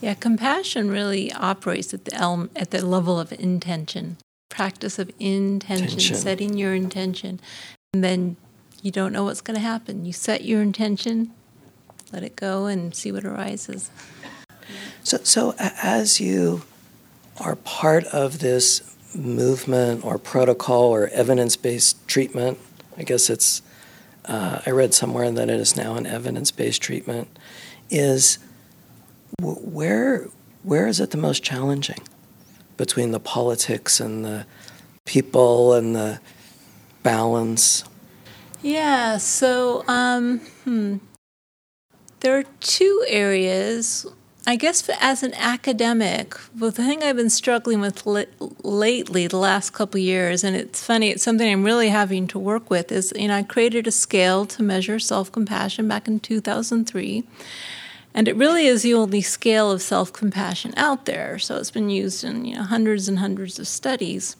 Yeah, 0.00 0.14
compassion 0.14 0.90
really 0.90 1.32
operates 1.32 1.94
at 1.94 2.04
the 2.04 2.14
elm, 2.14 2.50
at 2.54 2.70
the 2.70 2.84
level 2.84 3.18
of 3.18 3.32
intention, 3.32 4.18
practice 4.48 4.98
of 4.98 5.10
intention, 5.18 5.84
intention. 5.84 6.16
setting 6.16 6.58
your 6.58 6.74
intention, 6.74 7.40
and 7.94 8.04
then 8.04 8.36
you 8.82 8.90
don't 8.90 9.12
know 9.12 9.24
what's 9.24 9.40
going 9.40 9.54
to 9.54 9.62
happen. 9.62 10.04
You 10.04 10.12
set 10.12 10.44
your 10.44 10.60
intention, 10.60 11.32
let 12.14 12.22
it 12.22 12.36
go, 12.36 12.66
and 12.66 12.94
see 12.94 13.10
what 13.12 13.24
arises. 13.24 13.90
So, 15.02 15.18
so 15.24 15.54
as 15.58 16.20
you 16.20 16.62
are 17.40 17.56
part 17.56 18.04
of 18.06 18.38
this 18.38 18.96
movement 19.14 20.04
or 20.04 20.18
protocol 20.18 20.84
or 20.84 21.08
evidence-based 21.08 22.06
treatment, 22.06 22.58
I 22.96 23.02
guess 23.02 23.28
it's 23.28 23.62
uh, 24.26 24.60
I 24.64 24.70
read 24.70 24.94
somewhere 24.94 25.30
that 25.30 25.50
it 25.50 25.60
is 25.60 25.76
now 25.76 25.96
an 25.96 26.06
evidence 26.06 26.50
based 26.50 26.80
treatment, 26.80 27.38
is 27.90 28.38
where, 29.40 30.28
where 30.62 30.86
is 30.86 31.00
it 31.00 31.10
the 31.10 31.18
most 31.18 31.42
challenging 31.42 32.00
between 32.76 33.10
the 33.10 33.20
politics 33.20 34.00
and 34.00 34.24
the 34.24 34.46
people 35.04 35.74
and 35.74 35.94
the 35.94 36.20
balance? 37.02 37.84
Yeah, 38.62 39.18
so 39.18 39.84
um, 39.88 40.38
hmm. 40.64 40.96
There 42.24 42.38
are 42.38 42.44
two 42.60 43.04
areas 43.06 44.06
I 44.46 44.56
guess 44.56 44.86
as 45.00 45.22
an 45.22 45.32
academic, 45.34 46.34
well, 46.58 46.70
the 46.70 46.84
thing 46.84 47.02
I've 47.02 47.16
been 47.16 47.30
struggling 47.30 47.80
with 47.80 48.04
lately, 48.62 49.26
the 49.26 49.38
last 49.38 49.70
couple 49.70 49.98
years, 49.98 50.44
and 50.44 50.54
it's 50.54 50.84
funny, 50.84 51.08
it's 51.08 51.22
something 51.22 51.50
I'm 51.50 51.64
really 51.64 51.88
having 51.88 52.26
to 52.26 52.38
work 52.38 52.68
with, 52.68 52.92
is 52.92 53.10
you 53.16 53.28
know 53.28 53.36
I 53.36 53.42
created 53.42 53.86
a 53.86 53.90
scale 53.90 54.44
to 54.46 54.62
measure 54.62 54.98
self-compassion 54.98 55.88
back 55.88 56.06
in 56.06 56.20
2003, 56.20 57.24
and 58.12 58.28
it 58.28 58.36
really 58.36 58.66
is 58.66 58.82
the 58.82 58.92
only 58.92 59.22
scale 59.22 59.70
of 59.70 59.80
self-compassion 59.80 60.74
out 60.76 61.06
there. 61.06 61.38
So 61.38 61.56
it's 61.56 61.70
been 61.70 61.88
used 61.88 62.22
in 62.22 62.44
you 62.44 62.56
know 62.56 62.64
hundreds 62.64 63.08
and 63.08 63.20
hundreds 63.20 63.58
of 63.58 63.66
studies, 63.66 64.36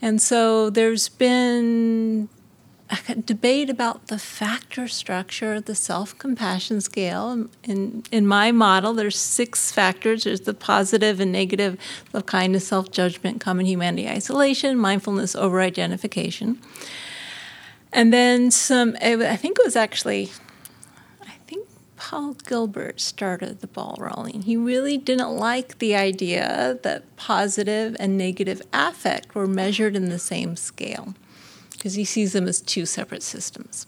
and 0.00 0.22
so 0.22 0.70
there's 0.70 1.10
been 1.10 2.30
a 2.90 3.14
debate 3.14 3.68
about 3.68 4.06
the 4.06 4.18
factor 4.18 4.88
structure 4.88 5.54
of 5.54 5.66
the 5.66 5.74
self-compassion 5.74 6.80
scale. 6.80 7.48
In 7.64 8.02
in 8.10 8.26
my 8.26 8.50
model, 8.50 8.94
there's 8.94 9.18
six 9.18 9.70
factors. 9.70 10.24
There's 10.24 10.42
the 10.42 10.54
positive 10.54 11.20
and 11.20 11.30
negative 11.30 11.78
of 12.14 12.26
kindness, 12.26 12.66
self-judgment, 12.68 13.40
common 13.40 13.66
humanity, 13.66 14.08
isolation, 14.08 14.78
mindfulness, 14.78 15.36
over-identification, 15.36 16.58
and 17.92 18.12
then 18.12 18.50
some. 18.50 18.96
I 19.02 19.36
think 19.36 19.58
it 19.58 19.64
was 19.64 19.76
actually. 19.76 20.30
I 21.20 21.32
think 21.46 21.68
Paul 21.96 22.34
Gilbert 22.46 23.00
started 23.00 23.60
the 23.60 23.66
ball 23.66 23.98
rolling. 23.98 24.42
He 24.42 24.56
really 24.56 24.96
didn't 24.96 25.36
like 25.36 25.78
the 25.78 25.94
idea 25.94 26.78
that 26.82 27.16
positive 27.16 27.96
and 28.00 28.16
negative 28.16 28.62
affect 28.72 29.34
were 29.34 29.46
measured 29.46 29.94
in 29.94 30.08
the 30.08 30.18
same 30.18 30.56
scale 30.56 31.14
because 31.78 31.94
he 31.94 32.04
sees 32.04 32.32
them 32.32 32.48
as 32.48 32.60
two 32.60 32.84
separate 32.84 33.22
systems. 33.22 33.86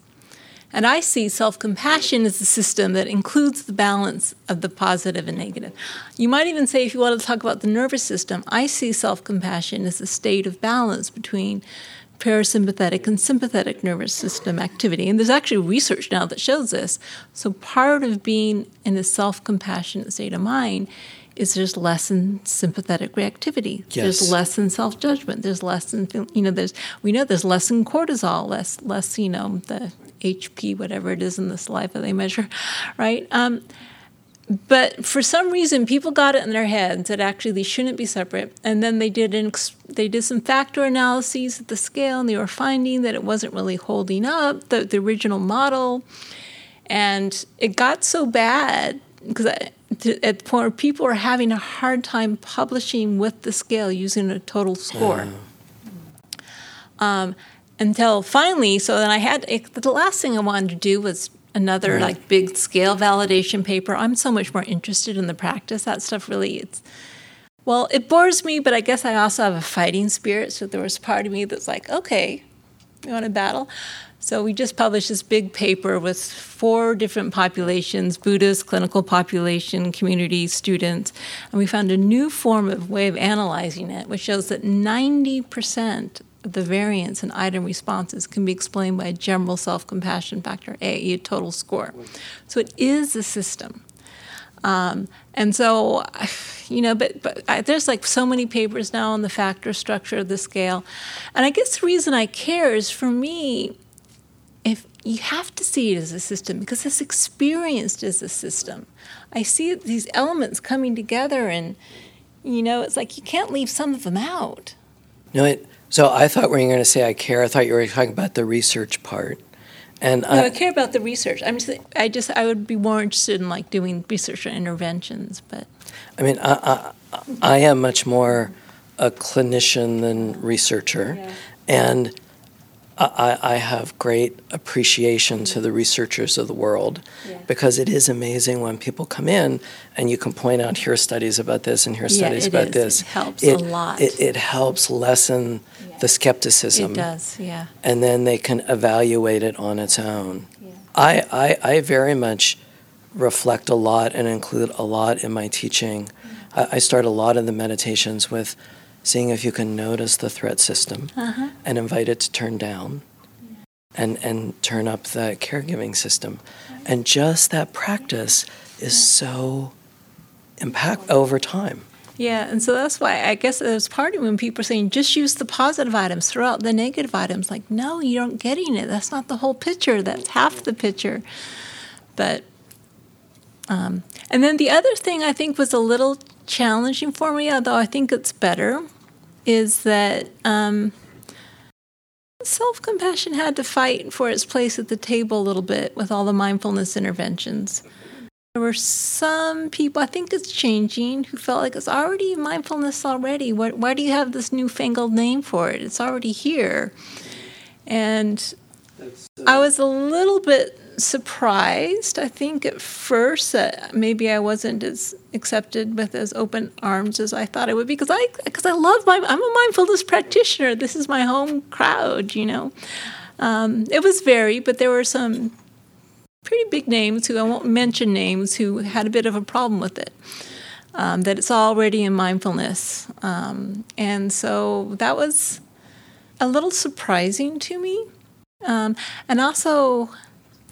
And 0.73 0.87
I 0.87 1.01
see 1.01 1.29
self 1.29 1.59
compassion 1.59 2.25
as 2.25 2.41
a 2.41 2.45
system 2.45 2.93
that 2.93 3.09
includes 3.09 3.65
the 3.65 3.73
balance 3.73 4.35
of 4.49 4.61
the 4.61 4.69
positive 4.69 5.27
and 5.27 5.37
negative. 5.37 5.73
You 6.17 6.29
might 6.29 6.47
even 6.47 6.69
say, 6.69 6.87
if 6.87 6.95
you 6.95 7.01
want 7.01 7.21
to 7.21 7.27
talk 7.27 7.43
about 7.43 7.61
the 7.61 7.67
nervous 7.67 8.05
system, 8.05 8.45
I 8.47 8.67
see 8.67 8.93
self 8.93 9.25
compassion 9.25 9.85
as 9.85 10.01
a 10.01 10.07
state 10.07 10.47
of 10.47 10.61
balance 10.61 11.11
between 11.11 11.63
parasympathetic 12.21 13.07
and 13.07 13.19
sympathetic 13.19 13.83
nervous 13.83 14.13
system 14.13 14.59
activity. 14.59 15.09
And 15.09 15.19
there's 15.19 15.31
actually 15.31 15.67
research 15.67 16.11
now 16.13 16.27
that 16.27 16.41
shows 16.41 16.71
this. 16.71 16.99
So, 17.33 17.53
part 17.55 18.05
of 18.05 18.23
being 18.23 18.71
in 18.85 18.97
a 18.97 19.03
self 19.03 19.43
compassionate 19.43 20.13
state 20.13 20.33
of 20.33 20.41
mind 20.41 20.87
is 21.37 21.55
there's 21.55 21.77
less 21.77 22.11
in 22.11 22.45
sympathetic 22.45 23.13
reactivity. 23.15 23.85
Yes. 23.91 23.95
There's 23.95 24.31
less 24.31 24.59
in 24.59 24.71
self 24.71 24.99
judgment. 24.99 25.43
There's 25.43 25.63
less 25.63 25.95
in 25.95 26.09
you 26.35 26.43
know 26.43 26.51
there's 26.51 26.75
we 27.03 27.13
know 27.13 27.25
there's 27.25 27.45
less 27.45 27.71
in 27.71 27.85
cortisol, 27.85 28.49
less 28.49 28.81
less 28.83 29.19
you 29.19 29.29
know 29.29 29.61
the 29.67 29.93
HP 30.21 30.79
whatever 30.79 31.11
it 31.11 31.23
is 31.23 31.39
in 31.39 31.49
the 31.49 31.59
saliva 31.59 31.99
they 31.99 32.13
measure, 32.13 32.49
right? 32.99 33.27
Um, 33.31 33.63
but 34.67 35.05
for 35.07 35.23
some 35.23 35.51
reason, 35.51 35.87
people 35.87 36.11
got 36.11 36.35
it 36.35 36.43
in 36.43 36.51
their 36.51 36.67
heads 36.67 37.09
that 37.09 37.21
actually 37.21 37.53
they 37.53 37.63
shouldn't 37.63 37.97
be 37.97 38.07
separate. 38.07 38.57
And 38.65 38.83
then 38.83 38.99
they 38.99 39.09
did 39.09 39.33
an, 39.33 39.53
they 39.89 40.09
did 40.09 40.23
some 40.23 40.41
factor 40.41 40.83
analyses 40.83 41.61
at 41.61 41.69
the 41.69 41.77
scale, 41.77 42.19
and 42.19 42.29
they 42.29 42.37
were 42.37 42.49
finding 42.49 43.03
that 43.03 43.15
it 43.15 43.23
wasn't 43.23 43.55
really 43.55 43.77
holding 43.77 44.27
up 44.27 44.69
the, 44.69 44.85
the 44.85 44.99
original 44.99 45.39
model. 45.39 46.03
And 46.87 47.45
it 47.59 47.77
got 47.77 48.03
so 48.03 48.27
bad 48.27 49.01
because 49.27 49.47
at 49.47 49.73
the 50.39 50.45
point 50.45 50.63
where 50.63 50.71
people 50.71 51.07
are 51.07 51.15
having 51.15 51.53
a 51.53 51.57
hard 51.57 52.03
time 52.05 52.37
publishing 52.37 53.19
with 53.19 53.43
the 53.43 53.53
scale 53.53 53.91
using 53.93 54.31
a 54.31 54.39
total 54.39 54.75
score. 54.75 55.29
Um, 56.99 57.35
until 57.79 58.23
finally, 58.23 58.79
so 58.79 58.99
then 58.99 59.11
I 59.11 59.19
had 59.19 59.43
the 59.73 59.91
last 59.91 60.21
thing 60.21 60.37
I 60.37 60.41
wanted 60.41 60.71
to 60.71 60.77
do 60.77 61.01
was 61.01 61.31
another 61.55 61.99
like 61.99 62.29
big 62.29 62.57
scale 62.57 62.97
validation 62.97 63.65
paper. 63.65 63.95
I'm 63.95 64.15
so 64.15 64.31
much 64.31 64.53
more 64.53 64.63
interested 64.65 65.17
in 65.17 65.27
the 65.27 65.35
practice. 65.35 65.85
That 65.85 66.03
stuff 66.03 66.29
really 66.29 66.59
it's 66.59 66.83
well, 67.65 67.89
it 67.91 68.09
bores 68.09 68.45
me, 68.45 68.59
but 68.59 68.75
I 68.75 68.81
guess 68.81 69.05
I 69.05 69.15
also 69.15 69.45
have 69.45 69.55
a 69.55 69.61
fighting 69.61 70.09
spirit. 70.09 70.53
So 70.53 70.67
there 70.67 70.81
was 70.81 70.99
part 70.99 71.27
of 71.27 71.33
me 71.33 71.45
that's 71.45 71.69
like, 71.69 71.89
okay, 71.91 72.43
you 73.05 73.13
want 73.13 73.25
to 73.25 73.31
battle? 73.31 73.69
So 74.23 74.43
we 74.45 74.53
just 74.53 74.77
published 74.77 75.09
this 75.09 75.23
big 75.23 75.55
paper 75.55 75.99
with 75.99 76.23
four 76.23 76.95
different 76.95 77.33
populations 77.33 78.19
Buddhist, 78.19 78.67
clinical 78.67 79.03
population, 79.03 79.93
community, 79.93 80.47
students. 80.47 81.15
And 81.51 81.59
we 81.59 81.67
found 81.67 81.91
a 81.91 81.97
new 81.97 82.29
form 82.29 82.69
of 82.69 82.91
way 82.91 83.09
of 83.09 83.17
analyzing 83.17 83.91
it, 83.91 84.09
which 84.09 84.21
shows 84.21 84.49
that 84.49 84.63
90% 84.63 86.21
of 86.45 86.53
the 86.53 86.63
variance 86.63 87.23
in 87.23 87.33
item 87.33 87.65
responses 87.65 88.27
can 88.27 88.45
be 88.45 88.53
explained 88.53 88.99
by 88.99 89.07
a 89.07 89.13
general 89.15 89.57
self 89.57 89.87
compassion 89.87 90.43
factor, 90.43 90.77
A, 90.83 91.15
a 91.15 91.19
total 91.19 91.51
score. 91.51 91.95
So 92.47 92.61
it 92.61 92.75
is 92.77 93.17
a 93.17 93.23
system. 93.23 93.85
Um, 94.63 95.09
and 95.33 95.57
so, 95.57 96.05
you 96.69 96.83
know, 96.83 96.95
but, 96.95 97.23
but 97.23 97.43
I, 97.49 97.63
there's 97.63 97.89
like 97.89 98.07
so 98.07 98.27
many 98.27 98.45
papers 98.45 98.93
now 98.93 99.13
on 99.13 99.23
the 99.23 99.31
factor 99.31 99.73
structure 99.73 100.19
of 100.19 100.29
the 100.29 100.37
scale. 100.37 100.85
And 101.35 101.47
I 101.47 101.51
guess 101.51 101.79
the 101.79 101.87
reason 101.87 102.13
I 102.13 102.27
care 102.27 102.75
is 102.75 102.91
for 102.91 103.11
me, 103.11 103.79
you 105.05 105.19
have 105.19 105.55
to 105.55 105.65
see 105.65 105.93
it 105.93 105.97
as 105.97 106.13
a 106.13 106.21
system 106.21 106.59
because 106.59 106.85
it's 106.85 107.01
experienced 107.01 108.03
as 108.03 108.23
a 108.23 108.29
system. 108.29 108.87
I 109.33 109.43
see 109.43 109.75
these 109.75 110.07
elements 110.15 110.61
coming 110.61 110.95
together, 110.95 111.49
and 111.49 111.77
you 112.43 112.63
know, 112.63 112.83
it's 112.83 112.97
like 112.97 113.17
you 113.17 113.23
can't 113.23 113.51
leave 113.51 113.71
some 113.71 113.95
of 113.95 114.05
them 114.05 114.17
out. 114.17 114.75
No, 115.33 115.45
it, 115.45 115.67
so 115.89 116.11
I 116.11 116.29
thought 116.29 116.51
when 116.51 116.61
you 116.61 116.67
were 116.67 116.75
going 116.75 116.81
to 116.81 116.85
say 116.85 117.07
I 117.07 117.15
care, 117.15 117.43
I 117.43 117.49
thought 117.49 117.67
you 117.67 117.75
were 117.75 117.87
talking 117.87 118.13
about 118.13 118.35
the 118.35 118.45
research 118.45 119.03
part. 119.03 119.41
And 120.01 120.23
no, 120.23 120.29
I, 120.29 120.45
I 120.47 120.51
care 120.51 120.71
about 120.71 120.93
the 120.93 121.01
research. 121.01 121.43
I'm 121.45 121.59
just, 121.59 121.79
I 121.95 122.09
just, 122.09 122.31
I 122.31 122.47
would 122.47 122.67
be 122.67 122.77
more 122.77 123.03
interested 123.03 123.41
in 123.41 123.49
like 123.49 123.69
doing 123.71 124.05
research 124.09 124.47
or 124.47 124.51
interventions. 124.51 125.43
But 125.49 125.67
I 126.19 126.23
mean, 126.23 126.39
I, 126.41 126.93
I, 127.13 127.21
I 127.43 127.59
am 127.59 127.81
much 127.81 128.07
more 128.07 128.51
a 128.99 129.11
clinician 129.11 130.01
than 130.01 130.41
researcher, 130.41 131.17
yeah. 131.19 131.33
and 131.69 132.21
I, 133.01 133.39
I, 133.43 133.55
have 133.57 133.99
great 133.99 134.39
appreciation 134.51 135.45
to 135.47 135.61
the 135.61 135.73
researchers 135.73 136.37
of 136.37 136.49
the 136.49 136.55
world 136.55 137.01
yeah. 137.27 137.39
because 137.47 137.79
it 137.79 137.89
is 137.89 138.11
amazing 138.11 138.61
when 138.61 138.77
people 138.77 139.07
come 139.07 139.27
in 139.27 139.59
and 139.97 140.11
you 140.11 140.19
can 140.19 140.35
point 140.35 140.61
out 140.61 140.77
here 140.77 140.97
studies 140.99 141.39
about 141.39 141.63
this 141.63 141.87
and 141.87 141.97
here 141.97 142.05
are 142.05 142.09
yeah, 142.09 142.27
studies 142.27 142.47
about 142.47 142.67
is. 142.69 142.73
this. 142.73 143.01
It 143.01 143.07
helps 143.07 143.43
it, 143.43 143.61
a 143.61 143.65
lot. 143.65 144.01
It, 144.03 144.21
it 144.21 144.37
helps 144.37 144.91
lessen 144.91 145.61
yeah. 145.89 145.99
the 145.99 146.09
skepticism. 146.09 146.93
It 146.93 146.97
does, 146.97 147.41
yeah. 147.41 147.67
And 147.83 148.03
then 148.03 148.25
they 148.25 148.37
can 148.37 148.61
evaluate 148.69 149.43
it 149.43 149.59
on 149.59 149.79
its 149.79 149.99
own. 149.99 150.47
I, 150.95 151.23
I, 151.33 151.73
I 151.73 151.81
very 151.81 152.15
much 152.15 152.59
reflect 153.15 153.71
a 153.71 153.75
lot 153.75 154.15
and 154.15 154.29
include 154.29 154.71
a 154.77 154.83
lot 154.83 155.25
in 155.25 155.33
my 155.33 155.49
teaching. 155.49 156.05
Mm-hmm. 156.05 156.59
I, 156.59 156.69
I 156.73 156.79
start 156.79 157.05
a 157.07 157.11
lot 157.11 157.37
of 157.37 157.47
the 157.47 157.53
meditations 157.53 158.31
with 158.31 158.57
seeing 159.03 159.31
if 159.31 159.45
you 159.45 159.53
can 159.53 159.75
notice 159.75 160.17
the 160.17 160.31
threat 160.31 160.61
system 160.61 161.09
uh-huh. 161.17 161.51
and 161.65 161.79
invite 161.79 162.09
it 162.09 162.21
to 162.21 162.33
turn 162.33 162.59
down 162.59 163.03
and, 163.95 164.19
and 164.23 164.61
turn 164.63 164.87
up 164.87 165.05
the 165.05 165.37
caregiving 165.41 165.97
system. 165.97 166.39
And 166.87 167.05
just 167.05 167.51
that 167.51 167.73
practice 167.73 168.47
is 168.79 169.03
so 169.03 169.73
impact 170.59 171.11
over 171.11 171.39
time. 171.39 171.83
Yeah, 172.17 172.47
and 172.49 172.63
so 172.63 172.75
that's 172.75 173.01
why 173.01 173.25
I 173.25 173.35
guess 173.35 173.61
there's 173.61 173.89
part 173.89 174.15
of 174.15 174.23
when 174.23 174.37
people 174.37 174.61
are 174.61 174.65
saying 174.65 174.91
just 174.91 175.17
use 175.17 175.37
the 175.37 175.47
positive 175.47 175.95
items, 175.95 176.29
throw 176.29 176.47
out 176.47 176.63
the 176.63 176.73
negative 176.73 177.15
items. 177.15 177.51
Like, 177.51 177.71
no, 177.71 178.01
you 178.01 178.21
aren't 178.21 178.39
getting 178.39 178.77
it. 178.77 178.89
That's 178.89 179.11
not 179.11 179.29
the 179.29 179.39
whole 179.39 179.55
picture. 179.55 180.03
That's 180.03 180.29
half 180.29 180.63
the 180.63 180.75
picture. 180.75 181.23
But, 182.17 182.45
um, 183.71 184.03
and 184.31 184.45
then 184.45 184.59
the 184.59 184.69
other 184.69 184.95
thing 184.97 185.23
I 185.23 185.33
think 185.33 185.57
was 185.57 185.73
a 185.73 185.79
little 185.79 186.19
challenging 186.51 187.13
for 187.13 187.33
me, 187.33 187.51
although 187.51 187.77
I 187.77 187.87
think 187.87 188.13
it's 188.13 188.33
better, 188.33 188.83
is 189.47 189.85
that 189.85 190.29
um, 190.45 190.93
self 192.43 192.83
compassion 192.83 193.35
had 193.35 193.57
to 193.57 193.65
fight 193.65 194.13
for 194.13 194.29
its 194.29 194.45
place 194.45 194.79
at 194.79 194.89
the 194.89 194.97
table 194.97 195.41
a 195.41 195.43
little 195.43 195.63
bit 195.63 195.97
with 195.97 196.11
all 196.11 196.25
the 196.25 196.33
mindfulness 196.33 196.97
interventions. 196.97 197.83
There 198.55 198.63
were 198.63 198.73
some 198.73 199.71
people, 199.71 200.03
I 200.03 200.07
think 200.07 200.33
it's 200.33 200.51
changing, 200.51 201.25
who 201.25 201.37
felt 201.37 201.63
like 201.63 201.77
it's 201.77 201.87
already 201.87 202.35
mindfulness 202.35 203.07
already. 203.07 203.53
Why, 203.53 203.71
why 203.71 203.95
do 203.95 204.03
you 204.03 204.11
have 204.11 204.33
this 204.33 204.53
newfangled 204.53 205.13
name 205.13 205.41
for 205.41 205.71
it? 205.71 205.81
It's 205.81 206.01
already 206.01 206.33
here. 206.33 206.93
And 207.87 208.55
I 209.47 209.61
was 209.61 209.79
a 209.79 209.87
little 209.87 210.41
bit 210.41 210.80
surprised, 211.05 212.19
I 212.19 212.29
think, 212.29 212.65
at 212.65 212.81
first 212.81 213.53
that 213.53 213.95
maybe 213.95 214.31
I 214.31 214.39
wasn't 214.39 214.83
as 214.83 215.15
accepted 215.35 215.97
with 215.97 216.15
as 216.15 216.33
open 216.33 216.73
arms 216.83 217.21
as 217.21 217.33
I 217.33 217.47
thought 217.47 217.69
I 217.69 217.75
would 217.75 217.87
be 217.87 217.95
because 217.95 218.11
I 218.11 218.27
because 218.45 218.67
I 218.67 218.73
love 218.73 219.07
my 219.07 219.17
I'm 219.17 219.43
a 219.43 219.53
mindfulness 219.55 220.03
practitioner. 220.03 220.75
This 220.75 220.97
is 220.97 221.09
my 221.09 221.23
home 221.23 221.63
crowd, 221.63 222.35
you 222.35 222.47
know. 222.47 222.73
Um, 223.39 223.87
it 223.91 224.03
was 224.03 224.21
varied, 224.21 224.65
but 224.65 224.79
there 224.79 224.91
were 224.91 225.05
some 225.05 225.53
pretty 226.45 226.69
big 226.71 226.89
names 226.89 227.27
who 227.27 227.39
I 227.39 227.43
won't 227.43 227.67
mention 227.67 228.13
names 228.13 228.57
who 228.57 228.79
had 228.79 229.07
a 229.07 229.11
bit 229.11 229.27
of 229.27 229.35
a 229.35 229.43
problem 229.43 229.81
with 229.81 229.99
it. 229.99 230.13
Um, 230.93 231.23
that 231.23 231.39
it's 231.39 231.53
already 231.53 232.03
in 232.03 232.15
mindfulness, 232.15 233.07
um, 233.23 233.85
and 233.97 234.33
so 234.33 234.97
that 234.97 235.17
was 235.17 235.61
a 236.41 236.49
little 236.49 236.73
surprising 236.73 237.61
to 237.61 237.79
me. 237.79 238.07
Um, 238.65 238.97
and 239.29 239.41
also, 239.41 240.11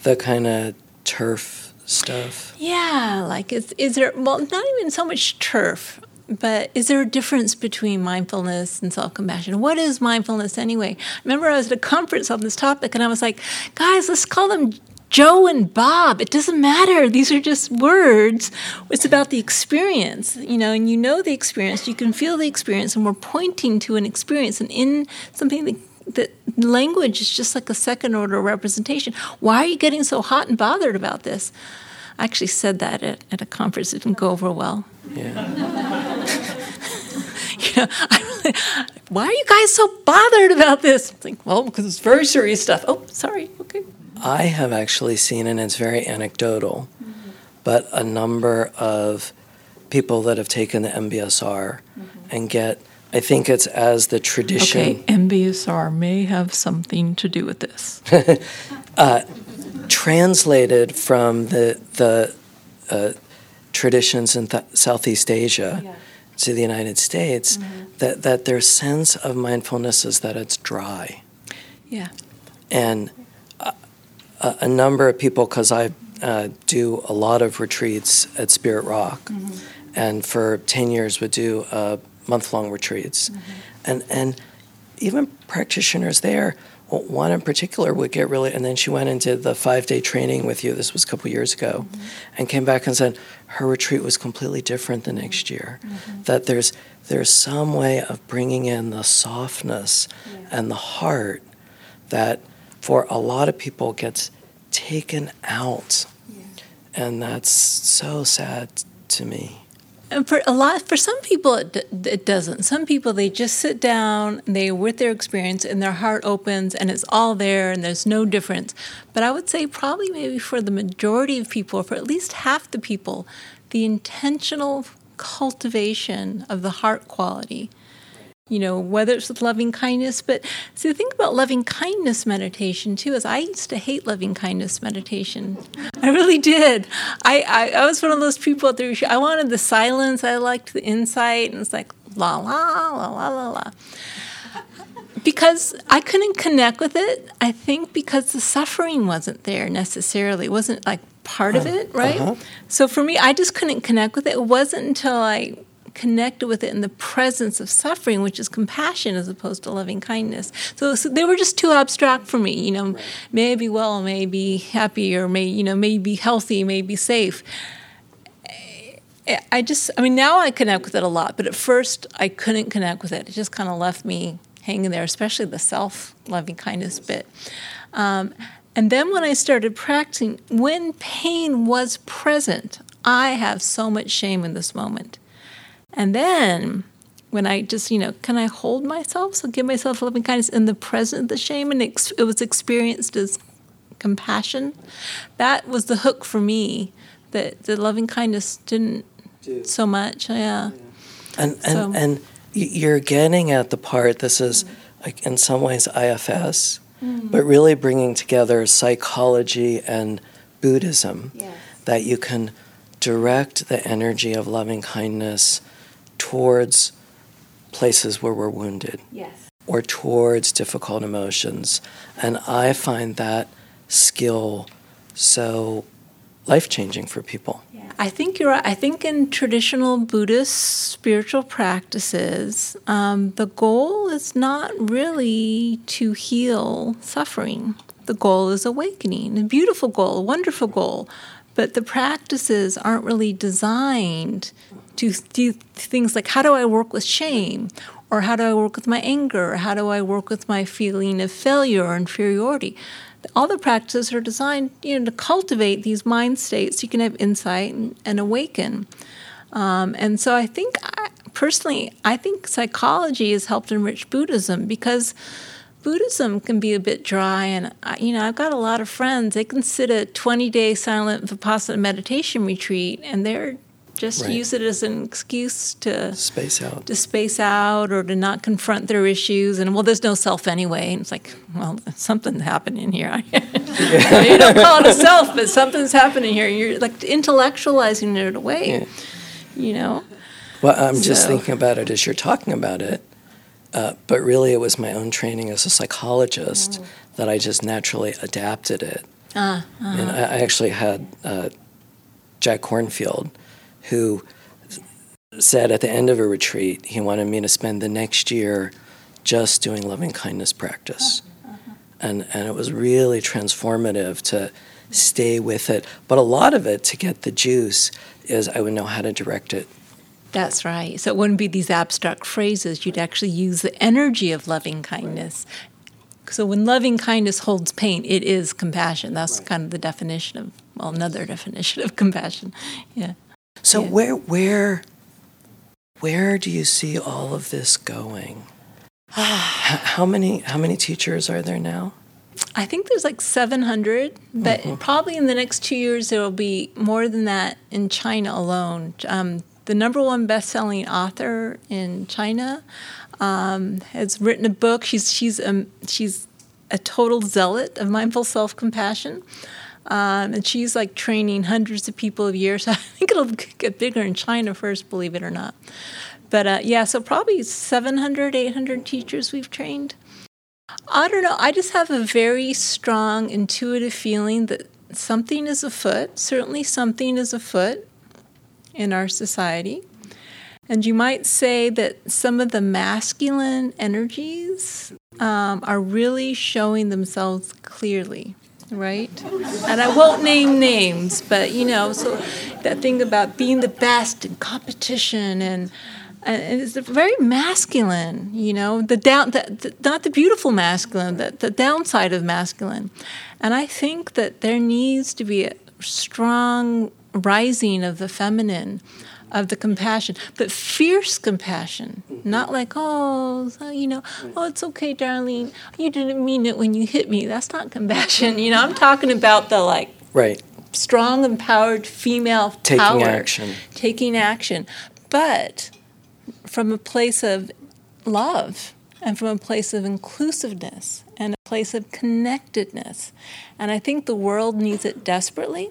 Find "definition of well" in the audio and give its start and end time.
329.79-330.95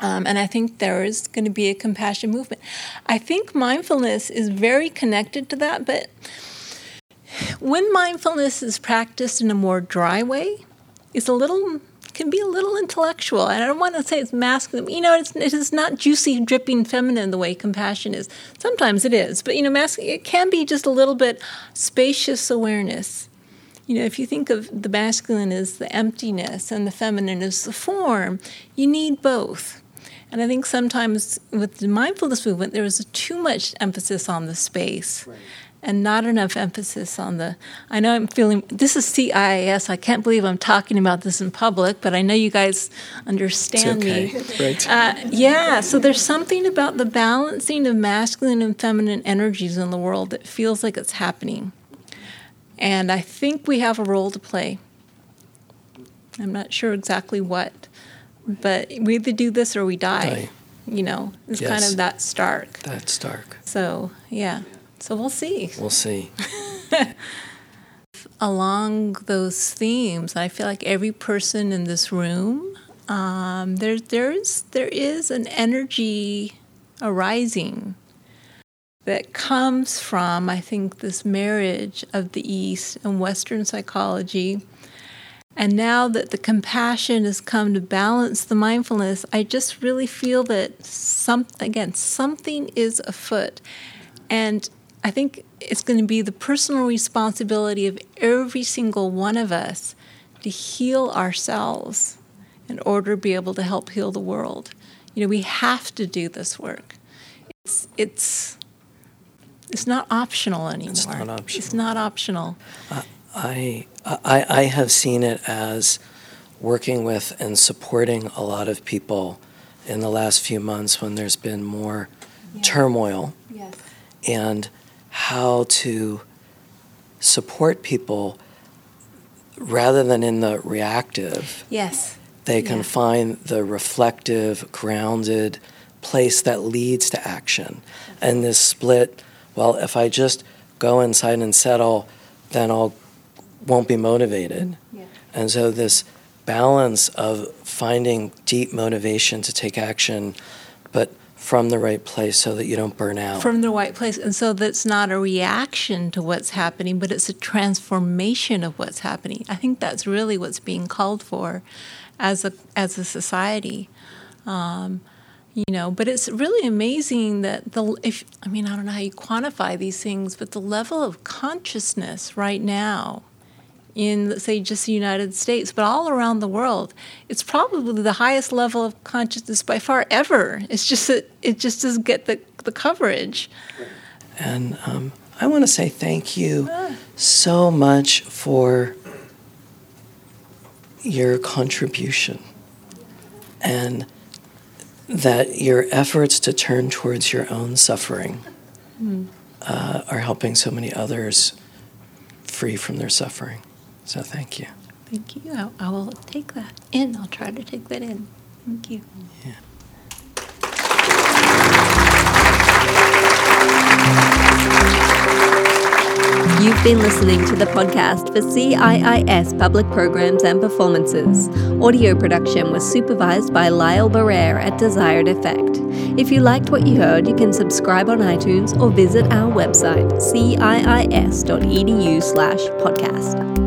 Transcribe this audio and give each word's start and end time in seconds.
Um, 0.00 0.26
and 0.26 0.38
I 0.38 0.46
think 0.46 0.78
there 0.78 1.04
is 1.04 1.28
going 1.28 1.44
to 1.44 1.50
be 1.50 1.68
a 1.68 1.74
compassion 1.74 2.30
movement. 2.30 2.60
I 3.06 3.18
think 3.18 3.54
mindfulness 3.54 4.28
is 4.28 4.48
very 4.48 4.90
connected 4.90 5.48
to 5.50 5.56
that, 5.56 5.86
but 5.86 6.10
when 7.60 7.92
mindfulness 7.92 8.62
is 8.62 8.78
practiced 8.78 9.40
in 9.40 9.50
a 9.50 9.54
more 9.54 9.80
dry 9.80 10.22
way, 10.22 10.64
it's 11.12 11.28
a 11.28 11.32
little 11.32 11.80
can 12.14 12.30
be 12.30 12.40
a 12.40 12.46
little 12.46 12.76
intellectual. 12.76 13.48
And 13.48 13.62
I 13.62 13.66
don't 13.66 13.80
want 13.80 13.96
to 13.96 14.02
say 14.04 14.20
it's 14.20 14.32
masculine. 14.32 14.88
You 14.88 15.00
know, 15.00 15.18
it's, 15.18 15.34
it 15.34 15.52
is 15.52 15.72
not 15.72 15.96
juicy, 15.96 16.40
dripping 16.40 16.84
feminine 16.84 17.32
the 17.32 17.38
way 17.38 17.54
compassion 17.54 18.14
is. 18.14 18.28
Sometimes 18.58 19.04
it 19.04 19.12
is, 19.12 19.42
but 19.42 19.56
you 19.56 19.62
know, 19.62 19.70
masculine, 19.70 20.10
it 20.10 20.24
can 20.24 20.48
be 20.48 20.64
just 20.64 20.86
a 20.86 20.90
little 20.90 21.16
bit 21.16 21.42
spacious 21.74 22.50
awareness. 22.50 23.28
You 23.86 23.96
know, 23.96 24.04
if 24.04 24.18
you 24.18 24.26
think 24.26 24.48
of 24.48 24.70
the 24.82 24.88
masculine 24.88 25.52
as 25.52 25.78
the 25.78 25.92
emptiness 25.92 26.72
and 26.72 26.86
the 26.86 26.90
feminine 26.90 27.42
as 27.42 27.64
the 27.64 27.72
form, 27.72 28.38
you 28.76 28.86
need 28.86 29.20
both. 29.20 29.82
And 30.34 30.42
I 30.42 30.48
think 30.48 30.66
sometimes 30.66 31.38
with 31.52 31.78
the 31.78 31.86
mindfulness 31.86 32.44
movement, 32.44 32.72
there 32.72 32.82
is 32.82 33.04
too 33.12 33.38
much 33.40 33.72
emphasis 33.80 34.28
on 34.28 34.46
the 34.46 34.56
space. 34.56 35.24
Right 35.28 35.38
and 35.80 36.02
not 36.02 36.24
enough 36.24 36.56
emphasis 36.56 37.18
on 37.18 37.36
the. 37.36 37.56
I 37.90 38.00
know 38.00 38.14
I'm 38.14 38.26
feeling 38.26 38.62
this 38.68 38.96
is 38.96 39.04
CIIS. 39.04 39.90
I 39.90 39.96
can't 39.96 40.24
believe 40.24 40.42
I'm 40.44 40.56
talking 40.56 40.98
about 40.98 41.20
this 41.20 41.42
in 41.42 41.50
public, 41.50 42.00
but 42.00 42.14
I 42.14 42.22
know 42.22 42.32
you 42.32 42.50
guys 42.50 42.90
understand 43.26 44.02
okay. 44.02 44.32
me. 44.32 44.42
Right. 44.58 44.90
Uh, 44.90 45.14
yeah. 45.30 45.80
So 45.82 45.98
there's 45.98 46.22
something 46.22 46.64
about 46.64 46.96
the 46.96 47.04
balancing 47.04 47.86
of 47.86 47.94
masculine 47.96 48.62
and 48.62 48.80
feminine 48.80 49.20
energies 49.26 49.76
in 49.76 49.90
the 49.90 49.98
world 49.98 50.30
that 50.30 50.46
feels 50.46 50.82
like 50.82 50.96
it's 50.96 51.12
happening, 51.12 51.72
and 52.78 53.12
I 53.12 53.20
think 53.20 53.68
we 53.68 53.80
have 53.80 53.98
a 53.98 54.04
role 54.04 54.30
to 54.30 54.38
play. 54.38 54.78
I'm 56.38 56.52
not 56.52 56.72
sure 56.72 56.92
exactly 56.92 57.42
what, 57.42 57.88
but 58.46 58.90
we 59.00 59.16
either 59.16 59.32
do 59.32 59.50
this 59.50 59.76
or 59.76 59.84
we 59.84 59.96
die. 59.96 60.30
die. 60.30 60.48
You 60.86 61.02
know, 61.02 61.32
it's 61.48 61.60
yes. 61.60 61.70
kind 61.70 61.84
of 61.84 61.96
that 61.96 62.20
stark. 62.20 62.80
That 62.80 63.08
stark. 63.08 63.58
So 63.64 64.10
yeah. 64.28 64.62
So 65.00 65.16
we'll 65.16 65.30
see. 65.30 65.70
We'll 65.78 65.90
see. 65.90 66.30
Along 68.40 69.12
those 69.26 69.72
themes, 69.72 70.34
I 70.36 70.48
feel 70.48 70.66
like 70.66 70.82
every 70.84 71.12
person 71.12 71.72
in 71.72 71.84
this 71.84 72.10
room, 72.10 72.76
um, 73.08 73.76
there, 73.76 73.98
there's, 73.98 74.62
there 74.70 74.88
is 74.88 75.30
an 75.30 75.46
energy 75.48 76.54
arising 77.02 77.94
that 79.04 79.32
comes 79.34 80.00
from, 80.00 80.48
I 80.48 80.60
think, 80.60 81.00
this 81.00 81.24
marriage 81.24 82.04
of 82.12 82.32
the 82.32 82.50
East 82.50 82.96
and 83.04 83.20
Western 83.20 83.64
psychology. 83.64 84.62
And 85.56 85.74
now 85.74 86.08
that 86.08 86.30
the 86.30 86.38
compassion 86.38 87.24
has 87.24 87.40
come 87.40 87.74
to 87.74 87.80
balance 87.80 88.44
the 88.44 88.54
mindfulness, 88.54 89.24
I 89.32 89.44
just 89.44 89.82
really 89.82 90.06
feel 90.06 90.42
that 90.44 90.84
some 90.84 91.46
again 91.60 91.94
something 91.94 92.70
is 92.74 93.00
afoot. 93.06 93.60
And 94.28 94.68
I 95.04 95.10
think 95.10 95.44
it's 95.60 95.82
going 95.82 96.00
to 96.00 96.06
be 96.06 96.22
the 96.22 96.32
personal 96.32 96.86
responsibility 96.86 97.86
of 97.86 97.98
every 98.16 98.62
single 98.62 99.10
one 99.10 99.36
of 99.36 99.52
us 99.52 99.94
to 100.42 100.50
heal 100.50 101.10
ourselves 101.10 102.18
in 102.68 102.78
order 102.80 103.12
to 103.12 103.16
be 103.16 103.34
able 103.34 103.54
to 103.54 103.62
help 103.62 103.90
heal 103.90 104.10
the 104.10 104.20
world. 104.20 104.70
You 105.14 105.22
know, 105.22 105.28
we 105.28 105.42
have 105.42 105.94
to 105.94 106.06
do 106.06 106.28
this 106.28 106.58
work. 106.58 106.96
It's 107.64 107.86
it's 107.96 108.58
it's 109.70 109.86
not 109.86 110.06
optional 110.10 110.68
anymore. 110.68 110.92
It's 110.92 111.06
not 111.06 111.28
optional. 111.28 111.58
It's 111.58 111.74
not 111.74 111.96
optional. 111.96 112.56
Uh, 112.90 113.02
I, 113.34 113.86
I 114.04 114.46
I 114.48 114.62
have 114.64 114.90
seen 114.90 115.22
it 115.22 115.40
as 115.48 115.98
working 116.60 117.04
with 117.04 117.36
and 117.40 117.58
supporting 117.58 118.28
a 118.36 118.42
lot 118.42 118.68
of 118.68 118.84
people 118.84 119.38
in 119.86 120.00
the 120.00 120.08
last 120.08 120.40
few 120.40 120.60
months 120.60 121.00
when 121.02 121.14
there's 121.14 121.36
been 121.36 121.62
more 121.62 122.08
yeah. 122.54 122.62
turmoil. 122.62 123.34
Yes. 123.52 123.74
And 124.26 124.68
how 125.10 125.66
to 125.68 126.22
support 127.20 127.82
people 127.82 128.38
rather 129.56 130.02
than 130.02 130.22
in 130.22 130.40
the 130.40 130.60
reactive. 130.60 131.64
Yes. 131.70 132.18
They 132.44 132.62
can 132.62 132.78
yeah. 132.78 132.82
find 132.82 133.36
the 133.38 133.64
reflective, 133.64 134.70
grounded 134.72 135.58
place 136.00 136.42
that 136.42 136.60
leads 136.60 137.08
to 137.10 137.26
action. 137.26 137.80
And 138.20 138.44
this 138.44 138.58
split, 138.58 139.22
well, 139.54 139.76
if 139.76 139.96
I 139.96 140.08
just 140.08 140.44
go 140.78 141.00
inside 141.00 141.38
and 141.38 141.54
settle, 141.54 142.08
then 142.50 142.70
I'll 142.70 142.94
won't 143.66 143.88
be 143.88 143.96
motivated. 143.96 144.76
Yeah. 144.92 145.04
And 145.32 145.50
so 145.50 145.70
this 145.70 146.04
balance 146.46 147.08
of 147.10 147.52
finding 147.56 148.32
deep 148.44 148.72
motivation 148.72 149.42
to 149.42 149.52
take 149.52 149.78
action, 149.78 150.34
but 150.92 151.12
from 151.36 151.68
the 151.68 151.78
right 151.78 152.04
place 152.04 152.38
so 152.38 152.54
that 152.54 152.66
you 152.66 152.74
don't 152.74 152.96
burn 152.96 153.18
out. 153.18 153.42
From 153.42 153.60
the 153.60 153.70
right 153.70 153.94
place. 153.94 154.16
And 154.16 154.34
so 154.34 154.52
that's 154.52 154.86
not 154.86 155.10
a 155.10 155.18
reaction 155.18 156.10
to 156.12 156.22
what's 156.22 156.50
happening, 156.50 156.98
but 156.98 157.12
it's 157.12 157.28
a 157.28 157.34
transformation 157.34 158.64
of 158.64 158.78
what's 158.78 159.00
happening. 159.00 159.44
I 159.48 159.54
think 159.54 159.78
that's 159.78 160.06
really 160.06 160.38
what's 160.38 160.60
being 160.60 160.86
called 160.86 161.22
for 161.22 161.62
as 162.18 162.44
a, 162.44 162.52
as 162.74 162.96
a 162.96 163.04
society. 163.04 163.90
Um, 164.46 165.02
you 165.54 165.64
know, 165.68 165.90
but 165.90 166.08
it's 166.08 166.28
really 166.28 166.66
amazing 166.66 167.42
that 167.42 167.72
the 167.72 167.96
if 168.02 168.24
I 168.42 168.48
mean 168.48 168.66
I 168.66 168.74
don't 168.74 168.86
know 168.86 168.92
how 168.92 168.98
you 168.98 169.12
quantify 169.12 169.78
these 169.78 170.02
things, 170.02 170.34
but 170.34 170.50
the 170.50 170.60
level 170.60 171.02
of 171.02 171.22
consciousness 171.22 172.36
right 172.36 172.60
now 172.60 173.22
in, 173.94 174.30
let's 174.30 174.44
say, 174.44 174.60
just 174.60 174.86
the 174.86 174.92
United 174.92 175.34
States, 175.34 175.72
but 175.72 175.84
all 175.84 176.08
around 176.08 176.40
the 176.40 176.48
world. 176.48 176.94
It's 177.28 177.42
probably 177.42 178.02
the 178.02 178.14
highest 178.14 178.52
level 178.52 178.84
of 178.84 179.02
consciousness 179.04 179.62
by 179.62 179.78
far 179.78 180.06
ever. 180.10 180.62
It's 180.68 180.86
just 180.86 181.06
that 181.08 181.30
it 181.42 181.58
just 181.58 181.82
doesn't 181.82 182.04
get 182.04 182.26
the, 182.26 182.40
the 182.64 182.72
coverage. 182.72 183.50
And 184.38 184.78
um, 184.86 185.12
I 185.40 185.46
want 185.46 185.62
to 185.62 185.68
say 185.68 185.88
thank 185.88 186.36
you 186.36 186.68
so 187.16 187.70
much 187.70 188.22
for 188.22 188.96
your 191.02 191.38
contribution 191.38 192.42
and 193.60 194.06
that 195.08 195.60
your 195.60 195.86
efforts 195.90 196.40
to 196.40 196.52
turn 196.52 196.90
towards 196.90 197.32
your 197.32 197.50
own 197.52 197.76
suffering 197.76 198.40
mm. 199.00 199.26
uh, 199.62 200.02
are 200.08 200.20
helping 200.20 200.54
so 200.54 200.70
many 200.70 200.92
others 200.92 201.52
free 202.42 202.76
from 202.76 202.96
their 202.96 203.08
suffering. 203.08 203.60
So 204.04 204.22
thank 204.22 204.58
you. 204.58 204.66
Thank 205.06 205.36
you. 205.36 205.52
I, 205.52 205.68
I 205.78 205.88
will 205.90 206.12
take 206.12 206.54
that 206.54 206.72
in. 206.92 207.16
I'll 207.16 207.26
try 207.26 207.50
to 207.50 207.62
take 207.62 207.88
that 207.88 208.02
in. 208.02 208.26
Thank 208.66 208.90
you. 208.90 209.00
Yeah. 209.44 209.54
You've 216.60 216.82
been 216.82 216.98
listening 217.00 217.44
to 217.46 217.56
the 217.56 217.66
podcast 217.66 218.28
for 218.28 218.40
CIIS 218.40 219.58
Public 219.58 219.86
Programs 219.90 220.44
and 220.44 220.62
Performances. 220.62 221.48
Audio 221.82 222.14
production 222.14 222.72
was 222.72 222.90
supervised 222.90 223.52
by 223.52 223.68
Lyle 223.68 224.08
Barrere 224.08 224.62
at 224.62 224.78
Desired 224.78 225.28
Effect. 225.28 225.78
If 226.18 226.30
you 226.30 226.40
liked 226.40 226.70
what 226.70 226.86
you 226.86 226.96
heard, 226.96 227.28
you 227.28 227.34
can 227.34 227.52
subscribe 227.52 228.08
on 228.08 228.20
iTunes 228.20 228.80
or 228.80 228.88
visit 228.88 229.30
our 229.30 229.52
website, 229.52 230.10
ciis.edu 230.14 230.62
slash 232.22 232.60
podcast. 232.80 233.63